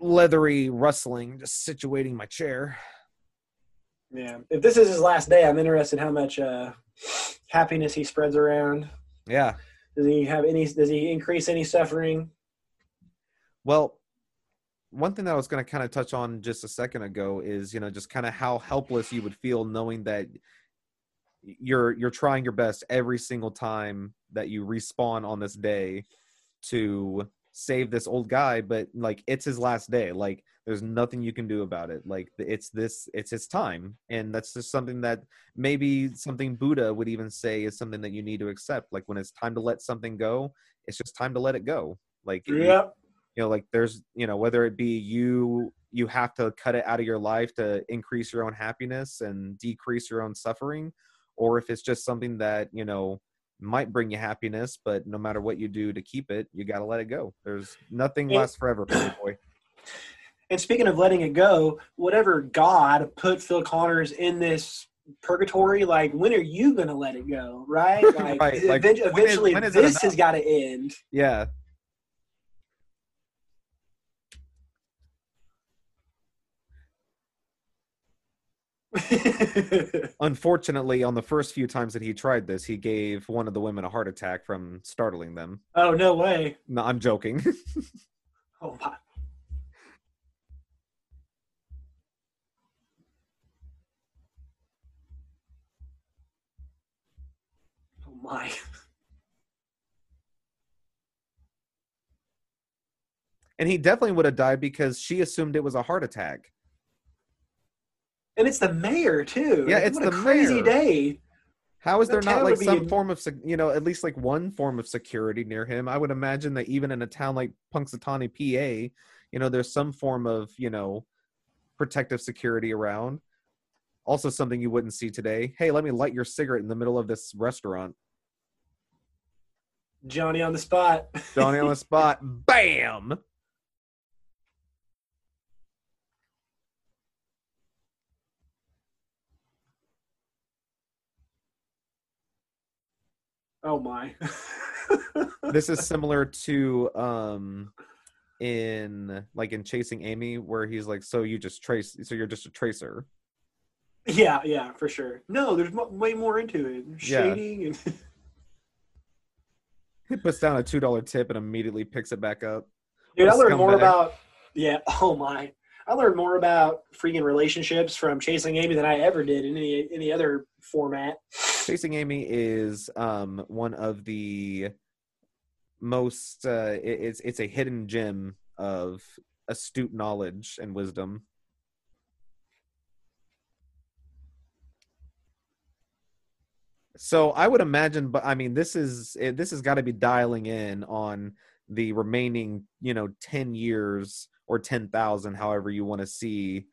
[0.00, 2.76] leathery rustling, just situating my chair.
[4.10, 4.38] yeah.
[4.50, 6.72] If this is his last day, I'm interested how much uh,
[7.46, 8.90] happiness he spreads around.
[9.28, 9.54] Yeah.
[9.96, 10.64] Does he have any?
[10.64, 12.30] Does he increase any suffering?
[13.62, 14.00] Well,
[14.90, 17.38] one thing that I was going to kind of touch on just a second ago
[17.38, 20.26] is, you know, just kind of how helpless you would feel knowing that
[21.44, 26.04] you're you're trying your best every single time that you respawn on this day
[26.62, 30.12] to save this old guy, but like it's his last day.
[30.12, 32.02] Like there's nothing you can do about it.
[32.06, 33.96] Like it's this it's his time.
[34.08, 35.22] And that's just something that
[35.56, 38.92] maybe something Buddha would even say is something that you need to accept.
[38.92, 40.52] Like when it's time to let something go,
[40.86, 41.98] it's just time to let it go.
[42.24, 42.54] Like you-
[43.36, 46.84] you know like there's you know whether it be you you have to cut it
[46.86, 50.92] out of your life to increase your own happiness and decrease your own suffering
[51.36, 53.20] or if it's just something that you know
[53.62, 56.78] might bring you happiness but no matter what you do to keep it you got
[56.78, 58.40] to let it go there's nothing Yeah.
[58.40, 58.84] lasts forever
[59.22, 59.36] boy
[60.50, 64.86] And speaking of letting it go, whatever God put Phil Connors in this
[65.22, 67.64] purgatory, like when are you gonna let it go?
[67.68, 68.04] Right?
[68.14, 70.92] Like, Right, like, event- when is- eventually, when is this has got to end.
[71.10, 71.46] yeah
[80.20, 83.60] unfortunately on the first few times that he tried this he gave one of the
[83.60, 86.58] women a heart attack from startling them oh no way!
[86.68, 87.42] no i'm joking
[88.64, 88.94] Oh my.
[98.06, 98.52] Oh my.
[103.58, 106.52] and he definitely would have died because she assumed it was a heart attack
[108.36, 109.66] And it's the mayor too.
[109.68, 110.64] Yeah, Like, it's what a the crazy mayor.
[110.64, 111.20] day.
[111.78, 114.50] How is The there not like some form of, you know, at least like one
[114.52, 115.88] form of security near him?
[115.88, 118.92] I would imagine that even in a town like Punxsutawney, PA,
[119.32, 121.04] you know, there's some form of, you know,
[121.76, 123.20] protective security around.
[124.04, 125.54] Also, something you wouldn't see today.
[125.58, 127.94] Hey, let me light your cigarette in the middle of this restaurant.
[130.06, 131.06] Johnny on the spot.
[131.34, 132.18] Johnny on the spot.
[132.22, 133.18] Bam!
[143.64, 144.14] Oh my.
[145.52, 147.72] This is similar to um
[148.40, 151.96] in like in Chasing Amy, where he's like, "So you just trace?
[152.02, 153.06] So you're just a tracer?"
[154.06, 155.22] yeah, yeah, for sure.
[155.28, 156.84] No, there's mo- way more into it.
[157.08, 157.34] Yeah.
[157.34, 157.78] Shading and
[160.08, 162.68] He puts down a two dollar tip and immediately picks it back up.
[163.16, 164.14] Dude, I learned more about
[164.54, 164.78] yeah.
[165.00, 165.52] Oh my!
[165.86, 169.88] I learned more about freaking relationships from Chasing Amy than I ever did in any
[169.92, 171.16] any other format.
[171.64, 174.70] Chasing Amy is um one of the
[175.80, 179.02] most uh it- it's it's a hidden gem of
[179.48, 181.22] astute knowledge and wisdom.
[186.96, 189.92] So I would imagine, but I mean, this is eh, this has got to be
[189.92, 191.32] dialing in on
[191.68, 196.66] the remaining, you know, ten years or ten thousand, however you want to see,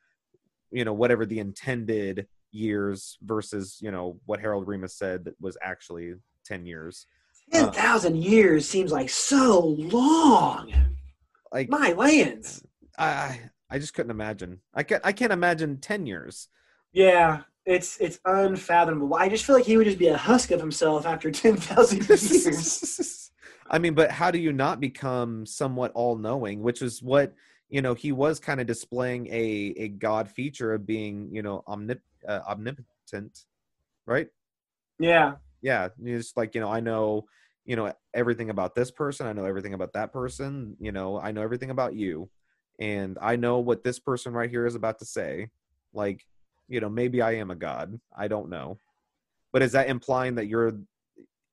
[0.71, 5.57] you know, whatever the intended years versus, you know, what Harold Ramis said that was
[5.61, 6.13] actually
[6.45, 7.05] ten years.
[7.53, 7.63] Uh.
[7.63, 10.71] Ten thousand years seems like so long.
[11.51, 12.63] Like My lands.
[12.97, 13.39] I
[13.69, 14.59] I just couldn't imagine.
[14.73, 16.49] I can't I can't imagine ten years.
[16.91, 19.15] Yeah, it's it's unfathomable.
[19.15, 22.07] I just feel like he would just be a husk of himself after ten thousand
[22.07, 23.31] years.
[23.71, 26.63] I mean, but how do you not become somewhat all knowing?
[26.63, 27.35] Which is what
[27.69, 31.63] you know he was kind of displaying a a god feature of being you know
[31.67, 33.45] omnip- uh, omnipotent,
[34.05, 34.27] right?
[34.99, 37.25] yeah, Yeah, it's like you know I know
[37.65, 39.27] you know everything about this person.
[39.27, 40.75] I know everything about that person.
[40.79, 42.29] You know I know everything about you,
[42.79, 45.49] and I know what this person right here is about to say.
[45.93, 46.25] Like
[46.67, 47.99] you know maybe I am a god.
[48.17, 48.77] I don't know,
[49.51, 50.73] but is that implying that you're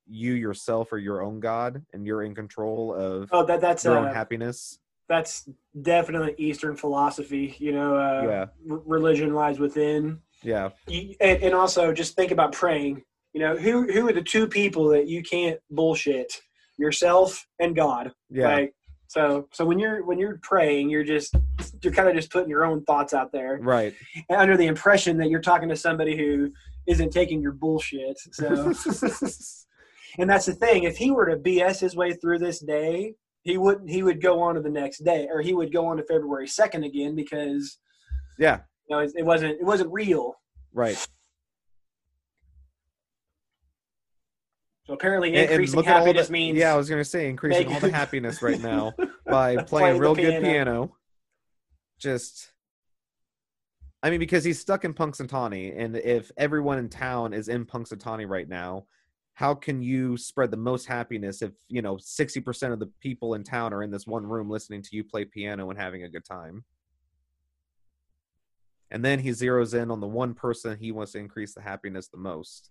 [0.08, 3.98] you yourself are your own god and you're in control of oh that that's your
[3.98, 4.78] own uh, happiness?
[5.08, 5.48] that's
[5.80, 7.54] definitely Eastern philosophy.
[7.58, 8.46] You know, uh, Yeah.
[8.70, 10.20] r- religion lies within.
[10.42, 13.02] Yeah, and, and also just think about praying.
[13.32, 16.32] You know, who who are the two people that you can't bullshit?
[16.78, 18.12] Yourself and God.
[18.28, 18.74] yeah, Like,
[19.08, 21.34] so so when you're when you're praying, you're just
[21.82, 23.94] you're kind of just putting your own thoughts out there, right.
[24.28, 26.52] and under the impression that you're talking to somebody who
[26.86, 28.18] isn't taking your bullshit.
[28.32, 28.46] So,
[30.18, 30.84] and that's the thing.
[30.84, 33.88] If he were to BS his way through this day, he wouldn't.
[33.88, 36.48] He would go on to the next day, or he would go on to February
[36.48, 37.78] second again because
[38.38, 40.34] yeah, you know it, it wasn't it wasn't real.
[40.72, 41.06] right.
[44.86, 47.28] So apparently, And- and increasing at all happiness the- means yeah, I was gonna say
[47.28, 48.94] increasing all the happiness right now
[49.26, 50.46] by playing real good piano.
[50.46, 50.96] piano.
[51.98, 52.52] Just,
[54.02, 58.28] I mean, because he's stuck in Punxsutawney, and if everyone in town is in Punxsutawney
[58.28, 58.86] right now,
[59.34, 63.34] how can you spread the most happiness if you know sixty percent of the people
[63.34, 66.08] in town are in this one room listening to you play piano and having a
[66.08, 66.64] good time?
[68.90, 72.08] And then he zeroes in on the one person he wants to increase the happiness
[72.08, 72.70] the most.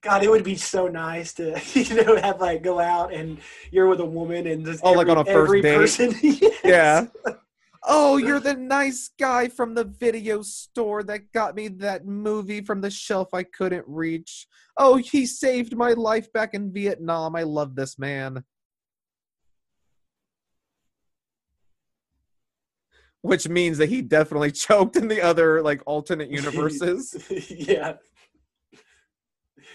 [0.00, 3.38] God, it would be so nice to you know have like go out and
[3.70, 5.76] you're with a woman and just Oh, like on a first date?
[5.76, 6.14] person.
[6.22, 6.60] Yes.
[6.64, 7.06] Yeah.
[7.84, 12.80] Oh, you're the nice guy from the video store that got me that movie from
[12.80, 14.46] the shelf I couldn't reach.
[14.76, 17.36] Oh, he saved my life back in Vietnam.
[17.36, 18.44] I love this man.
[23.22, 27.16] Which means that he definitely choked in the other like alternate universes.
[27.50, 27.94] yeah.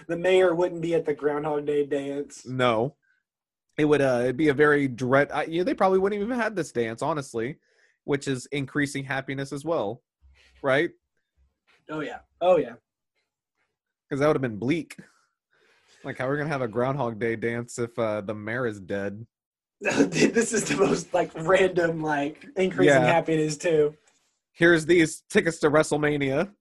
[0.08, 2.46] The mayor wouldn't be at the Groundhog Day dance.
[2.46, 2.96] no.
[3.78, 6.34] It would uh it'd be a very dread I, you know, they probably wouldn't even
[6.36, 7.58] have had this dance, honestly,
[8.06, 10.02] which is increasing happiness as well.
[10.64, 10.90] Right?
[11.90, 12.20] Oh yeah.
[12.42, 12.74] Oh yeah.
[14.10, 14.98] because that would have been bleak.
[16.04, 18.80] Like, how are we gonna have a Groundhog Day dance if uh, the mayor is
[18.80, 19.26] dead?
[19.82, 23.06] this is the most like random like increasing Yeah.
[23.06, 23.96] happiness too.
[24.54, 26.52] Here's these tickets to WrestleMania.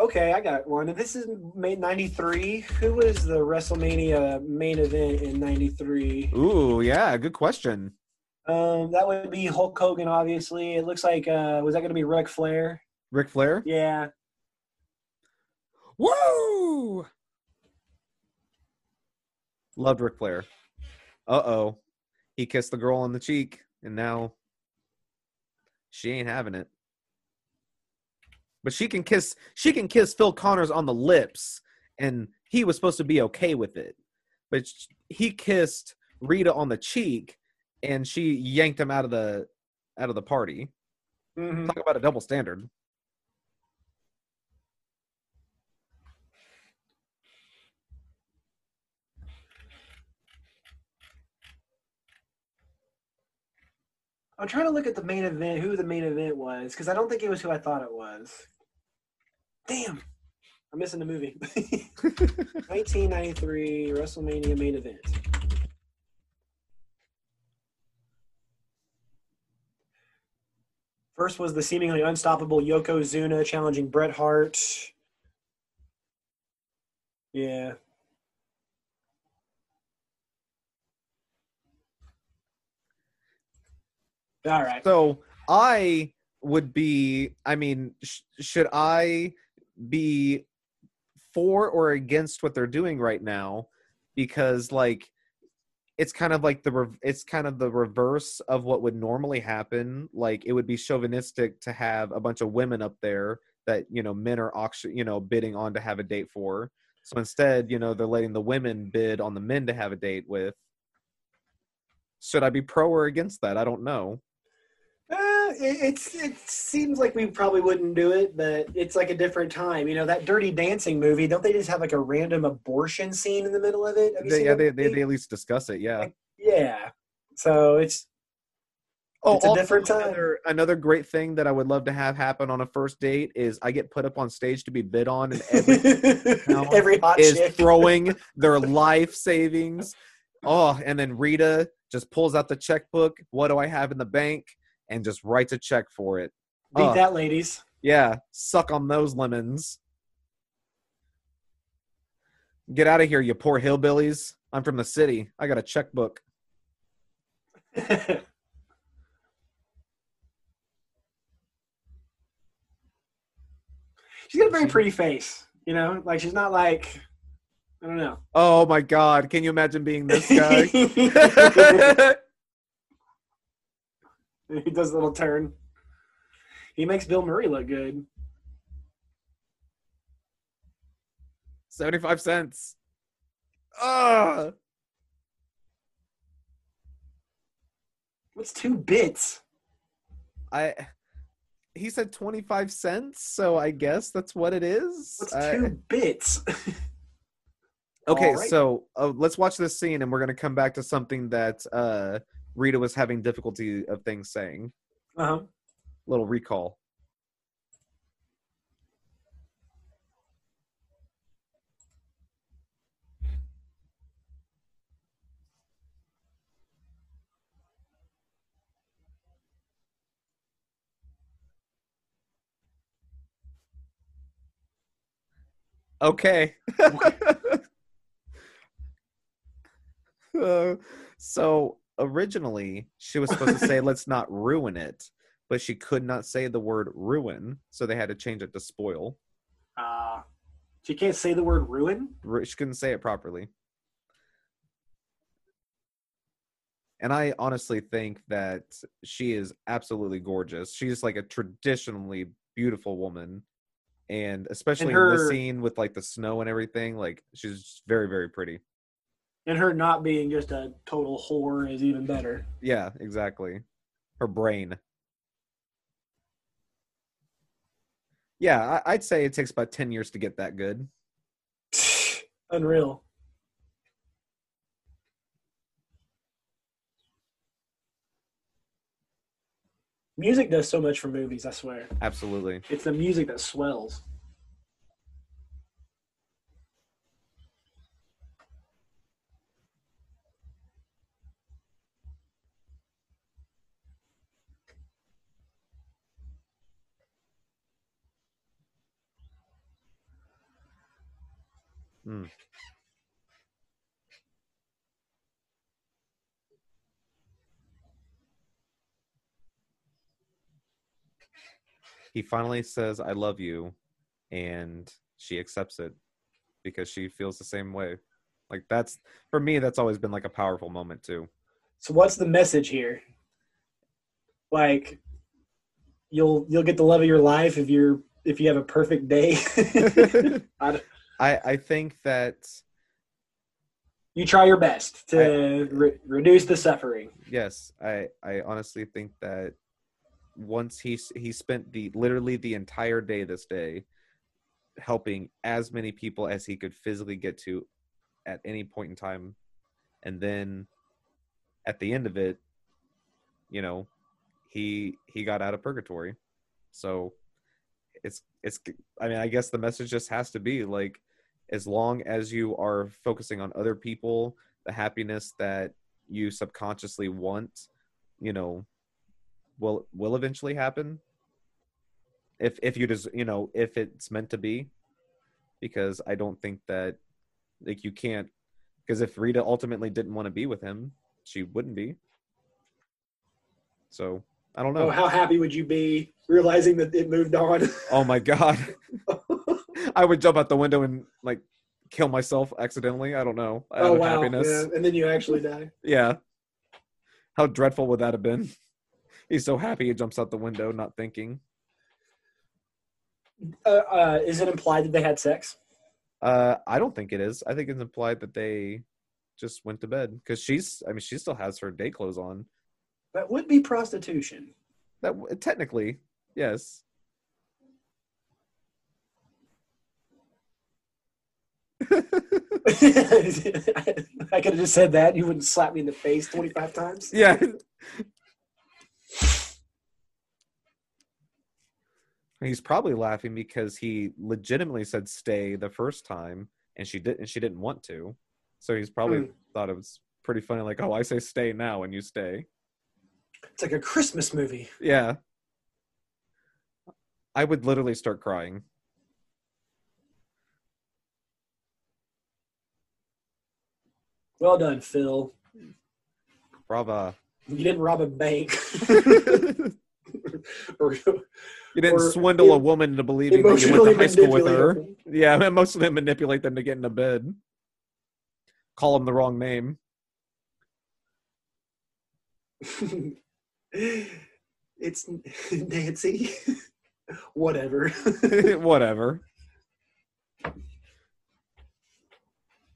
[0.00, 0.88] Okay, I got one.
[0.88, 2.60] And this is made '93.
[2.80, 6.32] Who was the WrestleMania main event in '93?
[6.34, 7.92] Ooh, yeah, good question.
[8.46, 10.08] Um, that would be Hulk Hogan.
[10.08, 12.80] Obviously, it looks like uh, was that going to be Ric Flair?
[13.12, 13.62] Ric Flair.
[13.66, 14.08] Yeah.
[15.98, 17.06] Woo!
[19.76, 20.44] Loved Ric Flair.
[21.26, 21.78] Uh oh,
[22.36, 24.32] he kissed the girl on the cheek, and now
[25.90, 26.68] she ain't having it.
[28.62, 29.34] But she can kiss.
[29.54, 31.60] She can kiss Phil Connors on the lips,
[31.98, 33.96] and he was supposed to be okay with it.
[34.50, 34.66] But
[35.08, 37.38] he kissed Rita on the cheek,
[37.82, 39.46] and she yanked him out of the
[39.98, 40.68] out of the party.
[41.36, 42.68] hmm Talk about a double standard.
[54.38, 55.60] I'm trying to look at the main event.
[55.60, 56.72] Who the main event was?
[56.72, 58.48] Because I don't think it was who I thought it was.
[59.68, 60.00] Damn,
[60.72, 61.38] I'm missing the movie.
[62.02, 64.98] 1993 WrestleMania main event.
[71.16, 74.58] First was the seemingly unstoppable Yokozuna challenging Bret Hart.
[77.32, 77.74] Yeah.
[84.46, 84.84] All right.
[84.84, 86.12] So I
[86.42, 87.30] would be.
[87.44, 89.32] I mean, sh- should I
[89.88, 90.46] be
[91.32, 93.68] for or against what they're doing right now?
[94.14, 95.10] Because like,
[95.96, 99.40] it's kind of like the rev- it's kind of the reverse of what would normally
[99.40, 100.08] happen.
[100.12, 104.02] Like, it would be chauvinistic to have a bunch of women up there that you
[104.02, 106.70] know men are auction, you know, bidding on to have a date for.
[107.04, 109.96] So instead, you know, they're letting the women bid on the men to have a
[109.96, 110.54] date with.
[112.20, 113.58] Should I be pro or against that?
[113.58, 114.22] I don't know.
[115.60, 119.50] It, it's it seems like we probably wouldn't do it, but it's like a different
[119.50, 119.88] time.
[119.88, 121.26] You know that Dirty Dancing movie?
[121.26, 124.14] Don't they just have like a random abortion scene in the middle of it?
[124.28, 125.80] They, yeah, they, they, they at least discuss it.
[125.80, 125.98] Yeah.
[125.98, 126.90] Like, Yeah.
[127.36, 128.06] So it's
[129.26, 130.02] Oh, It's a different time.
[130.02, 133.32] Another, another great thing that I would love to have happen on a first date
[133.34, 135.76] is I get put up on stage to be bid on, and every
[136.76, 137.54] every hot is chick.
[137.54, 139.94] throwing their life savings.
[140.44, 143.16] Oh, and then Rita just pulls out the checkbook.
[143.30, 144.44] What do I have in the bank?
[144.88, 146.32] And just writes a check for it.
[146.76, 146.94] Beat Oh.
[146.94, 147.62] that, ladies.
[147.82, 149.78] Yeah, suck on those lemons.
[152.72, 154.34] Get out of here, you poor hillbillies.
[154.52, 155.30] I'm from the city.
[155.38, 156.22] I got a checkbook.
[164.28, 165.46] she's got a very pretty face.
[165.66, 167.00] You know, like she's not like
[167.82, 168.18] I don't know.
[168.34, 170.64] Oh my god, can you imagine being this guy?
[174.64, 175.52] he does a little turn.
[176.74, 178.04] He makes Bill Murray look good.
[181.70, 182.76] 75 cents.
[183.82, 184.54] Ugh.
[188.34, 189.40] What's two bits?
[190.52, 190.74] I
[191.76, 195.16] he said 25 cents, so I guess that's what it is.
[195.18, 196.44] What's I- two bits?
[198.06, 198.50] Okay, right.
[198.50, 202.18] so uh, let's watch this scene, and we're gonna come back to something that uh,
[202.56, 204.72] Rita was having difficulty of things saying.
[205.16, 205.40] uh-huh.
[206.06, 206.78] Little recall.
[226.02, 226.54] Okay.
[230.40, 230.74] Uh,
[231.16, 235.10] so originally she was supposed to say let's not ruin it
[235.48, 238.60] but she could not say the word ruin so they had to change it to
[238.60, 239.16] spoil.
[239.76, 240.20] Uh,
[240.82, 242.08] she can't say the word ruin.
[242.22, 243.48] Ru- she couldn't say it properly.
[247.00, 248.62] And i honestly think that
[249.04, 250.74] she is absolutely gorgeous.
[250.74, 253.42] She's like a traditionally beautiful woman.
[254.08, 258.08] And especially in her- this scene with like the snow and everything like she's very
[258.08, 258.60] very pretty
[259.46, 262.46] And her not being just a total whore is even better.
[262.62, 263.60] Yeah, exactly.
[264.18, 264.78] Her brain.
[268.38, 270.88] Yeah, I- I'd say it takes about 10 years to get that good.
[272.50, 273.02] Unreal.
[280.16, 281.88] Music does so much for movies, I swear.
[282.00, 282.60] Absolutely.
[282.70, 284.02] It's the music that swells.
[302.24, 302.30] Mm.
[312.12, 313.74] He finally says, I love you,
[314.30, 315.92] and she accepts it
[316.62, 317.96] because she feels the same way.
[318.50, 318.98] Like, that's,
[319.30, 321.28] for me, that's always been like a powerful moment, too.
[321.80, 323.02] So what's the message here?
[324.50, 325.00] Like
[326.10, 329.08] you'll you'll get the love of your life if you're if you have a perfect
[329.08, 329.32] day.
[330.60, 330.80] I-
[331.18, 332.36] I, I think that
[334.14, 337.10] you try your best to re- reduce the suffering.
[337.30, 339.54] yes i i honestly think that
[340.36, 343.84] once he he spent the literally the entire day this day
[344.78, 347.64] helping as many people as he could physically get to
[348.26, 349.34] at any point in time
[350.02, 350.66] and then
[351.66, 352.38] at the end of it
[353.50, 353.86] you know
[354.48, 356.14] he he got out of purgatory
[356.72, 357.12] so
[358.04, 358.60] it's it's
[359.00, 361.00] i mean i guess the message just has to be like
[361.50, 364.36] as long as you are focusing on other people
[364.66, 365.72] the happiness that
[366.08, 367.68] you subconsciously want
[368.20, 368.64] you know
[369.58, 370.98] will will eventually happen.
[372.38, 374.68] If if you just you know if it's meant to be.
[375.60, 376.96] Because i don't think that
[377.64, 378.28] like you can't
[378.80, 381.94] because if rita ultimately didn't want to be with him she wouldn't be.
[383.88, 384.22] So
[384.56, 387.68] i don't know Oh, how happy would you be realizing that it moved on?
[387.90, 388.58] oh my god
[389.96, 391.40] i would jump out the window and like
[391.90, 394.20] kill myself accidentally i don't know out oh of wow!
[394.22, 395.70] happiness Yeah, and then you actually die.
[395.82, 396.14] Yeah.
[397.36, 398.50] How dreadful would that have been?
[399.28, 401.40] He's so happy he jumps out the window, not thinking.
[403.66, 405.56] Uh, uh, is it implied that they had sex?
[406.22, 407.42] Uh, I don't think it is.
[407.46, 408.82] I think it's implied that they
[409.38, 410.82] just went to bed because she's.
[410.88, 412.46] I mean, she still has her day clothes on.
[413.14, 414.50] That would be prostitution.
[415.02, 415.98] That technically,
[416.34, 416.82] yes.
[422.70, 425.14] I could have just said that.
[425.16, 427.10] You wouldn't slap me in the face 25 times.
[427.12, 427.38] Yeah.
[432.42, 437.40] He's probably laughing because he legitimately said stay the first time and she didn't she
[437.40, 438.16] didn't want to.
[438.58, 439.30] So he's probably Hmm.
[439.52, 442.46] thought it was pretty funny like, "Oh, I say stay now and you stay."
[443.52, 444.68] It's like a Christmas movie.
[444.80, 445.16] Yeah.
[447.34, 448.62] I would literally start crying.
[454.38, 455.34] Well done, Phil.
[456.68, 457.14] Brava.
[457.46, 458.56] You didn't rob a bank.
[458.88, 459.72] you
[461.74, 464.74] didn't Or swindle a woman into believing that you went to high school with her.
[464.74, 467.34] manipulate Yeah, emotionally manipulate them to get into bed.
[468.76, 469.78] Call them the wrong name.
[474.78, 475.08] it's
[475.52, 476.30] Nancy.
[477.34, 477.88] Whatever.
[477.88, 479.20] Whatever.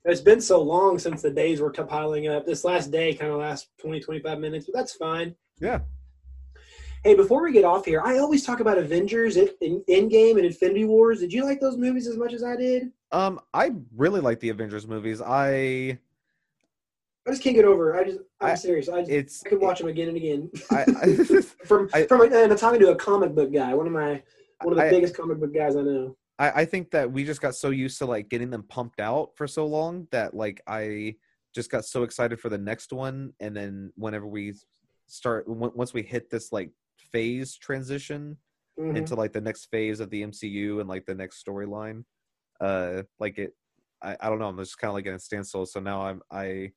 [0.05, 2.47] It's been so long since the days were piling up.
[2.47, 5.35] This last day kind of lasts 20, 25 minutes, but that's fine.
[5.61, 5.81] Yeah.
[7.05, 11.21] Hey, before we get off here, I always talk about Avengers, Endgame, and Infinity Wars.
[11.21, 12.91] Did you like those movies as much as I did?
[13.13, 15.23] Um, I really like the Avengers movies.
[15.25, 15.99] I
[17.29, 17.95] I just can't get over.
[17.95, 18.01] it.
[18.01, 18.89] I just, I'm I- serious.
[18.89, 20.51] I, just, it's I could watch them again and again.
[20.71, 23.93] I, I, from I- from, and I'm talking to a comic book guy, one of
[23.93, 24.23] my
[24.63, 26.17] one of the biggest comic book guys I know.
[26.39, 29.31] I, I think that we just got so used to like getting them pumped out
[29.37, 31.17] for so long that like I
[31.55, 34.55] just got so excited for the next one, and then whenever we
[35.07, 36.71] start, w- once we hit this like
[37.13, 38.37] phase transition
[38.79, 38.97] Mhm.
[38.97, 42.05] into like the next phase of the MCU and like the next storyline,
[42.61, 43.53] uh, like it,
[44.01, 45.67] I, I don't know, I'm just kind of like in a standstill.
[45.67, 46.71] So now I'm I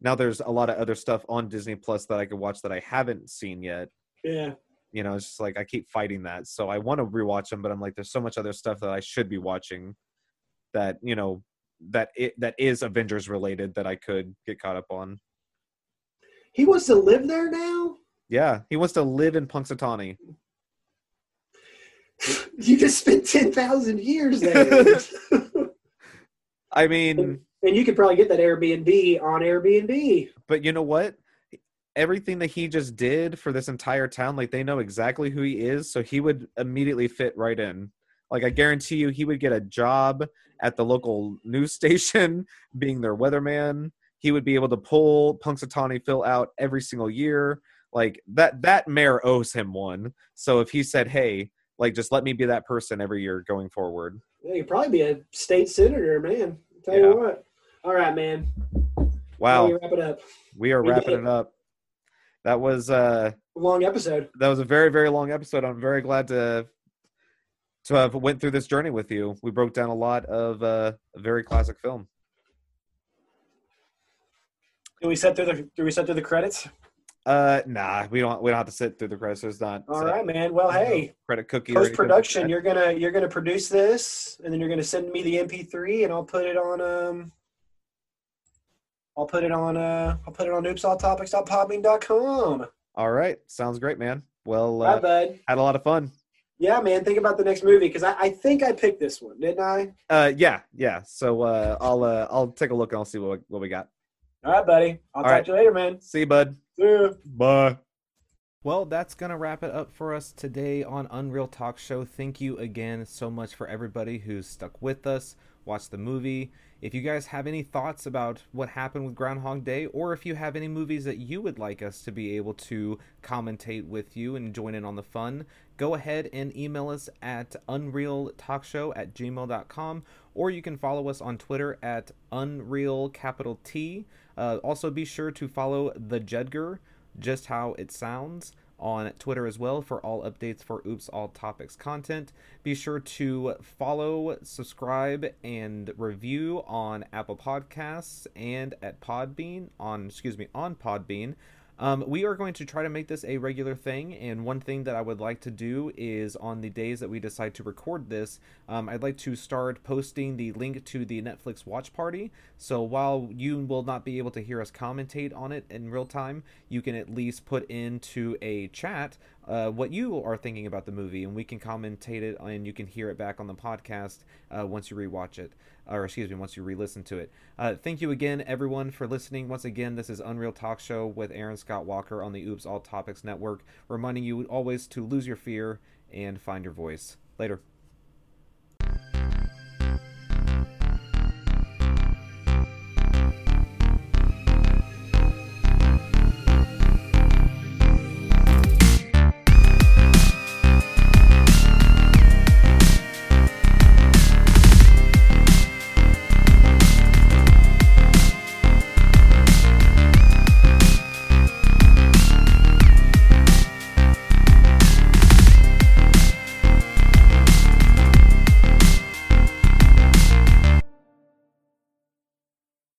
[0.00, 2.72] now there's a lot of other stuff on Disney Plus that I could watch that
[2.72, 3.88] I haven't seen yet.
[4.22, 4.52] Yeah,
[4.96, 7.60] you know it's just like i keep fighting that so i want to rewatch them
[7.60, 9.94] but i'm like there's so much other stuff that i should be watching
[10.72, 11.42] that you know
[11.90, 15.20] that it that is avengers related that i could get caught up on
[16.52, 17.94] he wants to live there now.
[18.30, 20.16] yeah he wants to live in punxsutawney
[22.58, 24.98] You just spent ten thousand years there,
[26.72, 30.28] i mean and you could probably get that Airbnb on Airbnb.
[30.46, 31.16] but you know what
[31.94, 35.60] everything that he just did for this entire town like they know exactly who he
[35.60, 37.90] is so he would immediately fit right in
[38.30, 40.24] like i guarantee you he would get a job
[40.62, 42.44] at the local news station
[42.78, 47.60] being their weatherman he would be able to pull punxsutawney phil out every single year
[47.94, 52.24] like that that mayor owes him one so if he said hey like just let
[52.24, 56.20] me be that person every year going forward Yeah, you'd probably be a state senator,
[56.20, 56.58] man.
[56.84, 57.00] Tell Yeah.
[57.10, 57.45] you what.
[57.86, 58.48] All right, man.
[59.38, 60.18] wow wrap it up?
[60.56, 61.52] we are we wrapping did it up
[62.42, 64.28] that was uh Long episode.
[64.40, 66.66] that was a very very long episode i'm very glad to
[67.84, 70.94] to have went through this journey with you we broke down a lot of uh,
[71.14, 72.08] a very classic film
[75.00, 76.68] Do we set through the Do we set through the credits?
[77.24, 80.04] uh nah we don't we don't have to sit through the credits there's not All
[80.04, 80.52] right, man.
[80.52, 82.48] Well, hey, credit cookie post anything like production.
[82.48, 86.12] You're gonna you're gonna produce this, and then you're gonna send me the MP3, and
[86.12, 87.32] I'll put it on um.
[89.16, 90.16] I'll put it on uh.
[90.26, 92.66] I'll put it on oopsalltopics.podbean.com.
[92.94, 95.38] all right sounds great man well Bye, uh, bud.
[95.48, 96.10] had a lot of fun
[96.58, 97.04] Yeah, man.
[97.04, 99.92] Think about the next movie because I, I think I picked this one, didn't I?
[100.10, 103.40] uh yeah yeah so uh i'll uh i'll take a look and i'll see what,
[103.48, 103.88] what we got
[104.44, 104.98] All right, buddy.
[105.14, 105.44] I'll All talk right.
[105.44, 106.00] to you later, man.
[106.00, 107.10] see you bud See ya.
[107.24, 107.76] bye
[108.62, 112.04] Well, that's going to wrap it up for us today on Unreel Talk Show.
[112.04, 115.36] Thank you again so much for everybody who's stuck with us,
[115.66, 116.50] watched the movie.
[116.80, 120.34] If you guys have any thoughts about what happened with Groundhog Day, or if you
[120.34, 124.36] have any movies that you would like us to be able to commentate with you
[124.36, 130.02] and join in on the fun, go ahead and email us at unreeltalkshow at gmail.com,
[130.34, 134.06] or you can follow us on Twitter at unreel capital T.
[134.36, 136.78] Uh, also, be sure to follow the Jedgar
[137.18, 141.76] just how it sounds on Twitter as well for all updates for Oops All Topics
[141.76, 142.32] content.
[142.62, 150.36] Be sure to follow, subscribe, and review on Apple Podcasts and at Podbean on excuse
[150.38, 151.34] me on Podbean.
[151.78, 154.84] Um, we are going to try to make this a regular thing, and one thing
[154.84, 158.08] that I would like to do is on the days that we decide to record
[158.08, 162.32] this, um, I'd like to start posting the link to the Netflix watch party.
[162.56, 166.06] So while you will not be able to hear us commentate on it in real
[166.06, 170.86] time, you can at least put into a chat uh, what you are thinking about
[170.86, 173.54] the movie, and we can commentate it, and you can hear it back on the
[173.54, 174.18] podcast
[174.50, 175.52] uh, once you rewatch it,
[175.86, 177.30] or excuse me, once you re-listen to it.
[177.58, 179.48] Uh, thank you again, everyone, for listening.
[179.48, 182.80] Once again, this is Unreel Talk Show with Aaron Scott Walker on the Oops All
[182.80, 185.80] Topics Network, reminding you always to lose your fear
[186.12, 187.16] and find your voice.
[187.38, 187.60] Later.